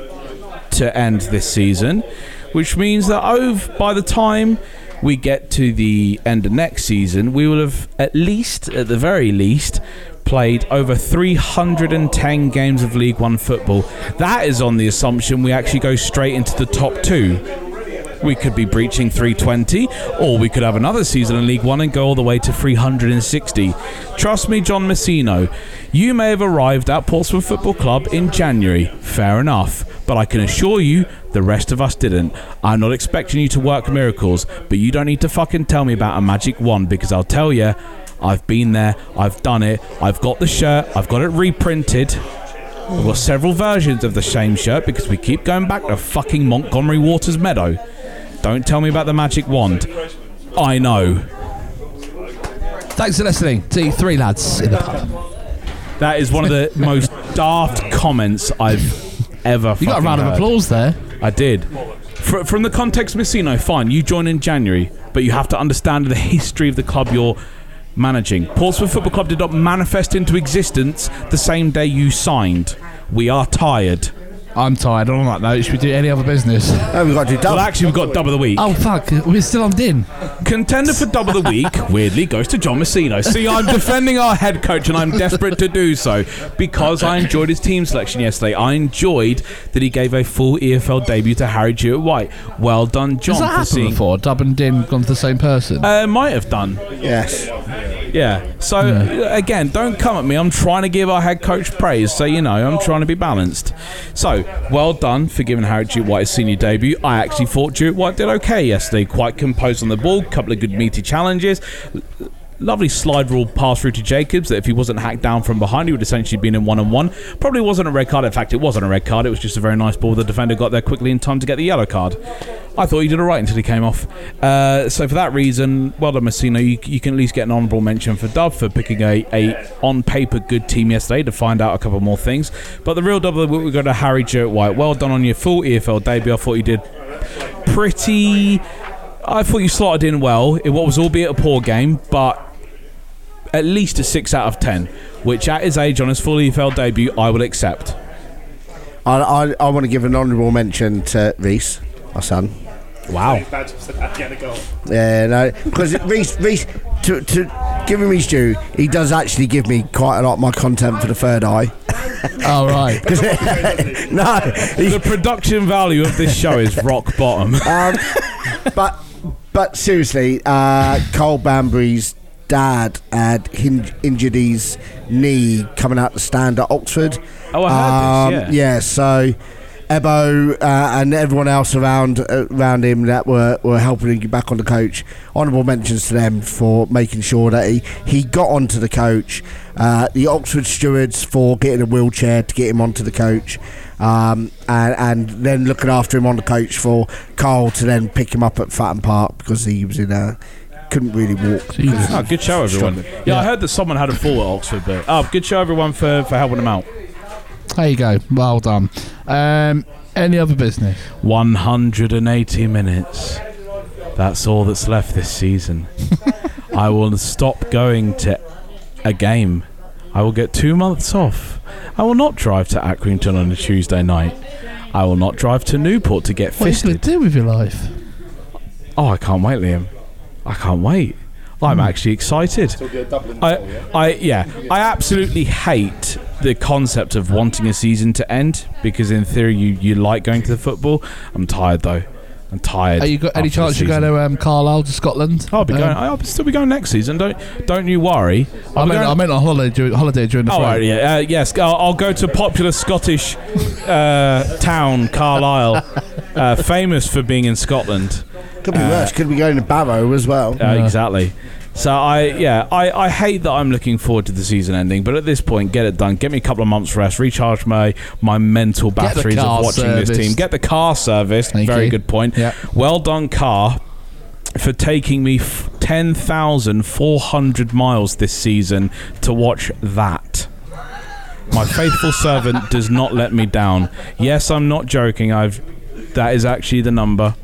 to 0.71 0.97
end 0.97 1.23
this 1.23 1.53
season, 1.53 2.05
which 2.53 2.77
means 2.77 3.09
that 3.09 3.25
over 3.25 3.77
by 3.77 3.93
the 3.93 4.03
time 4.03 4.59
we 5.03 5.17
get 5.17 5.51
to 5.53 5.73
the 5.73 6.21
end 6.25 6.47
of 6.47 6.53
next 6.53 6.85
season, 6.85 7.33
we 7.33 7.47
will 7.47 7.61
have 7.61 7.89
at 7.99 8.15
least, 8.15 8.69
at 8.69 8.89
the 8.89 8.97
very 8.97 9.33
least, 9.33 9.81
played 10.25 10.65
over 10.71 10.95
310 10.95 12.51
games 12.51 12.83
of 12.83 12.95
League 12.95 13.19
One 13.19 13.39
football. 13.39 13.83
That 14.19 14.47
is 14.47 14.63
on 14.63 14.77
the 14.77 14.87
assumption 14.87 15.43
we 15.43 15.53
actually 15.53 15.81
go 15.81 15.97
straight 15.97 16.35
into 16.35 16.57
the 16.57 16.67
top 16.67 17.03
two. 17.03 17.39
We 18.23 18.35
could 18.35 18.55
be 18.55 18.67
breaching 18.67 19.09
320, 19.09 19.89
or 20.21 20.39
we 20.39 20.51
could 20.51 20.63
have 20.63 20.77
another 20.77 21.05
season 21.05 21.37
in 21.37 21.47
League 21.47 21.63
One 21.63 21.81
and 21.81 21.91
go 21.91 22.05
all 22.05 22.15
the 22.15 22.23
way 22.23 22.39
to 22.39 22.53
360. 22.53 23.75
Trust 24.19 24.49
me, 24.51 24.61
John 24.61 24.87
Mousinho, 24.87 25.53
you 25.91 26.13
may 26.13 26.29
have 26.29 26.43
arrived 26.43 26.91
at 26.91 27.07
Portsmouth 27.07 27.47
Football 27.47 27.75
Club 27.75 28.09
in 28.13 28.31
January. 28.31 28.87
Fair 29.01 29.41
enough. 29.41 29.85
But 30.07 30.19
I 30.19 30.27
can 30.27 30.41
assure 30.41 30.81
you, 30.81 31.07
the 31.33 31.43
rest 31.43 31.73
of 31.73 31.81
us 31.81 31.95
didn't. 31.95 32.35
I'm 32.63 32.81
not 32.81 32.93
expecting 32.93 33.41
you 33.41 33.49
to 33.49 33.61
work 33.61 33.89
miracles, 33.89 34.47
but 34.69 34.79
you 34.79 34.91
don't 34.91 35.07
need 35.07 35.21
to 35.23 35.29
fucking 35.29 35.67
tell 35.67 35.85
me 35.85 35.93
about 35.93 36.19
a 36.19 36.21
magic 36.21 36.61
wand 36.61 36.89
because 36.89 37.13
I'll 37.13 37.25
tell 37.25 37.53
you, 37.53 37.75
I've 38.23 38.47
been 38.47 38.73
there, 38.73 38.97
I've 39.17 39.43
done 39.43 39.63
it, 39.63 39.81
I've 40.03 40.21
got 40.21 40.39
the 40.39 40.47
shirt, 40.47 40.89
I've 40.97 41.09
got 41.09 41.23
it 41.23 41.29
reprinted. 41.29 42.15
I've 42.15 43.05
got 43.05 43.17
several 43.17 43.53
versions 43.53 44.03
of 44.03 44.15
the 44.15 44.23
same 44.23 44.57
shirt 44.57 44.85
because 44.85 45.09
we 45.09 45.17
keep 45.17 45.45
going 45.45 45.69
back 45.69 45.87
to 45.87 45.97
fucking 45.97 46.45
Montgomery 46.47 46.99
Waters 46.99 47.39
Meadow. 47.39 47.77
Don't 48.43 48.67
tell 48.67 48.81
me 48.81 48.89
about 48.89 49.07
the 49.07 49.15
magic 49.15 49.47
wand. 49.47 49.87
I 50.59 50.79
know. 50.79 51.19
Thanks 52.91 53.19
for 53.19 53.25
listening 53.25 53.67
to 53.69 53.93
three 53.93 54.17
lads 54.17 54.61
in 54.61 54.73
the 54.73 54.79
pub. 54.79 55.09
That 56.01 56.19
is 56.19 56.33
one 56.33 56.45
of 56.45 56.51
the 56.51 56.73
most 56.77 57.11
daft 57.35 57.93
comments 57.93 58.51
I've 58.59 59.47
ever. 59.47 59.77
You 59.79 59.87
got 59.87 60.01
a 60.01 60.03
round 60.03 60.21
of 60.21 60.27
applause 60.29 60.69
there. 60.69 60.95
I 61.23 61.31
did. 61.31 61.65
Fr- 62.15 62.45
from 62.45 62.63
the 62.63 62.71
context, 62.71 63.17
Mousinho, 63.17 63.61
fine. 63.61 63.91
You 63.91 64.03
join 64.03 64.27
in 64.27 64.41
January, 64.41 64.91
but 65.13 65.25
you 65.25 65.33
have 65.33 65.49
to 65.49 65.59
understand 65.59 66.07
the 66.07 66.15
history 66.15 66.69
of 66.69 66.77
the 66.77 66.83
club 66.83 67.09
you're 67.13 67.37
managing. 67.97 68.47
Portsmouth 68.47 68.93
Football 68.93 69.13
Club 69.13 69.29
did 69.29 69.39
not 69.39 69.53
manifest 69.53 70.15
into 70.15 70.37
existence 70.37 71.09
the 71.31 71.37
same 71.37 71.71
day 71.71 71.87
you 71.87 72.11
signed. 72.11 72.77
We 73.13 73.29
are 73.29 73.47
tired. 73.47 74.11
I'm 74.57 74.75
tired. 74.77 75.09
On 75.09 75.25
that 75.27 75.41
note, 75.41 75.63
should 75.65 75.73
we 75.73 75.79
do 75.79 75.93
any 75.93 76.11
other 76.11 76.25
business? 76.25 76.71
Oh, 76.93 77.05
we've 77.05 77.15
got 77.15 77.25
to 77.25 77.31
do 77.31 77.35
Well, 77.37 77.43
double. 77.43 77.61
actually, 77.61 77.87
we've 77.87 77.95
got 77.95 78.13
dub 78.13 78.27
of 78.27 78.33
the 78.33 78.39
week. 78.39 78.59
Oh 78.61 78.75
fuck, 78.75 79.09
we're 79.25 79.41
still 79.43 79.63
on 79.63 79.71
din. 79.71 80.05
Contender 80.45 80.93
for 80.93 81.07
dub 81.07 81.29
of 81.29 81.35
the 81.43 81.49
week, 81.49 81.69
weirdly, 81.91 82.27
goes 82.27 82.49
to 82.49 82.59
John 82.59 82.81
Mousinho. 82.81 83.25
See, 83.25 83.47
I'm 83.47 83.67
defending 83.67 84.19
our 84.19 84.35
head 84.35 84.63
coach, 84.63 84.89
and 84.89 84.97
I'm 84.99 85.11
desperate 85.13 85.59
to 85.59 85.69
do 85.69 85.95
so 85.95 86.25
because 86.59 87.03
I 87.03 87.19
enjoyed 87.19 87.49
his 87.49 87.61
team 87.61 87.87
selection 87.87 88.21
yesterday. 88.21 88.55
I 88.55 88.73
enjoyed 88.73 89.43
that 89.73 89.83
he 89.83 89.91
gave 89.91 90.15
a 90.15 90.25
full 90.25 90.57
EFL 90.59 91.07
debut 91.07 91.35
to 91.37 91.47
Harry 91.47 91.73
Jewitt-White. 91.73 92.31
Well 92.59 92.87
done, 92.87 93.19
John, 93.21 93.37
Has 93.37 93.41
that 93.41 93.47
for 93.47 93.51
happened 93.53 93.69
seeing. 93.69 93.91
before? 93.91 94.19
Dub 94.19 94.41
and 94.41 94.57
din 94.57 94.83
gone 94.85 95.03
to 95.03 95.09
the 95.09 95.17
same 95.17 95.39
person. 95.39 95.85
Uh, 95.85 96.07
might 96.09 96.31
have 96.31 96.51
done. 96.51 96.79
Yes. 97.01 97.47
Yeah. 98.13 98.53
So 98.59 98.79
uh, 98.79 99.29
again, 99.31 99.69
don't 99.69 99.97
come 99.99 100.17
at 100.17 100.25
me. 100.25 100.35
I'm 100.37 100.51
trying 100.51 100.83
to 100.83 100.89
give 100.89 101.09
our 101.09 101.21
head 101.21 101.41
coach 101.43 101.71
praise, 101.79 102.13
so 102.13 102.25
you 102.25 102.43
know 102.43 102.51
I'm 102.69 102.81
trying 102.81 103.01
to 103.01 103.07
be 103.07 103.15
balanced. 103.15 103.73
So 104.15 104.40
well 104.71 104.93
done 104.93 105.29
for 105.29 105.43
giving 105.43 105.65
Harry 105.65 105.85
Jewitt-White 105.85 106.21
his 106.21 106.31
senior 106.31 106.57
debut. 106.57 106.97
I 107.03 107.19
actually 107.19 107.47
thought 107.47 107.75
Duke 107.75 107.97
White 107.97 108.17
did 108.17 108.29
okay 108.29 108.63
yesterday. 108.63 109.05
Quite 109.05 109.37
composed 109.37 109.83
on 109.83 109.89
the 109.89 109.97
ball, 109.97 110.23
couple 110.23 110.53
of 110.53 110.61
good 110.61 110.73
meaty 110.73 111.03
challenges. 111.03 111.61
Lovely 112.61 112.91
slide 112.91 113.31
rule 113.31 113.47
pass 113.47 113.81
through 113.81 113.93
to 113.93 114.03
Jacobs 114.03 114.51
that 114.51 114.57
if 114.57 114.67
he 114.67 114.75
wasn't 114.75 115.01
hacked 115.01 115.23
down 115.23 115.43
from 115.43 115.59
behind, 115.59 115.89
he 115.89 115.93
would 115.93 116.03
essentially 116.03 116.39
been 116.39 116.55
in 116.55 116.67
one 116.67 116.79
on 116.79 116.91
one. 116.91 117.11
Probably 117.41 117.63
wasn't 117.63 117.89
a 117.89 117.91
red 117.91 118.09
card. 118.09 118.27
In 118.27 118.33
fact, 118.33 118.53
it 118.53 118.59
wasn't 118.59 118.85
a 118.85 118.89
red 118.89 119.07
card. 119.07 119.25
It 119.25 119.31
was 119.31 119.41
just 119.41 119.57
a 119.57 119.61
very 119.61 119.77
nice 119.77 119.97
ball. 119.97 120.15
The 120.15 120.25
defender 120.25 120.55
got 120.55 120.71
there 120.71 120.83
quickly 120.83 121.11
in 121.11 121.19
time 121.19 121.41
to 121.41 121.47
get 121.47 121.57
the 121.57 121.65
yellow 121.65 121.87
card. 121.87 122.19
I 122.77 122.85
thought 122.85 123.01
he 123.01 123.09
did 123.09 123.19
all 123.19 123.25
right 123.25 123.41
until 123.41 123.57
he 123.57 123.63
came 123.63 123.83
off. 123.83 124.07
Uh, 124.43 124.91
so 124.91 125.09
for 125.09 125.15
that 125.15 125.33
reason, 125.33 125.95
well 125.99 126.13
done, 126.13 126.25
Mousinho. 126.25 126.61
You, 126.61 126.79
you 126.85 127.01
can 127.01 127.15
at 127.15 127.17
least 127.17 127.35
get 127.35 127.45
an 127.45 127.51
honourable 127.51 127.81
mention 127.81 128.17
for 128.17 128.29
Dove 128.29 128.55
for 128.55 128.69
picking 128.69 129.01
a, 129.01 129.27
a 129.33 129.75
on 129.83 130.03
paper 130.03 130.39
good 130.39 130.69
team 130.69 130.91
yesterday 130.91 131.23
to 131.23 131.33
find 131.33 131.63
out 131.63 131.75
a 131.75 131.79
couple 131.79 132.01
more 132.01 132.19
things. 132.19 132.53
But 132.85 132.93
the 132.93 133.03
real 133.03 133.21
double 133.21 133.47
we 133.47 133.71
got 133.71 133.83
to 133.83 133.95
Harry 133.95 134.23
Jewitt-White. 134.23 134.77
Well 134.77 134.93
done 134.93 135.11
on 135.11 135.25
your 135.25 135.35
full 135.35 135.63
EFL 135.63 136.05
debut. 136.05 136.35
I 136.35 136.37
thought 136.37 136.55
you 136.55 136.63
did 136.63 136.83
pretty. 137.67 138.61
I 139.25 139.43
thought 139.43 139.59
you 139.59 139.69
slotted 139.69 140.05
in 140.05 140.21
well. 140.21 140.57
It 140.57 140.71
was 140.71 140.99
albeit 140.99 141.31
a 141.31 141.35
poor 141.35 141.61
game, 141.61 142.01
but 142.11 142.50
at 143.53 143.65
least 143.65 143.99
a 143.99 144.05
six 144.05 144.35
out 144.35 144.47
of 144.47 144.61
ten, 144.61 144.87
which 145.23 145.49
at 145.49 145.63
his 145.63 145.77
age 145.77 146.01
on 146.01 146.09
his 146.09 146.21
full 146.21 146.37
EFL 146.37 146.75
debut, 146.75 147.13
I 147.19 147.31
will 147.31 147.43
accept. 147.43 147.95
I, 149.07 149.21
I, 149.21 149.55
I 149.59 149.69
want 149.71 149.85
to 149.85 149.89
give 149.89 150.05
an 150.05 150.15
honourable 150.15 150.51
mention 150.51 151.03
to 151.07 151.35
Reese, 151.39 151.81
my 152.15 152.21
son. 152.21 152.51
Wow. 153.09 153.37
Yeah, 154.87 155.27
no, 155.27 155.53
because 155.65 155.99
Reese, 156.05 156.39
Reese, 156.41 156.67
to, 157.05 157.21
to 157.21 157.85
give 157.87 158.01
him 158.01 158.11
his 158.11 158.27
due, 158.27 158.55
he 158.77 158.87
does 158.87 159.11
actually 159.11 159.47
give 159.47 159.67
me 159.67 159.85
quite 159.93 160.21
a 160.21 160.23
lot 160.23 160.35
of 160.35 160.39
my 160.39 160.53
content 160.53 161.01
for 161.01 161.07
the 161.07 161.15
third 161.15 161.45
eye. 161.45 161.73
Oh 162.43 162.67
right. 162.67 163.03
no, 164.11 164.41
the 164.77 165.01
production 165.03 165.67
value 165.67 166.03
of 166.03 166.17
this 166.19 166.37
show 166.37 166.59
is 166.59 166.77
rock 166.83 167.17
bottom. 167.17 167.55
Um, 167.55 167.97
but 168.75 168.99
but 169.53 169.77
seriously, 169.77 170.41
uh, 170.45 171.01
Cole 171.13 171.39
Banbury's 171.39 172.15
dad 172.51 173.01
had 173.13 173.47
hin- 173.49 173.95
injured 174.03 174.35
his 174.35 174.77
knee 175.09 175.65
coming 175.77 175.99
out 175.99 176.13
the 176.13 176.21
stand 176.21 176.59
at 176.59 176.71
Oxford. 176.71 177.17
Oh, 177.55 177.65
I 177.65 178.31
heard 178.31 178.49
this, 178.49 178.55
yeah. 178.55 178.81
so 178.81 179.33
Ebo 179.89 180.53
uh, 180.53 180.57
and 180.61 181.15
everyone 181.15 181.49
else 181.49 181.75
around 181.75 182.21
uh, 182.21 182.47
around 182.51 182.85
him 182.85 183.07
that 183.07 183.27
were, 183.27 183.59
were 183.65 183.79
helping 183.79 184.09
him 184.09 184.19
get 184.21 184.31
back 184.31 184.53
on 184.53 184.57
the 184.57 184.65
coach. 184.65 185.05
Honourable 185.35 185.65
mentions 185.65 186.09
to 186.09 186.15
them 186.15 186.43
for 186.43 186.87
making 186.89 187.23
sure 187.23 187.51
that 187.51 187.69
he, 187.69 187.83
he 188.07 188.23
got 188.23 188.49
onto 188.51 188.79
the 188.79 188.89
coach. 188.89 189.43
Uh, 189.77 190.09
the 190.15 190.29
Oxford 190.29 190.67
stewards 190.67 191.25
for 191.25 191.57
getting 191.57 191.83
a 191.83 191.87
wheelchair 191.87 192.43
to 192.43 192.55
get 192.55 192.69
him 192.69 192.81
onto 192.81 193.03
the 193.03 193.11
coach. 193.11 193.59
Um, 193.99 194.51
and, 194.69 194.95
and 194.97 195.29
then 195.45 195.65
looking 195.65 195.91
after 195.91 196.17
him 196.17 196.27
on 196.27 196.37
the 196.37 196.43
coach 196.43 196.79
for 196.79 197.07
Carl 197.37 197.71
to 197.73 197.85
then 197.85 198.09
pick 198.09 198.33
him 198.33 198.43
up 198.43 198.61
at 198.61 198.69
Fratton 198.69 199.03
Park 199.03 199.39
because 199.39 199.65
he 199.65 199.85
was 199.85 199.99
in 199.99 200.13
a 200.13 200.39
couldn't 200.91 201.13
really 201.13 201.35
walk. 201.35 201.63
Oh, 202.11 202.23
good 202.29 202.43
show, 202.43 202.65
everyone. 202.65 203.05
Yeah, 203.25 203.39
I 203.39 203.45
heard 203.45 203.61
that 203.61 203.69
someone 203.69 203.97
had 203.97 204.11
a 204.11 204.15
fall 204.15 204.41
at 204.41 204.47
Oxford, 204.47 204.83
but 204.87 205.05
oh, 205.09 205.29
good 205.33 205.45
show, 205.45 205.61
everyone, 205.61 205.93
for, 205.93 206.25
for 206.25 206.37
helping 206.37 206.59
him 206.59 206.69
out. 206.69 206.85
There 207.77 207.89
you 207.89 207.97
go. 207.97 208.19
Well 208.31 208.61
done. 208.61 208.91
Um, 209.27 209.87
any 210.17 210.39
other 210.39 210.57
business? 210.57 210.99
180 211.23 212.67
minutes. 212.67 213.39
That's 214.17 214.47
all 214.47 214.65
that's 214.65 214.89
left 214.89 215.15
this 215.15 215.31
season. 215.31 215.87
I 216.77 216.89
will 216.91 217.17
stop 217.17 217.71
going 217.71 218.17
to 218.19 218.39
a 219.05 219.13
game. 219.13 219.65
I 220.13 220.23
will 220.23 220.33
get 220.33 220.53
two 220.53 220.75
months 220.77 221.15
off. 221.15 221.61
I 221.97 222.03
will 222.03 222.17
not 222.17 222.35
drive 222.35 222.69
to 222.71 222.81
Accrington 222.81 223.37
on 223.39 223.51
a 223.53 223.57
Tuesday 223.57 224.03
night. 224.03 224.37
I 224.93 225.05
will 225.05 225.17
not 225.17 225.37
drive 225.37 225.65
to 225.67 225.79
Newport 225.79 226.25
to 226.25 226.35
get 226.35 226.53
What 226.55 226.67
are 226.67 226.71
you 226.71 226.83
going 226.83 226.95
fisted. 226.95 227.03
to 227.03 227.11
do 227.11 227.21
with 227.21 227.35
your 227.35 227.45
life? 227.47 227.87
Oh, 228.99 229.07
I 229.07 229.17
can't 229.17 229.43
wait, 229.43 229.61
Liam. 229.61 229.87
I 230.51 230.55
can't 230.55 230.83
wait. 230.83 231.17
I'm 231.63 231.77
Hmm. 231.77 231.81
actually 231.89 232.13
excited. 232.13 232.75
I, 233.43 233.59
I, 233.95 234.13
yeah, 234.15 234.47
I 234.71 234.81
absolutely 234.81 235.45
hate 235.45 236.17
the 236.43 236.55
concept 236.55 237.15
of 237.17 237.31
wanting 237.31 237.67
a 237.67 237.75
season 237.75 238.13
to 238.15 238.33
end 238.33 238.67
because, 238.83 239.11
in 239.11 239.25
theory, 239.25 239.55
you, 239.55 239.75
you 239.81 239.95
like 239.95 240.25
going 240.25 240.43
to 240.43 240.51
the 240.51 240.57
football. 240.57 241.05
I'm 241.35 241.47
tired 241.47 241.83
though. 241.83 242.03
I'm 242.53 242.59
tired. 242.59 243.03
Are 243.03 243.07
you 243.07 243.19
got 243.19 243.37
any 243.37 243.49
chance 243.49 243.79
you're 243.79 243.87
going 243.89 244.03
to 244.03 244.19
um, 244.19 244.37
Carlisle 244.37 244.83
to 244.85 244.93
Scotland? 244.93 245.49
I'll 245.53 245.65
be 245.65 245.75
Um, 245.75 245.81
going. 245.81 245.97
I'll 245.97 246.19
still 246.25 246.45
be 246.45 246.51
going 246.53 246.69
next 246.69 246.91
season. 246.91 247.17
Don't 247.17 247.37
don't 247.67 247.87
you 247.87 248.01
worry. 248.01 248.47
I 248.77 248.81
I'll 248.81 248.87
be 248.87 248.91
meant, 248.91 249.01
going- 249.03 249.07
I 249.07 249.15
meant 249.15 249.31
on 249.31 249.43
holiday 249.43 249.71
during, 249.75 249.93
holiday 249.93 250.27
during 250.27 250.47
the 250.47 250.53
Oh, 250.53 250.61
right, 250.61 250.83
yeah, 250.83 251.15
uh, 251.15 251.19
yes. 251.19 251.57
I'll, 251.57 251.77
I'll 251.77 251.95
go 251.95 252.13
to 252.13 252.27
popular 252.27 252.73
Scottish 252.73 253.37
uh, 253.87 254.57
town, 254.59 255.09
Carlisle, 255.09 255.77
uh, 256.35 256.57
famous 256.57 257.07
for 257.07 257.23
being 257.23 257.45
in 257.45 257.55
Scotland. 257.57 258.25
Could 258.65 258.75
be 258.75 258.81
Uh, 258.81 258.89
worse. 258.91 259.13
Could 259.13 259.29
be 259.29 259.37
going 259.37 259.57
to 259.57 259.63
Barrow 259.63 260.13
as 260.13 260.27
well. 260.27 260.57
Uh, 260.61 260.75
Exactly. 260.85 261.33
So 261.81 261.91
I 261.91 262.25
yeah 262.37 262.69
I, 262.71 262.91
I 262.91 263.09
hate 263.09 263.45
that 263.45 263.53
I'm 263.53 263.71
looking 263.71 263.97
forward 263.97 264.27
to 264.27 264.33
the 264.33 264.45
season 264.45 264.75
ending, 264.75 265.03
but 265.03 265.17
at 265.17 265.25
this 265.25 265.41
point, 265.41 265.73
get 265.73 265.87
it 265.87 265.97
done. 265.97 266.17
Get 266.17 266.31
me 266.31 266.37
a 266.37 266.41
couple 266.43 266.61
of 266.61 266.69
months 266.69 266.95
rest, 266.95 267.19
recharge 267.19 267.65
my 267.65 267.95
my 268.21 268.37
mental 268.37 268.91
batteries 268.91 269.39
of 269.39 269.65
watching 269.65 269.85
this 269.85 270.11
team. 270.11 270.35
Get 270.35 270.51
the 270.51 270.59
car 270.59 270.95
serviced. 270.95 271.53
Thank 271.53 271.67
Very 271.67 271.87
you. 271.87 271.91
good 271.91 272.07
point. 272.07 272.37
Yeah. 272.37 272.55
Well 272.75 272.99
done, 272.99 273.31
car, 273.31 273.81
for 274.59 274.75
taking 274.75 275.23
me 275.23 275.39
f- 275.39 275.71
ten 275.81 276.13
thousand 276.13 276.85
four 276.85 277.19
hundred 277.19 277.73
miles 277.73 278.17
this 278.17 278.35
season 278.35 278.91
to 279.23 279.33
watch 279.33 279.73
that. 279.81 280.49
My 281.55 281.65
faithful 281.65 282.13
servant 282.13 282.69
does 282.69 282.91
not 282.91 283.15
let 283.15 283.33
me 283.33 283.47
down. 283.47 283.89
Yes, 284.19 284.51
I'm 284.51 284.69
not 284.69 284.85
joking. 284.85 285.33
I've 285.33 285.63
that 286.13 286.35
is 286.35 286.45
actually 286.45 286.83
the 286.83 286.93
number. 286.93 287.35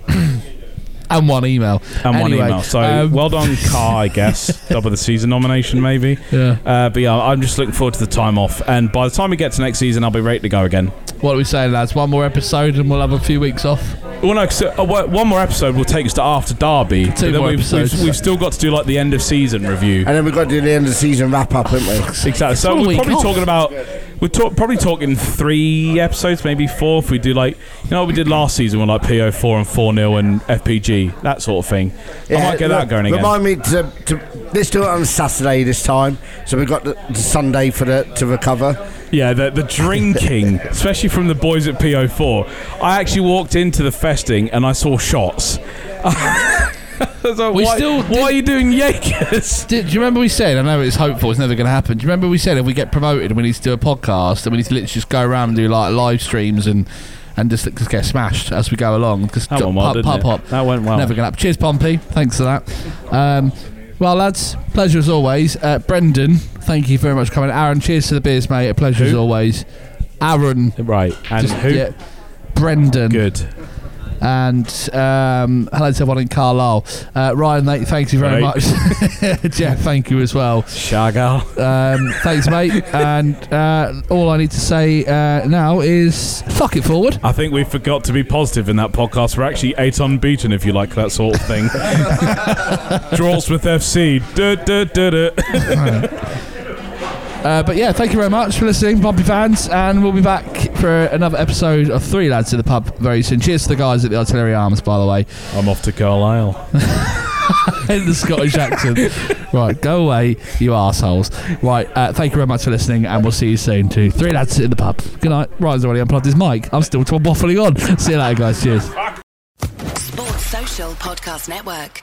And 1.10 1.28
one 1.28 1.46
email. 1.46 1.82
And 2.04 2.20
one 2.20 2.32
email. 2.32 2.62
So 2.62 2.80
um, 2.80 3.12
well 3.12 3.28
done, 3.28 3.56
Car. 3.68 4.02
I 4.02 4.08
guess 4.08 4.68
double 4.68 4.90
the 4.90 4.96
season 4.96 5.30
nomination, 5.30 5.80
maybe. 5.80 6.18
Yeah. 6.30 6.58
Uh, 6.64 6.88
but 6.90 7.02
yeah, 7.02 7.16
I'm 7.16 7.40
just 7.40 7.58
looking 7.58 7.72
forward 7.74 7.94
to 7.94 8.00
the 8.00 8.06
time 8.10 8.38
off. 8.38 8.60
And 8.68 8.90
by 8.90 9.08
the 9.08 9.14
time 9.14 9.30
we 9.30 9.36
get 9.36 9.52
to 9.52 9.60
next 9.62 9.78
season, 9.78 10.04
I'll 10.04 10.10
be 10.10 10.20
ready 10.20 10.40
to 10.40 10.48
go 10.48 10.64
again. 10.64 10.88
What 11.20 11.34
are 11.34 11.38
we 11.38 11.44
saying, 11.44 11.72
lads? 11.72 11.94
One 11.94 12.10
more 12.10 12.24
episode 12.24 12.76
and 12.76 12.90
we'll 12.90 13.00
have 13.00 13.12
a 13.12 13.18
few 13.20 13.40
weeks 13.40 13.64
off. 13.64 13.82
Well, 14.22 14.34
no, 14.34 14.44
'cause, 14.46 14.62
uh, 14.62 14.84
one 14.84 15.10
one 15.12 15.26
more 15.28 15.40
episode 15.40 15.74
will 15.76 15.84
take 15.84 16.06
us 16.06 16.14
to 16.14 16.22
after 16.22 16.54
Derby. 16.54 17.06
But 17.06 17.16
then 17.16 17.32
more 17.36 17.48
we've, 17.48 17.58
episodes. 17.58 17.94
We've, 17.94 18.04
we've 18.04 18.16
still 18.16 18.36
got 18.36 18.52
to 18.52 18.58
do 18.58 18.70
like 18.70 18.86
the 18.86 18.98
end 18.98 19.14
of 19.14 19.22
season 19.22 19.66
review. 19.66 19.98
And 20.06 20.08
then 20.08 20.24
we've 20.24 20.34
got 20.34 20.44
to 20.44 20.50
do 20.50 20.60
the 20.60 20.70
end 20.70 20.86
of 20.86 20.94
season 20.94 21.30
wrap 21.30 21.54
up, 21.54 21.68
haven't 21.68 21.86
we? 21.86 21.96
Exactly. 22.30 22.56
So 22.56 22.74
we're 22.76 22.94
probably 22.94 23.14
off. 23.14 23.22
talking 23.22 23.42
about 23.42 23.72
we're 24.20 24.28
talk, 24.28 24.56
probably 24.56 24.76
talking 24.76 25.14
three 25.14 26.00
episodes, 26.00 26.44
maybe 26.44 26.66
four. 26.66 27.00
If 27.00 27.10
we 27.10 27.18
do 27.18 27.34
like 27.34 27.56
you 27.84 27.90
know 27.90 28.00
what 28.00 28.08
we 28.08 28.14
did 28.14 28.28
last 28.28 28.56
season 28.56 28.80
with 28.80 28.88
like 28.88 29.02
PO 29.02 29.30
four 29.32 29.58
and 29.58 29.66
four 29.66 29.94
0 29.94 30.16
and 30.16 30.40
FPG 30.42 31.20
that 31.22 31.42
sort 31.42 31.64
of 31.64 31.68
thing. 31.68 31.92
I 32.30 32.34
might 32.34 32.58
get 32.58 32.68
that 32.68 32.88
going 32.88 33.06
again. 33.06 33.18
Remind 33.18 33.44
me 33.44 33.56
to, 33.56 33.92
to 34.06 34.48
let's 34.54 34.70
do 34.70 34.82
it 34.82 34.88
on 34.88 35.04
Saturday 35.04 35.62
this 35.64 35.82
time. 35.82 36.18
So 36.46 36.56
we've 36.56 36.68
got 36.68 36.84
the, 36.84 36.94
the 37.08 37.14
Sunday 37.14 37.70
for 37.70 37.84
the 37.84 38.04
to 38.16 38.26
recover. 38.26 38.90
Yeah, 39.12 39.34
the, 39.34 39.50
the 39.50 39.62
drinking, 39.62 40.56
especially 40.64 41.08
from 41.08 41.28
the 41.28 41.34
boys 41.34 41.68
at 41.68 41.76
PO4. 41.76 42.82
I 42.82 43.00
actually 43.00 43.20
walked 43.22 43.54
into 43.54 43.82
the 43.82 43.92
festing 43.92 44.50
and 44.50 44.66
I 44.66 44.72
saw 44.72 44.98
shots. 44.98 45.58
I 47.00 47.28
was 47.28 47.38
like, 47.38 47.54
We 47.54 47.64
why, 47.64 47.76
still 47.76 48.02
why 48.04 48.22
are 48.22 48.32
you 48.32 48.42
doing 48.42 48.70
Jaegers? 48.72 49.64
Did, 49.68 49.86
do 49.86 49.92
you 49.92 50.00
remember 50.00 50.20
we 50.20 50.28
said? 50.28 50.56
I 50.56 50.62
know 50.62 50.80
it's 50.80 50.96
hopeful, 50.96 51.30
it's 51.30 51.38
never 51.40 51.54
going 51.54 51.66
to 51.66 51.70
happen. 51.70 51.98
Do 51.98 52.02
you 52.02 52.08
remember 52.08 52.28
we 52.28 52.38
said 52.38 52.56
if 52.56 52.64
we 52.66 52.72
get 52.74 52.92
promoted 52.92 53.32
we 53.32 53.42
need 53.42 53.54
to 53.54 53.62
do 53.62 53.72
a 53.72 53.78
podcast 53.78 54.44
and 54.46 54.52
we 54.52 54.58
need 54.58 54.66
to 54.66 54.74
literally 54.74 54.92
just 54.92 55.08
go 55.08 55.22
around 55.24 55.50
and 55.50 55.58
do 55.58 55.68
like 55.68 55.92
live 55.92 56.22
streams 56.22 56.66
and 56.66 56.88
and 57.38 57.50
just, 57.50 57.64
just 57.64 57.90
get 57.90 58.04
smashed 58.06 58.50
as 58.52 58.70
we 58.70 58.76
go 58.78 58.96
along? 58.96 59.26
Because 59.26 59.46
That 59.48 59.60
went 59.60 59.74
well, 59.76 59.92
didn't 59.92 60.24
it? 60.26 60.44
That 60.46 60.62
went 60.64 60.82
well. 60.84 60.96
Never 60.96 61.08
going 61.12 61.18
to 61.18 61.24
happen. 61.24 61.38
Cheers, 61.38 61.58
Pompey. 61.58 61.98
Thanks 61.98 62.38
for 62.38 62.44
that. 62.44 63.12
Um, 63.12 63.52
well, 63.98 64.14
lads, 64.14 64.56
pleasure 64.72 64.98
as 64.98 65.08
always. 65.10 65.56
Uh, 65.62 65.78
Brendan, 65.80 66.36
thank 66.36 66.88
you 66.88 66.96
very 66.96 67.14
much 67.14 67.28
for 67.28 67.34
coming. 67.34 67.50
Aaron, 67.50 67.80
cheers 67.80 68.08
to 68.08 68.14
the 68.14 68.20
beers, 68.22 68.48
mate. 68.48 68.68
A 68.70 68.74
pleasure 68.74 69.04
as 69.04 69.12
always. 69.14 69.66
Aaron, 70.22 70.72
Right, 70.78 71.14
and 71.30 71.46
just- 71.46 71.58
who? 71.60 71.70
yeah, 71.74 71.90
Brendan. 72.54 73.10
Good. 73.10 73.46
And 74.20 74.66
um, 74.92 75.68
hello 75.72 75.90
to 75.92 76.02
everyone 76.02 76.18
in 76.18 76.28
Carlisle. 76.28 76.84
Uh, 77.14 77.32
Ryan, 77.36 77.64
mate, 77.64 77.88
thank 77.88 78.12
you 78.12 78.18
very 78.18 78.42
Right. 78.42 78.54
much. 78.56 78.64
Jeff, 79.54 79.78
thank 79.80 80.10
you 80.10 80.20
as 80.20 80.34
well. 80.34 80.62
Shagal. 80.62 81.58
Um, 81.58 82.12
thanks, 82.22 82.48
mate. 82.48 82.84
And 82.94 83.36
uh, 83.52 83.92
all 84.10 84.30
I 84.30 84.36
need 84.38 84.50
to 84.52 84.60
say 84.60 85.04
uh, 85.04 85.46
now 85.46 85.80
is 85.80 86.42
fuck 86.48 86.76
it 86.76 86.82
forward. 86.84 87.18
I 87.22 87.32
think 87.32 87.52
we 87.52 87.64
forgot 87.64 88.04
to 88.04 88.12
be 88.12 88.22
positive 88.24 88.68
in 88.68 88.76
that 88.76 88.92
podcast. 88.92 89.36
We're 89.36 89.44
actually 89.44 89.74
eight 89.78 90.00
unbeaten, 90.00 90.52
if 90.52 90.64
you 90.64 90.72
like 90.72 90.94
that 90.94 91.12
sort 91.12 91.34
of 91.36 91.42
thing. 91.42 91.64
Drawsmith 93.16 93.64
FC. 93.64 94.20
Duh, 94.34 94.56
duh, 94.56 94.84
duh. 94.84 96.52
Uh, 97.46 97.62
but 97.62 97.76
yeah, 97.76 97.92
thank 97.92 98.10
you 98.10 98.18
very 98.18 98.28
much 98.28 98.58
for 98.58 98.64
listening, 98.64 99.00
Pompey 99.00 99.22
fans. 99.22 99.68
And 99.68 100.02
we'll 100.02 100.10
be 100.10 100.20
back 100.20 100.44
for 100.78 101.04
another 101.04 101.38
episode 101.38 101.90
of 101.90 102.02
Three 102.02 102.28
Lads 102.28 102.52
in 102.52 102.56
the 102.56 102.64
Pub 102.64 102.98
very 102.98 103.22
soon. 103.22 103.38
Cheers 103.38 103.62
to 103.62 103.68
the 103.68 103.76
guys 103.76 104.04
at 104.04 104.10
the 104.10 104.16
Artillery 104.16 104.52
Arms, 104.52 104.80
by 104.80 104.98
the 104.98 105.06
way. 105.06 105.26
I'm 105.54 105.68
off 105.68 105.80
to 105.82 105.92
Carlisle. 105.92 106.56
in 107.88 108.04
the 108.04 108.14
Scottish 108.16 108.56
accent. 108.56 108.98
Right, 109.52 109.80
go 109.80 110.06
away, 110.06 110.38
you 110.58 110.74
assholes. 110.74 111.30
Right, 111.62 111.88
uh, 111.96 112.12
thank 112.12 112.32
you 112.32 112.36
very 112.36 112.48
much 112.48 112.64
for 112.64 112.72
listening, 112.72 113.06
and 113.06 113.22
we'll 113.22 113.30
see 113.30 113.50
you 113.50 113.56
soon 113.56 113.88
to 113.90 114.10
Three 114.10 114.32
Lads 114.32 114.58
in 114.58 114.68
the 114.68 114.74
Pub. 114.74 115.00
Good 115.20 115.30
night. 115.30 115.48
Ryan's 115.60 115.84
already 115.84 116.00
unplugged 116.00 116.26
his 116.26 116.34
mic. 116.34 116.68
I'm 116.74 116.82
still 116.82 117.04
waffling 117.04 117.64
on. 117.64 117.98
See 117.98 118.10
you 118.10 118.18
later, 118.18 118.40
guys. 118.40 118.60
Cheers. 118.60 118.86
Sports 120.00 120.46
Social 120.46 120.90
Podcast 120.94 121.48
Network. 121.48 122.02